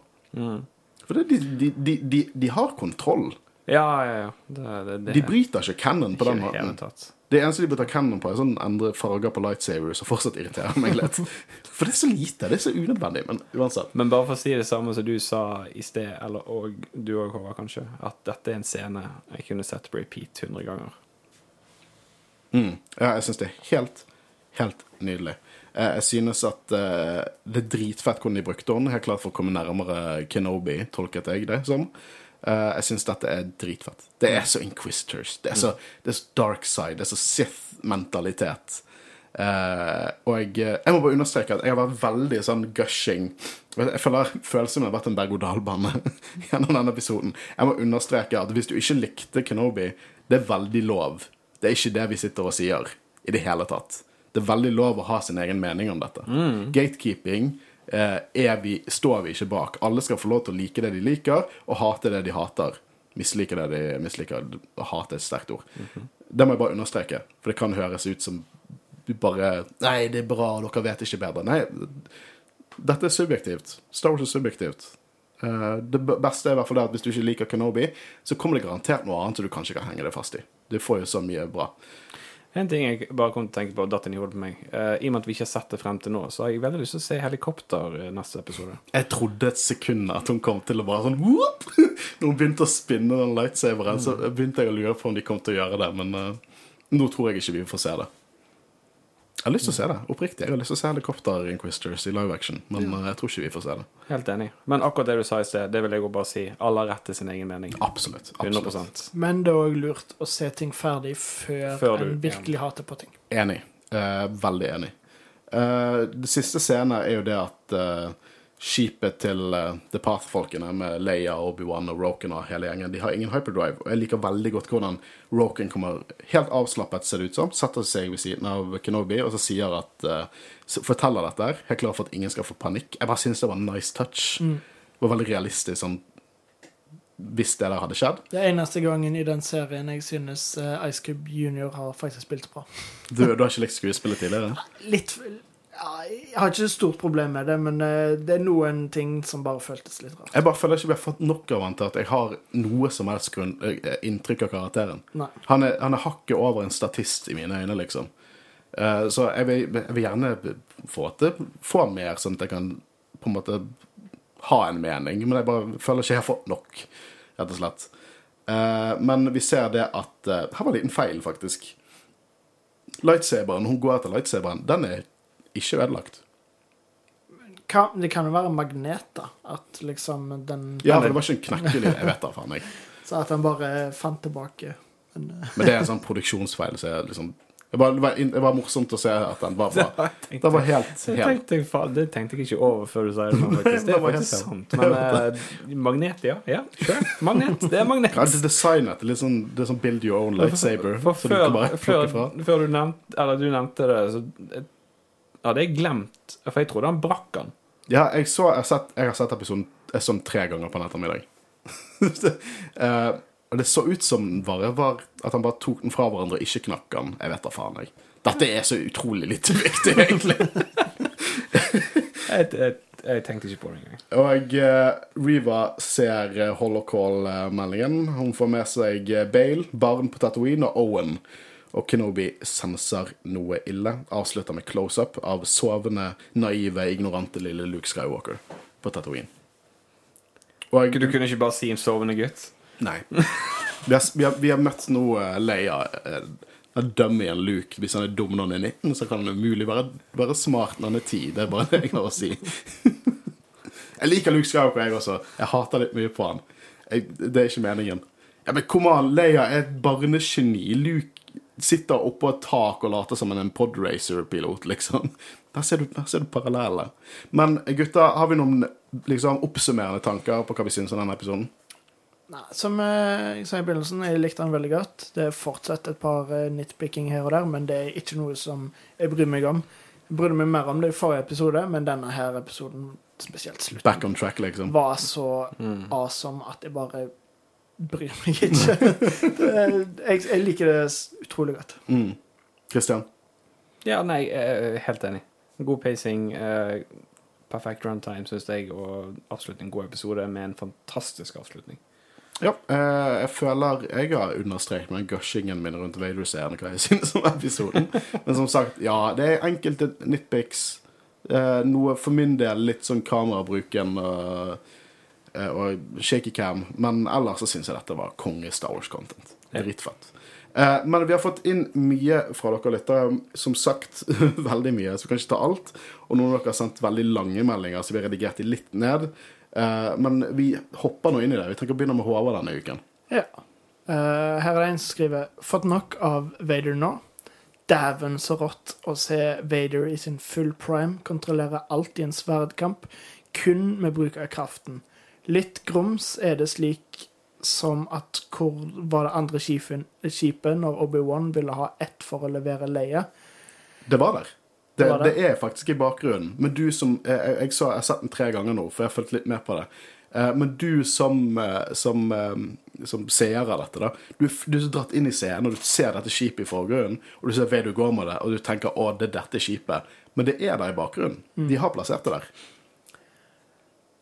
[1.08, 3.32] For det, de, de, de, de, har kontroll.
[3.66, 4.32] ja, ja, ja.
[4.48, 6.76] Det, De bryter ikke canon på den måten.
[6.78, 7.10] tatt.
[7.32, 10.76] Det eneste de bryter canon på, er sånn endre farger på lightsabers, som fortsatt irriterer
[10.84, 11.16] meg litt.
[11.78, 12.50] For det er så lite.
[12.52, 13.22] Det er så unødvendig.
[13.30, 13.94] Men uansett.
[13.96, 17.14] Men bare for å si det samme som du sa i sted, eller og du
[17.16, 19.06] òg, Håvard, kanskje, at dette er en scene
[19.38, 20.98] jeg kunne sett på repeat 100 ganger.
[22.52, 22.74] Mm.
[23.00, 24.04] Ja, jeg syns det er helt,
[24.60, 25.38] helt nydelig.
[25.72, 28.92] Eh, Jeg synes at eh, det er dritfett hvordan de brukte den.
[28.92, 31.88] Helt klart for å komme nærmere Kenobi, tolket jeg det som.
[32.48, 34.08] Eh, Jeg syns dette er dritfett.
[34.22, 35.38] Det er så Inquisitors.
[35.44, 36.98] Det er så, det er så dark side.
[36.98, 38.82] Det er så Sith-mentalitet.
[39.32, 43.30] Uh, og jeg, jeg må bare understreke at jeg har vært veldig sånn gushing.
[43.80, 45.92] Jeg føler følelsen min har vært en berg-og-dal-bane
[46.50, 47.32] gjennom denne episoden.
[47.56, 49.94] Jeg må understreke at hvis du ikke likte Kenobi,
[50.28, 51.30] det er veldig lov.
[51.62, 52.92] Det er ikke det vi sitter og sier
[53.24, 54.02] i det hele tatt.
[54.36, 56.24] Det er veldig lov å ha sin egen mening om dette.
[56.76, 59.82] Gatekeeping eh, er vi, står vi ikke bak.
[59.82, 62.80] Alle skal få lov til å like det de liker, og hate det de hater.
[63.20, 64.48] Mislike det de misliker.
[64.80, 65.66] Hate er et sterkt ord.
[66.32, 68.42] Det må jeg bare understreke, for det kan høres ut som
[69.06, 71.44] du bare Nei, det er bra, dere vet ikke bedre.
[71.44, 71.62] Nei,
[72.78, 73.80] dette er subjektivt.
[73.92, 74.88] Star Wars er subjektivt.
[75.44, 77.90] Eh, det beste er i hvert fall det at hvis du ikke liker Kenobi,
[78.24, 80.44] så kommer det garantert noe annet som du kanskje kan henge deg fast i.
[80.72, 81.72] Du får jo så mye bra.
[82.54, 84.58] En ting jeg bare kom til å tenke på, datt inn i hodet på meg.
[84.74, 86.52] Uh, I og med at vi ikke har sett det frem til nå, så har
[86.52, 88.76] jeg veldig lyst til å se helikopter eh, neste episode.
[88.92, 91.64] Jeg trodde et sekund at hun kom til å bare sånn whoop!
[92.20, 95.24] Når hun begynte å spinne den lightsaberen, så begynte jeg å lure på om de
[95.24, 98.10] kom til å gjøre det, men uh, nå tror jeg ikke vi får se det.
[99.42, 100.46] Jeg har lyst til å se det, oppriktig.
[100.46, 103.00] Jeg har lyst til å se helikopter-inquisters i live action, men ja.
[103.10, 103.86] jeg tror ikke vi får se det.
[104.12, 104.48] Helt enig.
[104.70, 106.44] Men akkurat det du sa i sted, det vil jeg jo bare si.
[106.62, 107.74] Alle har rett til sin egen mening.
[107.82, 108.30] Absolutt.
[108.38, 108.70] absolutt.
[108.70, 112.62] 100% Men det er òg lurt å se ting ferdig før, Før du- en virkelig
[112.62, 113.18] hater på ting.
[113.32, 113.64] Enig.
[113.92, 114.92] Eh, veldig enig.
[115.52, 118.14] Eh, det siste scenen er jo det at eh,
[118.62, 123.16] skipet til uh, The Path-folkene med Leia, Obi-Wan og Roken og hele gjengen, de har
[123.16, 123.80] ingen hyperdrive.
[123.82, 125.00] Og jeg liker veldig godt hvordan
[125.34, 129.34] Roken kommer helt avslappet, ser det ut som, setter seg ved siden av Kenobi og
[129.34, 132.96] så sier at uh, Forteller dette her, helt klar for at ingen skal få panikk.
[132.96, 134.38] Jeg bare syns det var en nice touch.
[134.40, 135.98] Det var veldig realistisk sånn
[137.22, 138.22] hvis det der hadde skjedd.
[138.32, 142.26] Det er eneste gangen i den serien jeg synes eh, Ice Cube Junior har faktisk
[142.26, 142.64] spilt bra.
[143.10, 144.56] Du, du har ikke likt skuespillet tidligere?
[144.90, 145.18] Litt
[145.82, 149.62] Jeg har ikke stort problem med det, men eh, det er noen ting som bare
[149.64, 150.30] føltes litt rart.
[150.36, 152.92] Jeg bare føler ikke vi har fått nok av han til at jeg har noe
[152.94, 155.02] som helst grunn, eh, inntrykk av karakteren.
[155.48, 158.12] Han er, han er hakket over en statist i mine øyne, liksom.
[158.78, 160.36] Eh, så jeg vil, jeg vil gjerne
[160.88, 162.70] få, til, få mer, sånn at jeg kan
[163.22, 163.60] på en måte
[164.52, 165.26] ha en mening.
[165.26, 166.84] Men jeg bare føler ikke jeg har fått nok,
[167.40, 167.88] rett og slett.
[168.52, 171.72] Eh, men vi ser det at eh, Her var en liten feil, faktisk.
[173.06, 175.08] Lightsaberen, hun går etter lightsaberen, den er
[175.58, 176.22] ikke vedlagt.
[177.72, 179.30] Kan, det kan jo være magneter.
[179.48, 181.92] At liksom den Ja, for det var ikke en knekkelyd.
[181.94, 182.66] Jeg vet da faen, jeg.
[183.08, 184.76] Så at han bare fant tilbake.
[185.14, 186.78] Men, eh, Men det er en sånn produksjonsfeil.
[186.80, 187.34] Så jeg liksom
[187.72, 190.08] det var, det, var, det var morsomt å se at den var bra.
[190.32, 193.30] Det var helt, Det helt tenkte, jeg, det tenkte jeg ikke over før du sa
[193.32, 193.38] det.
[193.40, 193.64] faktisk.
[193.64, 194.76] Det Det er var faktisk sant.
[194.76, 196.36] Men eh, magnet, ja.
[196.52, 196.98] ja sure.
[197.24, 197.64] Magnet.
[197.72, 198.18] Det er magnet.
[198.18, 199.06] Ja, det er designet.
[199.08, 201.00] Litt sånn, det er sånn build your own lightsaber.
[201.06, 202.12] For før, kan før,
[202.44, 204.24] før du nevnte Eller du nevnte det, så
[204.60, 204.68] eh,
[205.48, 207.52] hadde jeg glemt For jeg trodde han brakk han.
[207.92, 210.80] Ja, jeg, så, jeg, har sett, jeg har sett episoden eh, sånn tre ganger på
[210.80, 211.28] en ettermiddag.
[212.82, 213.12] Eh,
[213.52, 216.46] og det så ut som bare var at han bare tok den fra hverandre og
[216.46, 217.12] ikke knakk den.
[217.20, 217.92] Jeg vet da faen, jeg.
[218.26, 220.38] Dette er så utrolig lite viktig, egentlig.
[222.32, 224.02] Jeg, jeg, jeg tenkte ikke på det engang.
[224.24, 228.14] Og uh, Riva ser Holocall-meldingen.
[228.16, 231.18] Hun får med seg eh, Bale, barn på Tatooine og Owen.
[231.72, 233.94] Og Kenobi senser noe ille.
[234.12, 238.42] Avslutter med close-up av sovende, naive, ignorante lille Luke Skywalker
[238.82, 239.30] på Tatooine.
[240.72, 242.50] Og Du kunne ikke bare si en sovende gutt?
[242.84, 243.00] Nei.
[243.82, 245.80] Vi har, vi har, vi har møtt nå uh, Leia.
[246.06, 246.28] Uh,
[246.78, 247.80] igjen Luke.
[247.82, 250.80] Hvis han er dum når han er 19, så kan han umulig være, være smart
[250.80, 251.32] når han er 10.
[251.36, 252.30] Det er bare det jeg har å si.
[254.02, 255.18] jeg liker Luke Skywalker, jeg også.
[255.40, 256.44] Jeg hater litt mye på han.
[256.92, 258.04] Jeg, det er ikke meningen.
[258.46, 260.72] Ja, Men kom an, Leia er et barnegeni.
[260.78, 261.21] Luke
[261.62, 265.12] sitter oppå et tak og later som en podracer-pilot, liksom.
[265.52, 266.94] Der ser, du, der ser du paralleller.
[267.36, 268.62] Men gutta, har vi noen
[269.06, 271.50] liksom, oppsummerende tanker på hva vi syns om denne episoden?
[272.32, 275.10] Nei, som eh, jeg sa i begynnelsen, jeg likte den veldig godt.
[275.18, 278.38] Det er fortsatt et par eh, nitpicking her og der, men det er ikke noe
[278.40, 279.60] som jeg bryr meg om.
[280.08, 283.84] Jeg brydde meg mer om det i forrige episode, men denne her episoden, spesielt slutten,
[283.84, 284.72] Back on track, liksom.
[284.72, 285.28] var så
[285.92, 287.10] awesome at jeg bare
[287.90, 288.78] bryr meg ikke.
[289.50, 289.76] er-
[290.08, 290.82] jeg, jeg liker det
[291.26, 291.78] utrolig godt.
[291.88, 292.12] Mm.
[292.72, 293.04] Christian?
[293.86, 294.24] Ja, nei,
[294.86, 295.24] helt enig.
[295.62, 296.32] God pacing.
[296.34, 296.84] Eh,
[297.52, 301.80] perfekt runtime, syns jeg, og absolutt en god episode med en fantastisk avslutning.
[302.42, 307.16] Ja, eh, jeg føler jeg har understreket med gushingen min rundt Vader-serien hva jeg synes
[307.20, 307.90] om episoden.
[308.26, 310.80] Men som sagt, ja, det er enkelte nitpics.
[311.30, 314.56] Eh, noe for min del litt sånn kamerabruken og,
[315.34, 316.66] og shaky cam.
[316.76, 319.36] Men ellers så syns jeg dette var konge Star Wars-content.
[319.52, 320.12] Dritfett.
[320.54, 323.20] Eh, men vi har fått inn mye fra dere lyttere.
[323.34, 324.04] Som sagt,
[324.52, 325.74] veldig mye, så vi kan ikke ta alt.
[326.10, 328.68] Og noen av dere har sendt veldig lange meldinger, så vi har redigert de litt
[328.74, 329.08] ned.
[329.52, 330.54] Eh, men vi
[330.84, 331.48] hopper nå inn i det.
[331.52, 332.84] Vi trenger å begynne med Håvard denne uken.
[333.12, 333.26] Ja.
[333.90, 336.94] Uh, her er det en som skriver Fått nok av Vader nå.
[337.68, 342.86] Dæven så rått å se Vader i sin full prime kontrollere alt i en sverdkamp,
[343.36, 344.80] kun med bruk av kraften.
[345.26, 347.08] Litt grums er det slik
[347.46, 348.54] som at hvor
[348.92, 353.06] var det andre skipet, når Obi-Wan ville ha ett for å levere leie?
[353.86, 354.30] Det var der.
[354.76, 355.14] Det, Det var det.
[355.14, 355.30] det.
[355.30, 356.36] er faktisk i bakgrunnen.
[356.38, 358.84] Men du som Jeg, jeg, jeg, så, jeg har sett den tre ganger nå, for
[358.84, 359.66] jeg har fulgt litt med på det.
[360.12, 364.70] Eh, men du som, eh, som, eh, som seer av dette, da du, du er
[364.72, 367.72] dratt inn i scenen, og du ser dette skipet i forgrunnen, og du ser Vedu
[367.76, 369.88] går med det, og du tenker 'Å, det er dette skipet'.
[370.16, 371.24] Men det er der i bakgrunnen.
[371.48, 372.26] De har plassert det der.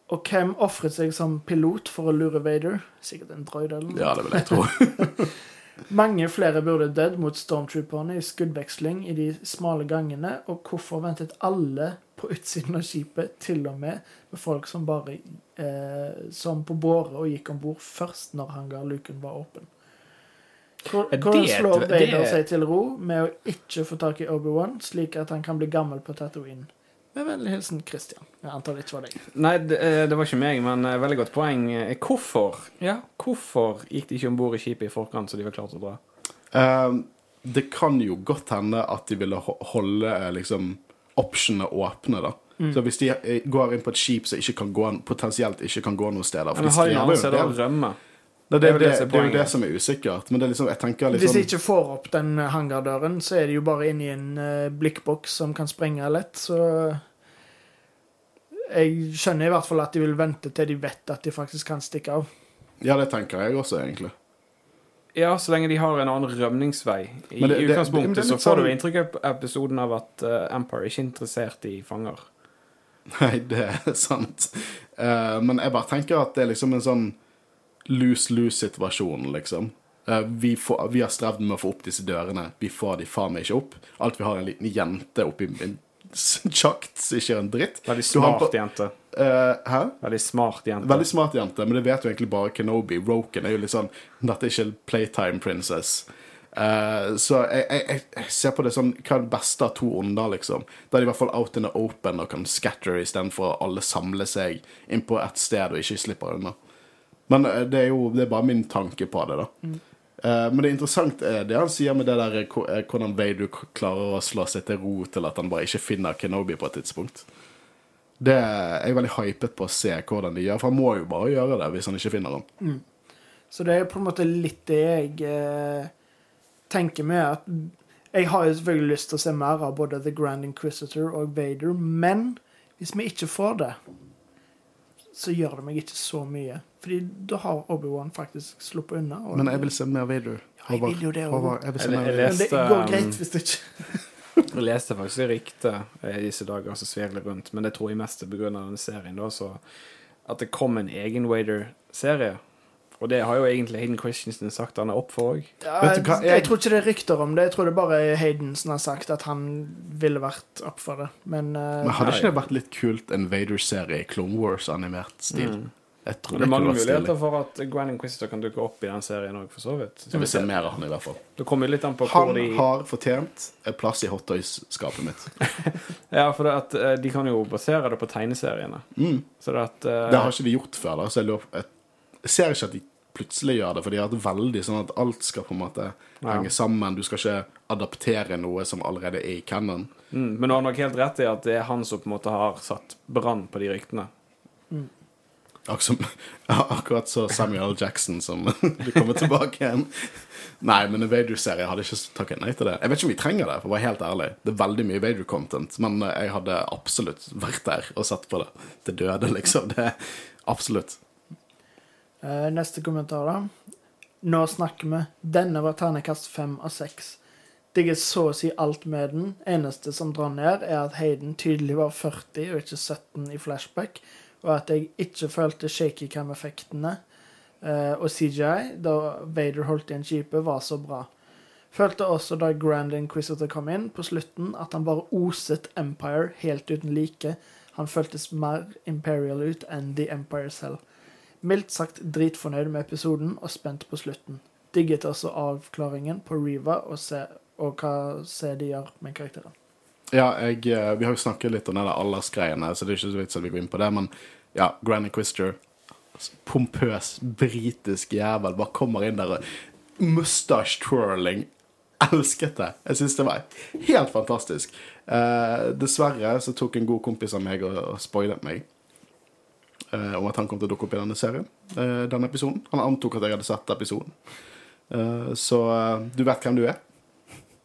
[0.10, 2.80] Og hvem ofret seg som pilot for å lure Vader?
[3.06, 4.00] Sikkert en droid eller noe.
[4.02, 5.28] Ja, det vil jeg tro.
[5.96, 11.36] Mange flere burde dødd mot stormtrooperne i skuddveksling i de smale gangene, og hvorfor ventet
[11.46, 15.16] alle på utsiden av skipet, til og med med folk som bare
[15.56, 19.70] eh, som på båre og gikk om bord først når hangarluken var åpen?
[20.90, 25.16] Hvor- Hvordan slår Vader seg til ro med å ikke få tak i Obi-Wan, slik
[25.20, 26.68] at han kan bli gammel på Tatooine?
[27.16, 28.28] Med vennlig hilsen Christian.
[28.40, 29.16] Jeg antar det ikke var deg.
[29.44, 31.66] Nei, det, eh, det var ikke meg, men eh, veldig godt poeng.
[31.76, 35.44] Eh, Hvorfor Ja, hvorfor gikk de ikke om bord i skipet i forkant, så de
[35.44, 35.96] var klare til å dra?
[36.56, 37.02] Um,
[37.44, 40.78] det kan jo godt hende at de ville holde liksom
[41.20, 42.32] optionene åpne, da.
[42.74, 43.08] Så hvis de
[43.48, 46.52] går inn på et skip som ikke kan gå, potensielt ikke kan gå noen steder
[46.56, 47.60] for Men de har de noen jo steder å det.
[47.62, 47.92] rømme?
[48.50, 50.32] Det, det, Det det, det det, er jo det som er usikkert.
[50.32, 53.38] Men det er liksom, jeg tenker Hvis de liksom ikke får opp den hangardøren, så
[53.40, 54.28] er de jo bare inne i en
[54.80, 56.58] blikkboks som kan sprenge lett, så
[58.70, 61.68] Jeg skjønner i hvert fall at de vil vente til de vet at de faktisk
[61.72, 62.30] kan stikke av.
[62.86, 64.12] Ja, det tenker jeg også, egentlig.
[65.18, 67.00] Ja, så lenge de har en annen rømningsvei.
[67.32, 70.24] I det- det- utgangspunktet det det, så får du sånn- inntrykk av episoden av at
[70.24, 72.20] Empire Empire ikke er interessert i fanger.
[73.22, 74.50] Nei, det er sant.
[75.00, 77.14] Uh, men jeg bare tenker at det er liksom en sånn
[77.90, 79.72] lose-lose-situasjon, liksom.
[80.08, 82.52] Uh, vi, får, vi har strevd med å få opp disse dørene.
[82.60, 83.76] Vi får de faen meg ikke opp.
[84.00, 85.50] Alt vi har, er en liten jente oppi
[86.12, 87.82] en sjakt ikke en dritt.
[87.86, 88.90] Veldig smart på- jente.
[89.20, 89.82] Uh, hæ?
[90.02, 90.88] Veldig smart jente.
[90.88, 92.98] Veldig smart jente, men det vet jo egentlig bare Kenobi.
[93.08, 93.90] Roken er jo litt sånn
[94.22, 96.06] Dette er ikke Playtime Princess.
[96.58, 99.90] Uh, så jeg, jeg, jeg- ser på det sånn Hva er det beste av to
[100.00, 100.64] onder, liksom?
[100.90, 103.58] Da er de i hvert fall out in the open og kan scatter istedenfor å
[103.68, 106.54] alle samle seg inn på ett sted og ikke slipper unna.
[107.30, 109.48] Men eh, det er jo det er bare min tanke på det, da.
[109.70, 109.78] Eh,
[110.52, 113.48] men det interessante er det han sier med det der eh, eh, hvordan Vader
[113.78, 116.80] klarer å slå seg til ro til at han bare ikke finner Kenobi på et
[116.82, 117.24] tidspunkt.
[118.20, 121.08] Det er jeg veldig hypet på å se hvordan de gjør, for han må jo
[121.08, 122.80] bare gjøre det hvis han ikke finner ham.
[123.50, 125.88] Så det er på en måte litt det jeg eh,
[126.70, 127.48] tenker med at
[128.10, 131.36] Jeg har jo selvfølgelig lyst til å se mer av både The Grand Inquisitor og
[131.38, 132.40] Vader, men
[132.80, 133.74] hvis vi ikke får det,
[135.20, 136.62] så gjør det meg ikke så mye.
[136.80, 139.18] Fordi da har Obi-Wan faktisk sluppet unna.
[139.28, 140.40] og- Men jeg vil se mer Vader.
[140.62, 141.26] Ja, jeg vil jo det.
[141.32, 144.06] Men det går greit hvis det ikke
[144.56, 145.72] Jeg leste faktisk rykte
[146.04, 148.48] eh, i disse dager som svirler rundt, men det tror jeg mest er pga.
[148.50, 149.16] denne serien.
[149.20, 149.58] da, så
[150.30, 152.38] At det kom en egen Wader-serie.
[153.00, 155.48] Og det har jo egentlig Hayden Christensen sagt han er opp for òg.
[155.64, 157.48] Ja, jeg, jeg- tror ikke det er rykter om det.
[157.48, 159.46] Jeg tror det bare er Hayden som har sagt at han
[160.02, 161.10] ville vært opp for det.
[161.24, 162.18] Men, uh, Men hadde Nei.
[162.20, 165.70] ikke det vært litt kult en Vader-serie i Clone Wars-animert stil?
[166.10, 168.88] Jeg tror Det det er mange muligheter for at Grand Inquisitor kan dukke opp i
[168.88, 170.00] den serien òg, for så vidt.
[170.00, 171.18] Så Jeg vil se mer av han i hvert fall.
[171.38, 175.06] Det kommer litt an på hvor Han de har fortjent en plass i Hot Toys-skapet
[175.06, 175.28] mitt.
[176.10, 178.80] Ja, for det at eh, de kan jo basere det på tegneseriene.
[178.98, 179.20] Mm.
[179.40, 180.10] Så det at uh...
[180.10, 180.96] Det har ikke de gjort før.
[181.04, 181.68] da Så jeg, lurer,
[182.24, 182.82] jeg ser ikke at de
[183.18, 185.90] plutselig gjør det, for de har hatt veldig sånn at alt skal på en måte
[186.22, 186.34] Ja.
[186.36, 186.96] henge sammen.
[186.96, 189.88] Du skal ikke adaptere noe som allerede er i canon.
[190.12, 192.14] mm, Men du har nok helt rett i at det er han som på en
[192.18, 194.08] måte har satt brann på de ryktene.
[195.80, 195.98] Som,
[196.48, 197.76] akkurat så Samuel.
[197.78, 198.44] Jackson som
[198.86, 199.86] du kommer tilbake igjen.
[200.66, 202.80] Nei, men en Vader-serie hadde ikke takket nei til det.
[202.82, 204.30] Jeg vet ikke om vi trenger det, for å være helt ærlig.
[204.44, 208.42] Det er veldig mye Vader-content, men eh, jeg hadde absolutt vært der og sett på
[208.42, 208.50] det
[208.90, 209.70] til døde, liksom.
[209.76, 209.94] Det
[210.50, 210.98] Absolutt.
[212.22, 213.76] Eh, neste kommentar, da.
[214.22, 215.04] Nå snakker vi.
[215.22, 217.18] Denne var ternekast fem av seks.
[217.76, 219.28] Digger så å si alt med den.
[219.48, 224.02] Eneste som drar ned, er at Hayden tydelig var 40 og ikke 17 i flashback,
[224.44, 226.98] og at jeg ikke følte shaky cam-effektene
[227.62, 231.06] eh, og CGI da Vader holdt igjen skipet, var så bra.
[231.72, 236.72] Følte også da Grand Inquisitor kom inn på slutten, at han bare oset Empire helt
[236.72, 237.36] uten like.
[237.78, 240.82] Han føltes mer Imperial ut enn The Empire selv.
[241.42, 244.42] Mildt sagt dritfornøyd med episoden og spent på slutten.
[244.76, 247.24] Digget også avklaringen på Riva og, se,
[247.58, 249.56] og hva de gjør med karakteren.
[250.12, 253.12] Ja, jeg, eh, vi har jo snakket litt om der aldersgreiene, så det er ikke
[253.14, 254.10] så vits at vi går inn på det, men
[254.58, 255.54] ja, Granny Quister,
[256.50, 259.46] Pompøs, britisk jævel bare kommer inn der og
[260.02, 261.46] mustache twirling.
[262.00, 262.74] Elsket det.
[262.88, 263.46] Jeg syns det var
[263.88, 264.76] helt fantastisk.
[265.06, 268.66] Eh, dessverre så tok en god kompis av meg og, og spoilet meg
[269.96, 271.48] eh, om at han kom til å dukke opp i denne serien.
[271.76, 272.62] eh, denne episoden.
[272.72, 274.14] Han antok at jeg hadde sett episoden.
[274.90, 276.80] Eh, så eh, du vet hvem du er.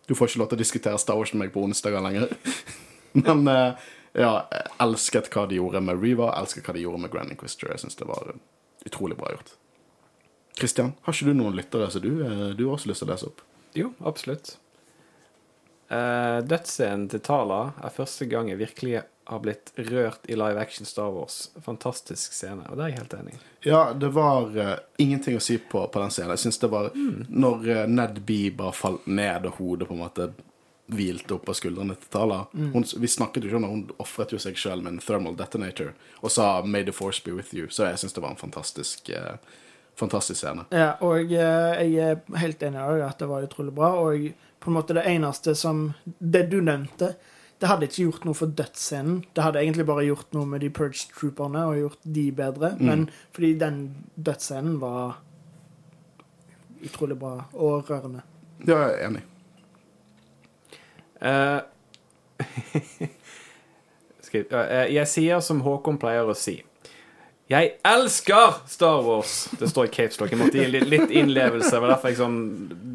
[0.08, 2.28] Du får ikke lov til å diskutere Star Wars med meg på onsdager lenger.
[3.24, 7.12] Men eh, ja, jeg elsket hva de gjorde med Reva, elsket hva de gjorde med
[7.14, 7.72] Grand Inquisitor.
[7.72, 8.42] Jeg syns det var eh,
[8.86, 9.54] utrolig bra gjort.
[10.58, 12.12] Christian, har ikke du noen lyttere som du,
[12.54, 13.40] du har også lyst til å lese opp?
[13.74, 14.52] Jo, absolutt.
[15.90, 20.86] Uh, Dødsscenen til Tala er første gang jeg virkelig har blitt rørt i live action
[20.86, 21.50] Star Wars.
[21.64, 23.42] Fantastisk scene, og det er jeg helt enig i.
[23.68, 26.34] Ja, det var uh, ingenting å si på, på den scenen.
[26.36, 26.90] Jeg synes det var
[27.28, 30.28] Når uh, Ned B bare falt ned, og hodet på en måte
[30.92, 34.34] hvilte opp av skuldrene til Tala hun, Vi snakket jo ikke om det, hun ofret
[34.34, 37.70] jo seg sjøl med en thermal detonator og sa 'May the force be with you'.
[37.70, 39.36] Så jeg syns det var en fantastisk uh,
[39.94, 40.64] Fantastisk scene.
[40.74, 43.92] Ja, og jeg er helt enig i at det var utrolig bra.
[44.02, 44.24] Og
[44.64, 47.14] på en måte det eneste som Det du nevnte,
[47.60, 49.20] det hadde ikke gjort noe for dødsscenen.
[49.32, 52.74] Det hadde egentlig bare gjort noe med de Purge Trooperne og gjort de bedre.
[52.80, 53.78] Men fordi den
[54.16, 55.20] dødsscenen var
[56.84, 58.24] utrolig bra og rørende.
[58.66, 59.24] Ja, jeg er enig.
[61.24, 61.62] Uh,
[64.34, 66.58] jeg, eh, jeg sier som Håkon pleier å si.
[67.46, 69.50] Jeg elsker Star Wars!
[69.58, 70.30] Det står i capeslock.
[70.32, 71.74] Jeg måtte gi litt, innlevelse.
[71.74, 72.38] Det var derfor jeg sånn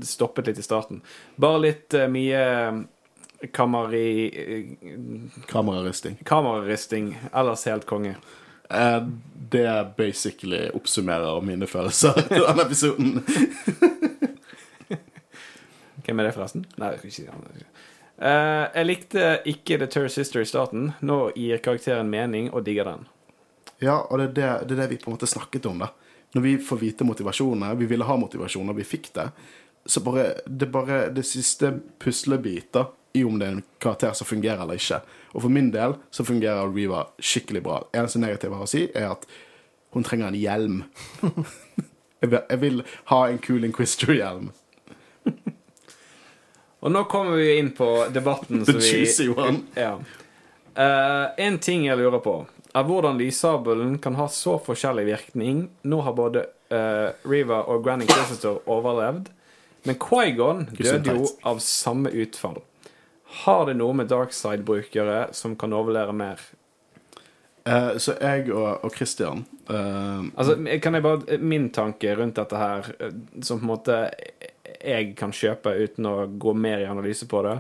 [0.02, 1.04] stoppet litt i starten.
[1.38, 2.40] Bare litt uh, mye
[3.54, 4.08] kameri...
[5.52, 6.18] Kameraristing.
[6.26, 7.12] kameraristing.
[7.30, 8.16] Ellers helt konge.
[8.74, 9.06] Uh,
[9.54, 9.70] det
[10.02, 13.22] basically oppsummerer mine følelser til denne episoden.
[16.08, 16.66] Hvem er det, forresten?
[16.82, 17.70] Nei, jeg skal ikke si det.
[18.18, 20.96] Uh, jeg likte ikke The Terror Sister i starten.
[21.06, 23.06] Nå gir karakteren mening, og digger den.
[23.80, 25.92] Ja, og det er det, det er det vi på en måte snakket om, da.
[26.36, 29.30] Når vi får vite motivasjonene, vi ville ha motivasjon, og vi fikk det,
[29.90, 34.28] så bare det er bare det siste puslebiter i om det er en karakter som
[34.28, 35.00] fungerer eller ikke.
[35.34, 37.80] Og for min del så fungerer Riva skikkelig bra.
[37.96, 39.26] Eneste negative jeg har å si, er at
[39.96, 40.84] hun trenger en hjelm.
[42.22, 44.52] jeg, vil, jeg vil ha en cool Inquisitor-hjelm.
[46.80, 49.66] Og nå kommer vi inn på debatten The vi cheesy one.
[49.76, 49.98] Ja.
[50.80, 52.36] Uh, en ting jeg lurer på,
[52.74, 55.68] er hvordan lyssabelen kan ha så forskjellig virkning.
[55.82, 59.32] Nå har både uh, Riva og Granny Christopher overlevd,
[59.88, 62.60] men Quaigon døde jo av samme utfall.
[63.44, 66.42] Har det noe med darkside-brukere som kan overleve mer?
[67.66, 72.58] Uh, så jeg og, og Christian uh, Altså, kan jeg bare Min tanke rundt dette
[72.58, 72.88] her,
[73.44, 73.98] som på en måte
[74.80, 77.58] jeg kan kjøpe uten å gå mer i analyse på det,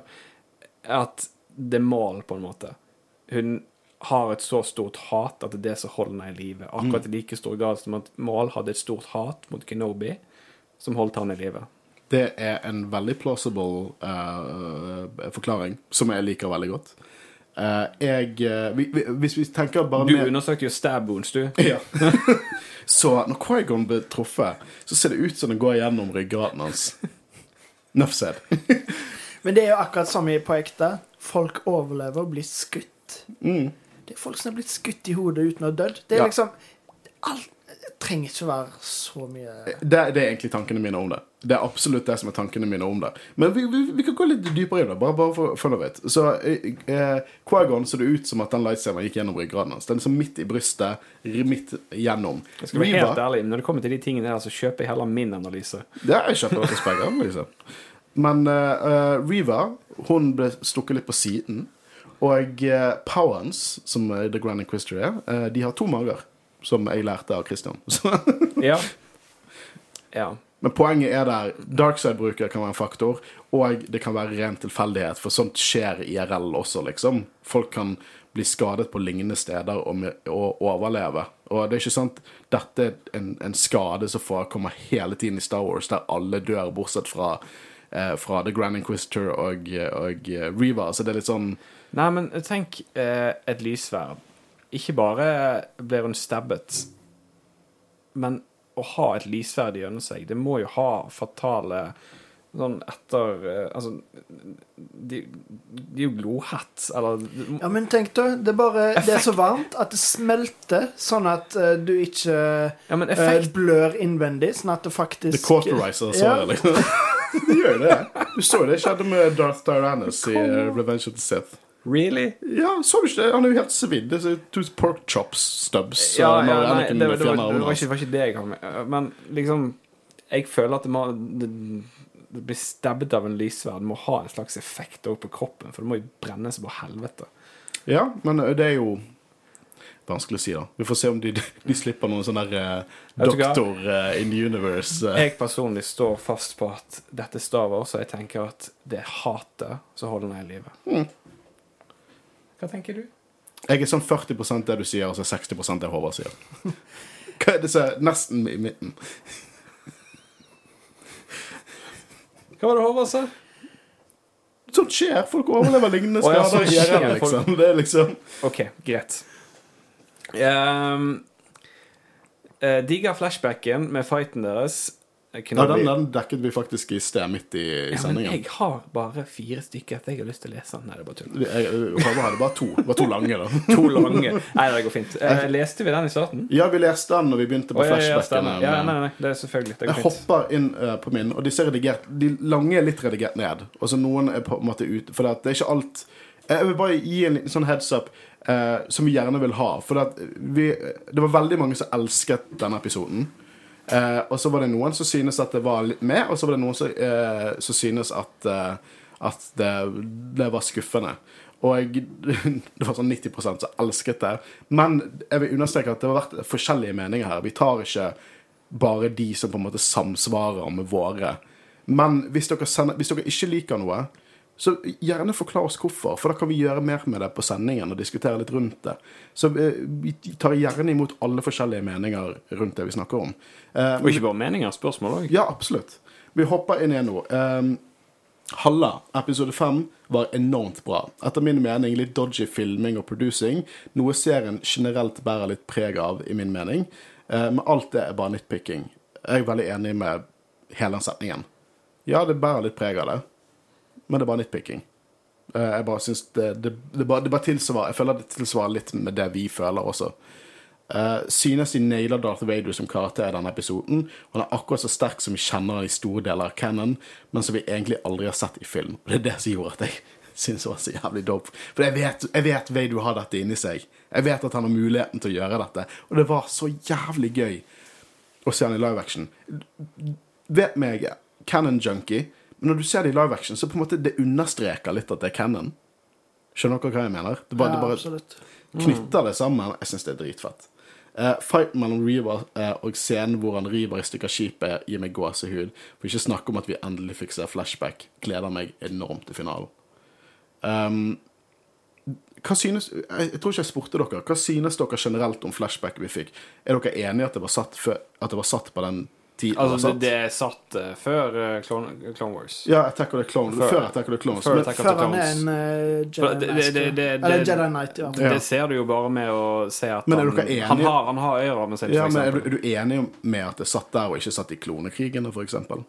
[0.87, 1.25] er at
[1.59, 2.69] det er mål, på en måte.
[3.33, 3.57] Hun
[3.99, 6.69] har et så stort hat at det er det som holder henne i live.
[6.71, 10.13] Akkurat i like stor grad som at Maul hadde et stort hat mot Kenobi,
[10.79, 11.65] som holdt han i live.
[12.09, 15.03] Det er en veldig plausible uh,
[15.35, 16.93] forklaring, som jeg liker veldig godt.
[17.59, 21.31] Uh, jeg uh, vi, vi, Hvis vi tenker bare Du med- undersøkte jo stab wounds,
[21.35, 21.49] du.
[21.59, 21.77] ja.
[22.89, 24.55] Så når Quaigon blir truffet,
[24.85, 26.95] så ser det ut som det går gjennom ryggraden hans.
[27.93, 28.39] Nuff said.
[29.43, 30.95] Men det er jo akkurat samme i på ekte.
[31.21, 33.19] Folk overlever og blir skutt.
[33.45, 33.69] Mm.
[34.09, 36.03] Det er folk som er blitt skutt i hodet uten å ha dødd.
[36.09, 36.27] Det er Ja.
[36.29, 36.49] liksom
[37.29, 41.19] alt, Det trenger ikke være så mye Det, det er egentlig tankene mine om det.
[41.41, 43.11] Det er absolutt det som er tankene mine om det.
[43.35, 46.01] Men vi, vi, vi kan gå litt dypere i det, bare, bare for for it.
[46.09, 46.57] Så eh,
[46.87, 49.85] Quagon Quaigon så det ut som at den lightsaveren gikk gjennom ryggraden hans.
[49.85, 52.41] Den er liksom midt i brystet, midt gjennom.
[52.59, 54.83] Jeg skal være Riva, helt ærlig, Når det kommer til de tingene der, så kjøper
[54.83, 55.83] jeg heller min analyse.
[56.01, 57.45] Det har jeg kjøper også liksom.
[58.19, 59.75] Men uh, Reva,
[60.09, 61.67] hun ble stukket litt på siden.
[62.19, 66.25] Og uh, Powans, som eh, The Grand Inquisitor er, eh, de har to mager.
[66.61, 67.79] Som jeg lærte av Christian.
[68.59, 68.75] Ja.
[70.11, 70.33] ja.
[70.59, 73.21] men poenget er der Darkside-bruker kan være en faktor,
[73.55, 77.23] og det kan være ren tilfeldighet, for sånt skjer i IRL også, liksom.
[77.47, 77.95] Folk kan
[78.35, 81.23] bli skadet på lignende steder og, og overleve.
[81.49, 82.19] Og det er ikke sant
[82.51, 86.69] Dette er en, en skade som forekommer hele tiden i Star Wars, der alle dør,
[86.75, 87.37] bortsett fra,
[87.91, 90.91] eh, fra The Grand Inquisitor og, og eh, Reva.
[90.93, 91.53] Så det er litt sånn
[91.97, 94.21] Nei, men tenk eh, et lyssverd.
[94.75, 95.29] Ikke bare
[95.81, 96.83] blir hun stabbet,
[98.13, 98.41] men
[98.77, 101.89] å ha et lysverd gjennom seg, det må jo ha fatale
[102.49, 103.91] Sånn etter eh, Altså
[104.73, 107.21] De, de er jo glohett, eller
[107.59, 111.29] Ja, men tenk da, det er bare Det er så varmt at det smelter, sånn
[111.29, 112.39] at uh, du ikke
[112.89, 116.35] Ja, men eh, blør innvendig, sånn at det faktisk The Cauterizer, så Ja.
[116.49, 116.81] liksom.
[117.45, 117.95] Det gjør det.
[118.33, 120.33] Du så det skjedde med Darth Tyrannus i
[120.73, 121.59] Revenge of the Sith.
[121.89, 122.31] Really?
[122.41, 123.29] Ja, så du ikke det?
[123.33, 124.09] Han er jo helt svidd.
[124.11, 126.03] Det er to pork chops stubs.
[126.19, 128.35] Ja, eh, ja, nei, det, det, det, var, det, var ikke, var ikke det jeg
[128.37, 128.81] hadde med.
[128.95, 129.69] Men liksom
[130.29, 131.49] Jeg føler at det må det,
[132.29, 135.89] det blir stabbet av en lysverd må ha en slags effekt på kroppen, for det
[135.89, 137.25] må jo brenne seg på helvete.
[137.89, 138.99] Ja, men eh, det er jo
[140.09, 140.63] vanskelig å si, da.
[140.77, 144.41] Vi får se om de, de slipper noen sånn der uh, doktor eh, in the
[144.45, 145.01] universe.
[145.05, 145.17] Uh.
[145.21, 149.11] Jeg personlig står fast på at dette er Wars, og jeg tenker at det er
[149.23, 150.73] hatet som holder meg i live.
[150.89, 151.05] Mm.
[152.59, 153.03] Hva tenker du?
[153.67, 156.31] Jeg er sånn 40 det du sier, og så 60 det Håvard sier.
[157.39, 158.93] Hva er det som er nesten i midten?
[162.59, 163.23] Hva var det Håvard sa?
[164.75, 165.23] Sånt skjer.
[165.31, 167.13] Folk overlever lignende skader Oh, ja, IRL, skjer.
[167.15, 167.55] liksom.
[167.57, 168.15] Det er liksom
[168.45, 169.19] OK, greit.
[170.35, 171.07] Um,
[172.61, 174.81] uh, digger flashbacken med fighten deres.
[175.31, 178.31] Ja, den, den dekket vi faktisk i sted, midt i, i Ja, men sendingen.
[178.33, 180.79] jeg har bare fire stykker at jeg har lyst til å lese.
[180.81, 181.43] Nei, det er bare tull.
[181.43, 182.67] Jeg- jeg hadde bare to.
[182.87, 183.49] Var to lange, da.
[183.75, 184.31] To lange.
[184.55, 185.17] Nei, det går fint.
[185.21, 186.47] Eh, leste vi den i starten?
[186.49, 188.25] Ja, vi leste den når vi begynte på oh, ja, ja, flashbacken.
[188.25, 188.63] stemmer.
[188.65, 189.75] Ja, nei, nei, det er selvfølgelig.
[189.83, 190.07] Det Jeg fint.
[190.07, 193.61] hopper inn uh, på min, og disse er redigert De lange er litt redigert ned.
[193.79, 195.13] Og så noen er på en måte ute.
[195.13, 196.01] For det er ikke alt
[196.49, 198.09] Jeg vil bare gi en sånn heads up
[198.47, 199.65] Uh, som vi gjerne vil ha.
[199.83, 199.99] For
[200.55, 200.69] vi,
[201.11, 203.25] det var veldig mange som elsket denne episoden.
[203.91, 206.47] Eh, og så var det noen som synes at det var litt med, og så
[206.47, 208.97] var det noen som, eh, som synes at, eh,
[209.29, 209.73] at det,
[210.37, 211.15] det var skuffende.
[211.65, 212.05] Og jeg,
[212.79, 214.35] det var sånn 90% som elsket det.
[214.69, 217.43] Men jeg vil understreke at det har vært forskjellige meninger her.
[217.45, 218.11] Vi tar ikke
[218.69, 221.35] bare de som på en måte samsvarer med våre.
[221.89, 224.03] Men hvis dere, sender, hvis dere ikke liker noe,
[224.59, 227.93] så gjerne forklar oss hvorfor, for da kan vi gjøre mer med det på sendingen
[227.93, 228.97] og diskutere litt rundt det.
[229.33, 230.11] Så eh, vi
[230.41, 233.31] tar gjerne imot alle forskjellige meninger rundt det vi snakker om.
[233.73, 235.29] Eh, Og ikke bare meninger, spørsmål òg.
[235.31, 235.99] ja, absolutt.
[236.35, 237.23] Vi hopper inn igjen nå.
[237.31, 237.77] Um,
[238.63, 241.03] Halla, episode fem, var enormt bra.
[241.23, 243.63] Etter min mening litt dodgy filming og producing,
[243.93, 246.85] noe serien generelt bærer litt preg av, i min mening.
[247.29, 248.87] Eh, men alt det er bare nitpicking.
[249.21, 250.25] Jeg er veldig enig med
[250.79, 251.45] hele den setningen.
[252.09, 253.19] Ja, det bærer litt preg av det,
[254.09, 254.81] men det var nitpicking.
[255.55, 258.75] Eh, jeg bare syns det, det, det, bare, det bare tilsvarer Jeg føler det tilsvarer
[258.75, 260.11] litt med det vi føler også.
[260.89, 264.07] Uh, synes de nailer Darth Vader som karakter i denne episoden.
[264.33, 266.95] Han er akkurat så sterk som vi kjenner han i store deler av canon,
[267.29, 268.95] men som vi egentlig aldri har sett i film.
[269.03, 269.99] Og det er det som gjorde at jeg
[270.45, 271.53] syns det var så jævlig dope.
[271.77, 273.85] For jeg vet, jeg vet Vader har dette inni seg.
[273.85, 275.85] Jeg vet at han har muligheten til å gjøre dette.
[276.09, 277.61] Og det var så jævlig gøy
[278.49, 279.29] å se han i live action.
[280.49, 281.05] Vet meg,
[281.45, 284.17] canon junkie, men når du ser det i live action, så på en måte det
[284.19, 285.71] understreker litt at det er canon.
[286.57, 287.39] Skjønner dere hva jeg mener?
[287.47, 288.35] Det bare, Ja, det bare absolutt.
[288.75, 289.75] knytter det sammen.
[289.79, 290.67] Jeg syns det er dritfett.
[291.19, 295.15] Uh, fighten mellom Reaver uh, og scenen hvor han river i stykker skipet, gir meg
[295.15, 295.71] gåsehud.
[295.99, 298.09] For ikke snakke om at vi endelig fikk se flashback.
[298.23, 299.71] Gleder meg enormt til finalen.
[300.61, 301.17] Um,
[302.43, 304.23] hva synes, jeg, jeg tror ikke jeg spurte dere.
[304.27, 306.31] Hva synes dere generelt om flashback vi fikk?
[306.65, 309.07] Er dere enige at det var satt, før, at det var satt på den
[309.39, 312.57] tiden Altså, det, er satt uh, før uh, Clone, Clone Wars.
[312.69, 313.55] Ja, Attack of the Clones.
[313.57, 314.43] Før- Før, Attack of the Clones.
[314.45, 316.73] før Men, Attack of Før the han er en uh, Jedi det- det- Master.
[316.79, 318.11] det- det- Eller Jedi Knight, ja.
[318.19, 318.33] Ja.
[318.33, 320.65] Det ser du jo bare med å se at Men er han, enige?
[320.73, 323.47] han har, han har ører med seg, ja, men er, du, er du enig med
[323.47, 325.85] at det satt der og ikke satt i klonekrigene, eksempel?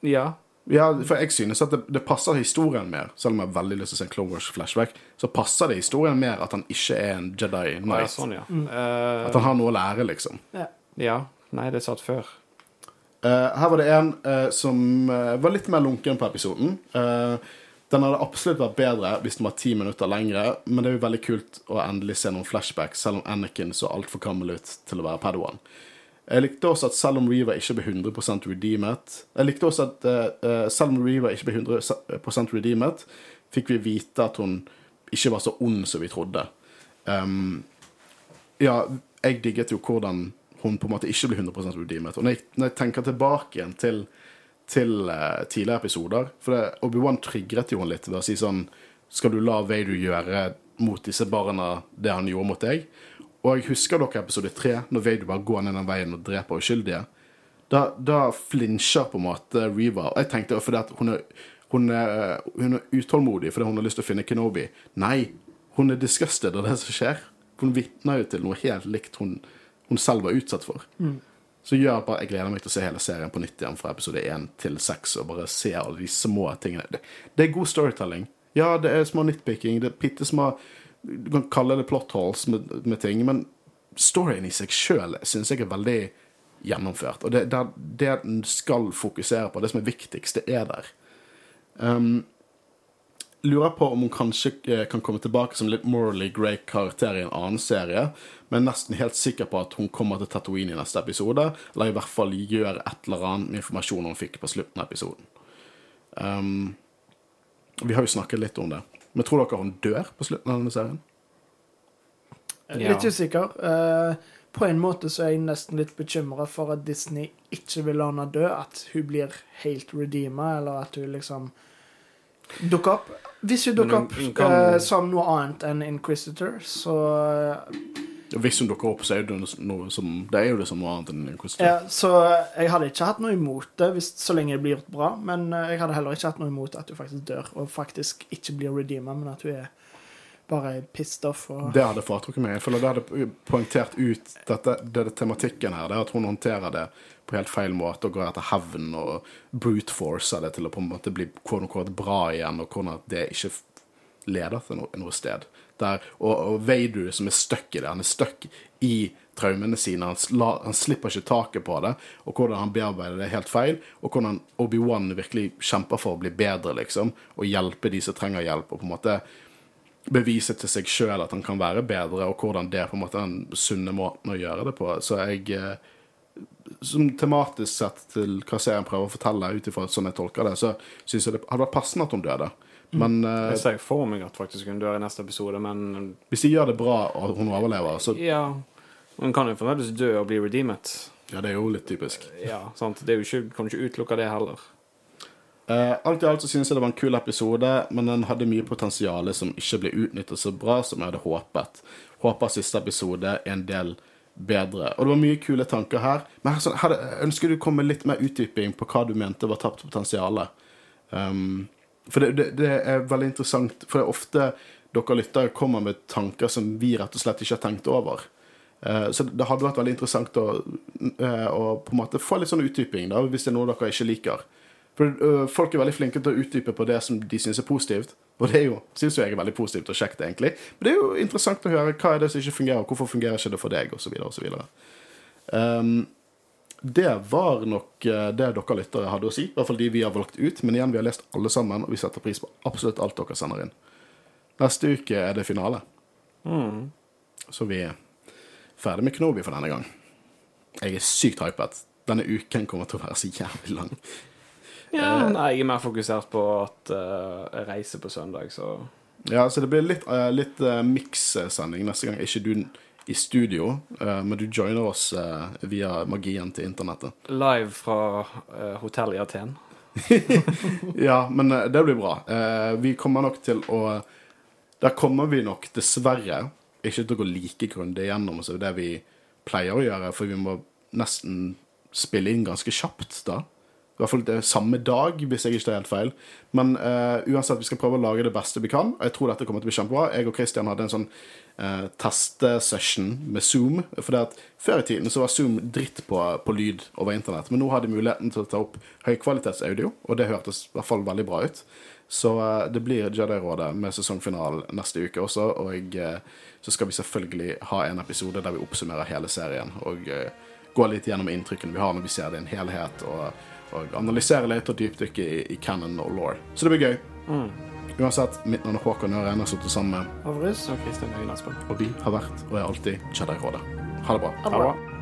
[0.00, 0.32] Ja.
[0.66, 3.76] Ja, for jeg synes at det, det passer historien mer, selv om jeg har veldig
[3.82, 6.62] lyst til å se en Clone Wars flashback, så passer det historien mer at han
[6.72, 8.08] ikke er en Jedi Ja, Knight.
[8.14, 8.44] sånn, ja.
[8.48, 8.62] Mm.
[9.26, 10.38] At han har noe å lære, liksom.
[10.56, 10.66] Ja.
[10.96, 11.18] ja.
[11.54, 12.26] Nei, det satt før.
[13.24, 14.78] Uh, her var det en uh, som
[15.08, 16.78] uh, var litt mer lunken på episoden.
[17.92, 21.02] Den hadde absolutt vært bedre hvis den var ti minutter lengre, men det er jo
[21.04, 24.98] veldig kult å endelig se noen flashbacks, selv om Anakin så altfor gammel ut til
[24.98, 25.60] å være Padawan.
[26.24, 30.06] Jeg likte også at selv om Reaver ikke ble 100 redeemet Jeg likte også at
[30.72, 33.04] selv om Reaver ikke ble 100% redeemet,
[33.52, 34.62] fikk vi vite at hun
[35.14, 36.46] ikke var så ond som vi trodde.
[37.04, 37.62] Um,
[38.58, 38.80] ja,
[39.24, 40.26] jeg digget jo hvordan
[40.64, 42.18] hun på en måte ikke blir 100 redeemet.
[42.18, 44.04] Og når jeg, når jeg tenker tilbake igjen til,
[44.70, 48.62] til uh, tidligere episoder For Obi-Wan trigret jo hun litt ved å si sånn
[49.12, 50.46] Skal du la Veidu gjøre
[50.80, 52.86] mot disse barna det han gjorde mot deg?
[53.44, 56.62] Og jeg husker dere episode tre, når Veidu bare går ned den veien og dreper
[56.62, 57.02] uskyldige.
[57.68, 60.08] Da, da flinsjer på en måte Reva.
[60.10, 61.20] Og jeg tenkte fordi at hun er,
[61.74, 64.64] hun, er, hun er utålmodig fordi hun har lyst til å finne Kenobi.
[65.04, 65.18] Nei,
[65.76, 67.20] hun er disgusted av det som skjer.
[67.60, 69.36] Hun vitner jo til noe helt likt hun,
[69.88, 70.84] hun selv var utsatt for.
[71.64, 73.94] Så gjør bare, jeg gleder meg til å se hele serien på nytt igjen fra
[73.94, 76.84] episode 1 til 6 og bare se alle de små tingene.
[76.92, 77.00] Det,
[77.34, 78.26] det er god storytelling.
[78.54, 80.52] Ja, det er små nitpicking, det er bitte små
[81.04, 83.42] Du kan kalle det plot holes med, med ting, men
[83.96, 85.98] storyen i seg sjøl syns jeg er veldig
[86.64, 87.24] gjennomført.
[87.24, 90.88] Og det, det, det den skal fokusere på, det som er viktigst, det er der.
[91.76, 92.24] Um,
[93.44, 97.24] lurer på om hun kanskje eh, kan komme tilbake som litt morally grey karakter i
[97.26, 98.08] en annen serie,
[98.48, 101.90] men er nesten helt sikker på at hun kommer til Tatooine i neste episode, eller
[101.90, 105.28] i hvert fall gjør et eller annet med informasjonen hun fikk på slutten av episoden.
[106.16, 106.76] Um,
[107.82, 108.80] vi har jo snakket litt om det,
[109.12, 111.02] men tror dere hun dør på slutten av denne serien?
[112.72, 112.94] Ja.
[112.94, 113.52] Litt usikker.
[113.60, 117.98] Uh, på en måte så er jeg nesten litt bekymra for at Disney ikke vil
[118.00, 118.46] la henne dø.
[118.48, 119.34] At hun blir
[119.64, 121.50] helt redeema, eller at hun liksom
[122.70, 123.10] dukker opp.
[123.44, 126.94] Hvis hun dukker opp kan- uh, som noe annet enn Inquisitor, så
[128.34, 130.90] Hvis hun dukker opp, så er det noe, som Det er jo det som noe
[130.96, 131.66] annet enn Inquisitor.
[131.66, 132.10] ja, Så
[132.56, 135.10] jeg hadde ikke hatt noe imot det hvis, så lenge det blir gjort bra.
[135.16, 138.24] Men eh, jeg hadde heller ikke hatt noe imot at hun faktisk dør, og faktisk
[138.32, 139.68] ikke blir redeema, men at hun er
[140.48, 141.50] bare pissed off.
[141.50, 142.56] Og, Det hadde foretrukket meg.
[142.58, 145.88] Jeg føler det hadde poengtert ut dette, det, det tematikken her.
[145.88, 146.88] Det at hun håndterer det
[147.26, 150.82] på helt feil måte og går etter hevn og brute forcer det til å på
[150.82, 153.52] en måte bli unquote bra igjen, og hvordan det ikke
[154.30, 155.44] leder til noe, noe sted.
[155.80, 157.88] Der, og, og Vader som er stuck i det.
[157.88, 158.46] Han er stuck
[158.84, 160.06] i traumene sine.
[160.06, 161.94] Han, sla, han slipper ikke taket på det,
[162.24, 166.32] og hvordan han bearbeider det helt feil, og hvordan Obi-Wan virkelig kjemper for å bli
[166.34, 169.18] bedre, liksom, og hjelpe de som trenger hjelp, og på en måte
[170.12, 173.04] bevise til seg sjøl at han kan være bedre, og hvordan det er på en
[173.06, 174.90] måte den sunne måten å gjøre det på.
[175.02, 175.93] Så jeg eh,
[176.80, 180.54] Som tematisk sett til hva serien prøver å fortelle, ut ifra sånn jeg tolker det,
[180.60, 180.74] så
[181.04, 182.50] syns jeg det hadde vært passende at hun døde.
[182.94, 186.46] Men uh, Jeg ser for meg at faktisk hun dør i neste episode, men hvis
[186.46, 188.46] de gjør det bra og hun overlever, så ja
[189.16, 190.94] Hun kan jo fremdeles dø og bli redeemet.
[191.30, 192.24] Ja, det er jo litt typisk.
[192.42, 193.04] Ja, sant?
[193.06, 194.62] Det er jo ikke, kan ikke utelukke det heller.
[195.70, 198.48] Uh, alt i alt så synes jeg det var en kul episode, men den hadde
[198.50, 201.80] mye potensial som ikke ble utnyttet så bra som jeg hadde håpet.
[202.26, 203.94] Håper siste episode er en del
[204.34, 204.92] bedre.
[204.98, 206.24] Og det var mye kule tanker her.
[206.42, 209.48] Men her, her jeg ønsker du å komme litt mer utdyping på hva du mente
[209.50, 210.46] var tapt potensial.
[211.10, 211.68] Um,
[212.10, 214.48] for det, det, det er veldig interessant, for det er ofte
[214.94, 218.26] dere lyttere kommer med tanker som vi rett og slett ikke har tenkt over.
[218.84, 222.50] Uh, Så det hadde vært veldig interessant å, uh, å på en måte få litt
[222.50, 224.44] sånn utdyping, da, hvis det er noe dere ikke liker.
[224.98, 227.66] For uh, Folk er veldig flinke til å utdype på det som de syns er
[227.68, 228.14] positivt.
[228.42, 230.52] Og det er jo, synes jo jeg er veldig positivt og kjekt, egentlig.
[230.78, 233.38] Men det er jo interessant å høre hva er det som ikke fungerer, hvorfor fungerer
[233.38, 234.14] ikke det for deg, osv.
[234.26, 234.48] osv.
[235.54, 235.96] Um,
[236.84, 239.46] det var nok eh, det dere lyttere hadde å si.
[239.48, 240.58] I hvert fall de vi har valgt ut.
[240.62, 243.36] Men igjen, vi har lest alle sammen, og vi setter pris på absolutt alt dere
[243.38, 243.72] sender inn.
[244.60, 245.80] Neste uke er det finale.
[247.48, 247.96] Så vi er
[248.76, 249.86] ferdig med Knobi for denne gang.
[250.82, 251.80] Jeg er sykt hypet.
[252.04, 253.96] Denne uken kommer til å være så jævlig lang.
[254.94, 258.76] Ja, nei, jeg er mer fokusert på at uh, jeg reiser på søndag, så
[259.30, 262.20] Ja, så det blir litt, uh, litt uh, mix-sending neste gang.
[262.22, 262.52] Ikke du
[263.10, 267.12] i studio, uh, men du joiner oss eh, via magien til internettet.
[267.28, 268.24] Live fra
[268.80, 269.56] hotellet i Aten.
[270.96, 272.22] Ja, men eh, det blir bra.
[272.28, 274.02] Eh, vi kommer nok til å
[274.82, 276.50] Der kommer vi nok dessverre
[276.84, 278.88] ikke til å gå like grundig gjennom det vi
[279.48, 280.58] pleier å gjøre, for vi må
[280.92, 281.54] nesten
[281.94, 283.38] spille inn ganske kjapt da.
[283.94, 286.08] I hvert fall det samme dag, hvis jeg ikke tar helt feil.
[286.58, 288.90] Men uh, uansett, vi skal prøve å lage det beste vi kan.
[288.96, 290.08] Og jeg tror dette kommer til å bli kjempebra.
[290.16, 291.06] Jeg og Christian hadde en sånn
[291.62, 293.84] uh, testesession med Zoom.
[294.00, 294.34] For det at
[294.66, 297.52] før i tiden så var Zoom dritt på, på lyd over internett.
[297.54, 300.90] Men nå har de muligheten til å ta opp høykvalitetsaudio, og det hørtes i hvert
[300.90, 301.62] fall veldig bra ut.
[302.10, 305.52] Så uh, det blir Jedi-rådet med sesongfinalen neste uke også.
[305.62, 306.02] Og
[306.66, 309.70] så skal vi selvfølgelig ha en episode der vi oppsummerer hele serien.
[309.86, 310.10] Og
[310.74, 313.06] går litt gjennom inntrykkene vi har når vi ser det i en helhet.
[313.06, 316.40] og og analysere litt og dypdykke i, i canon og law.
[316.54, 316.98] Så det blir gøy.
[317.28, 317.46] Mm.
[317.94, 320.66] Uansett, mitt navn er Håkon, og jeg har sittet sammen med Avrus.
[320.72, 321.54] Og Kristian Øyen Aspen.
[321.68, 323.62] Og vi har vært, og er alltid, Jedi-rådet.
[324.08, 324.34] Ha det bra.
[324.42, 324.93] Ha det bra.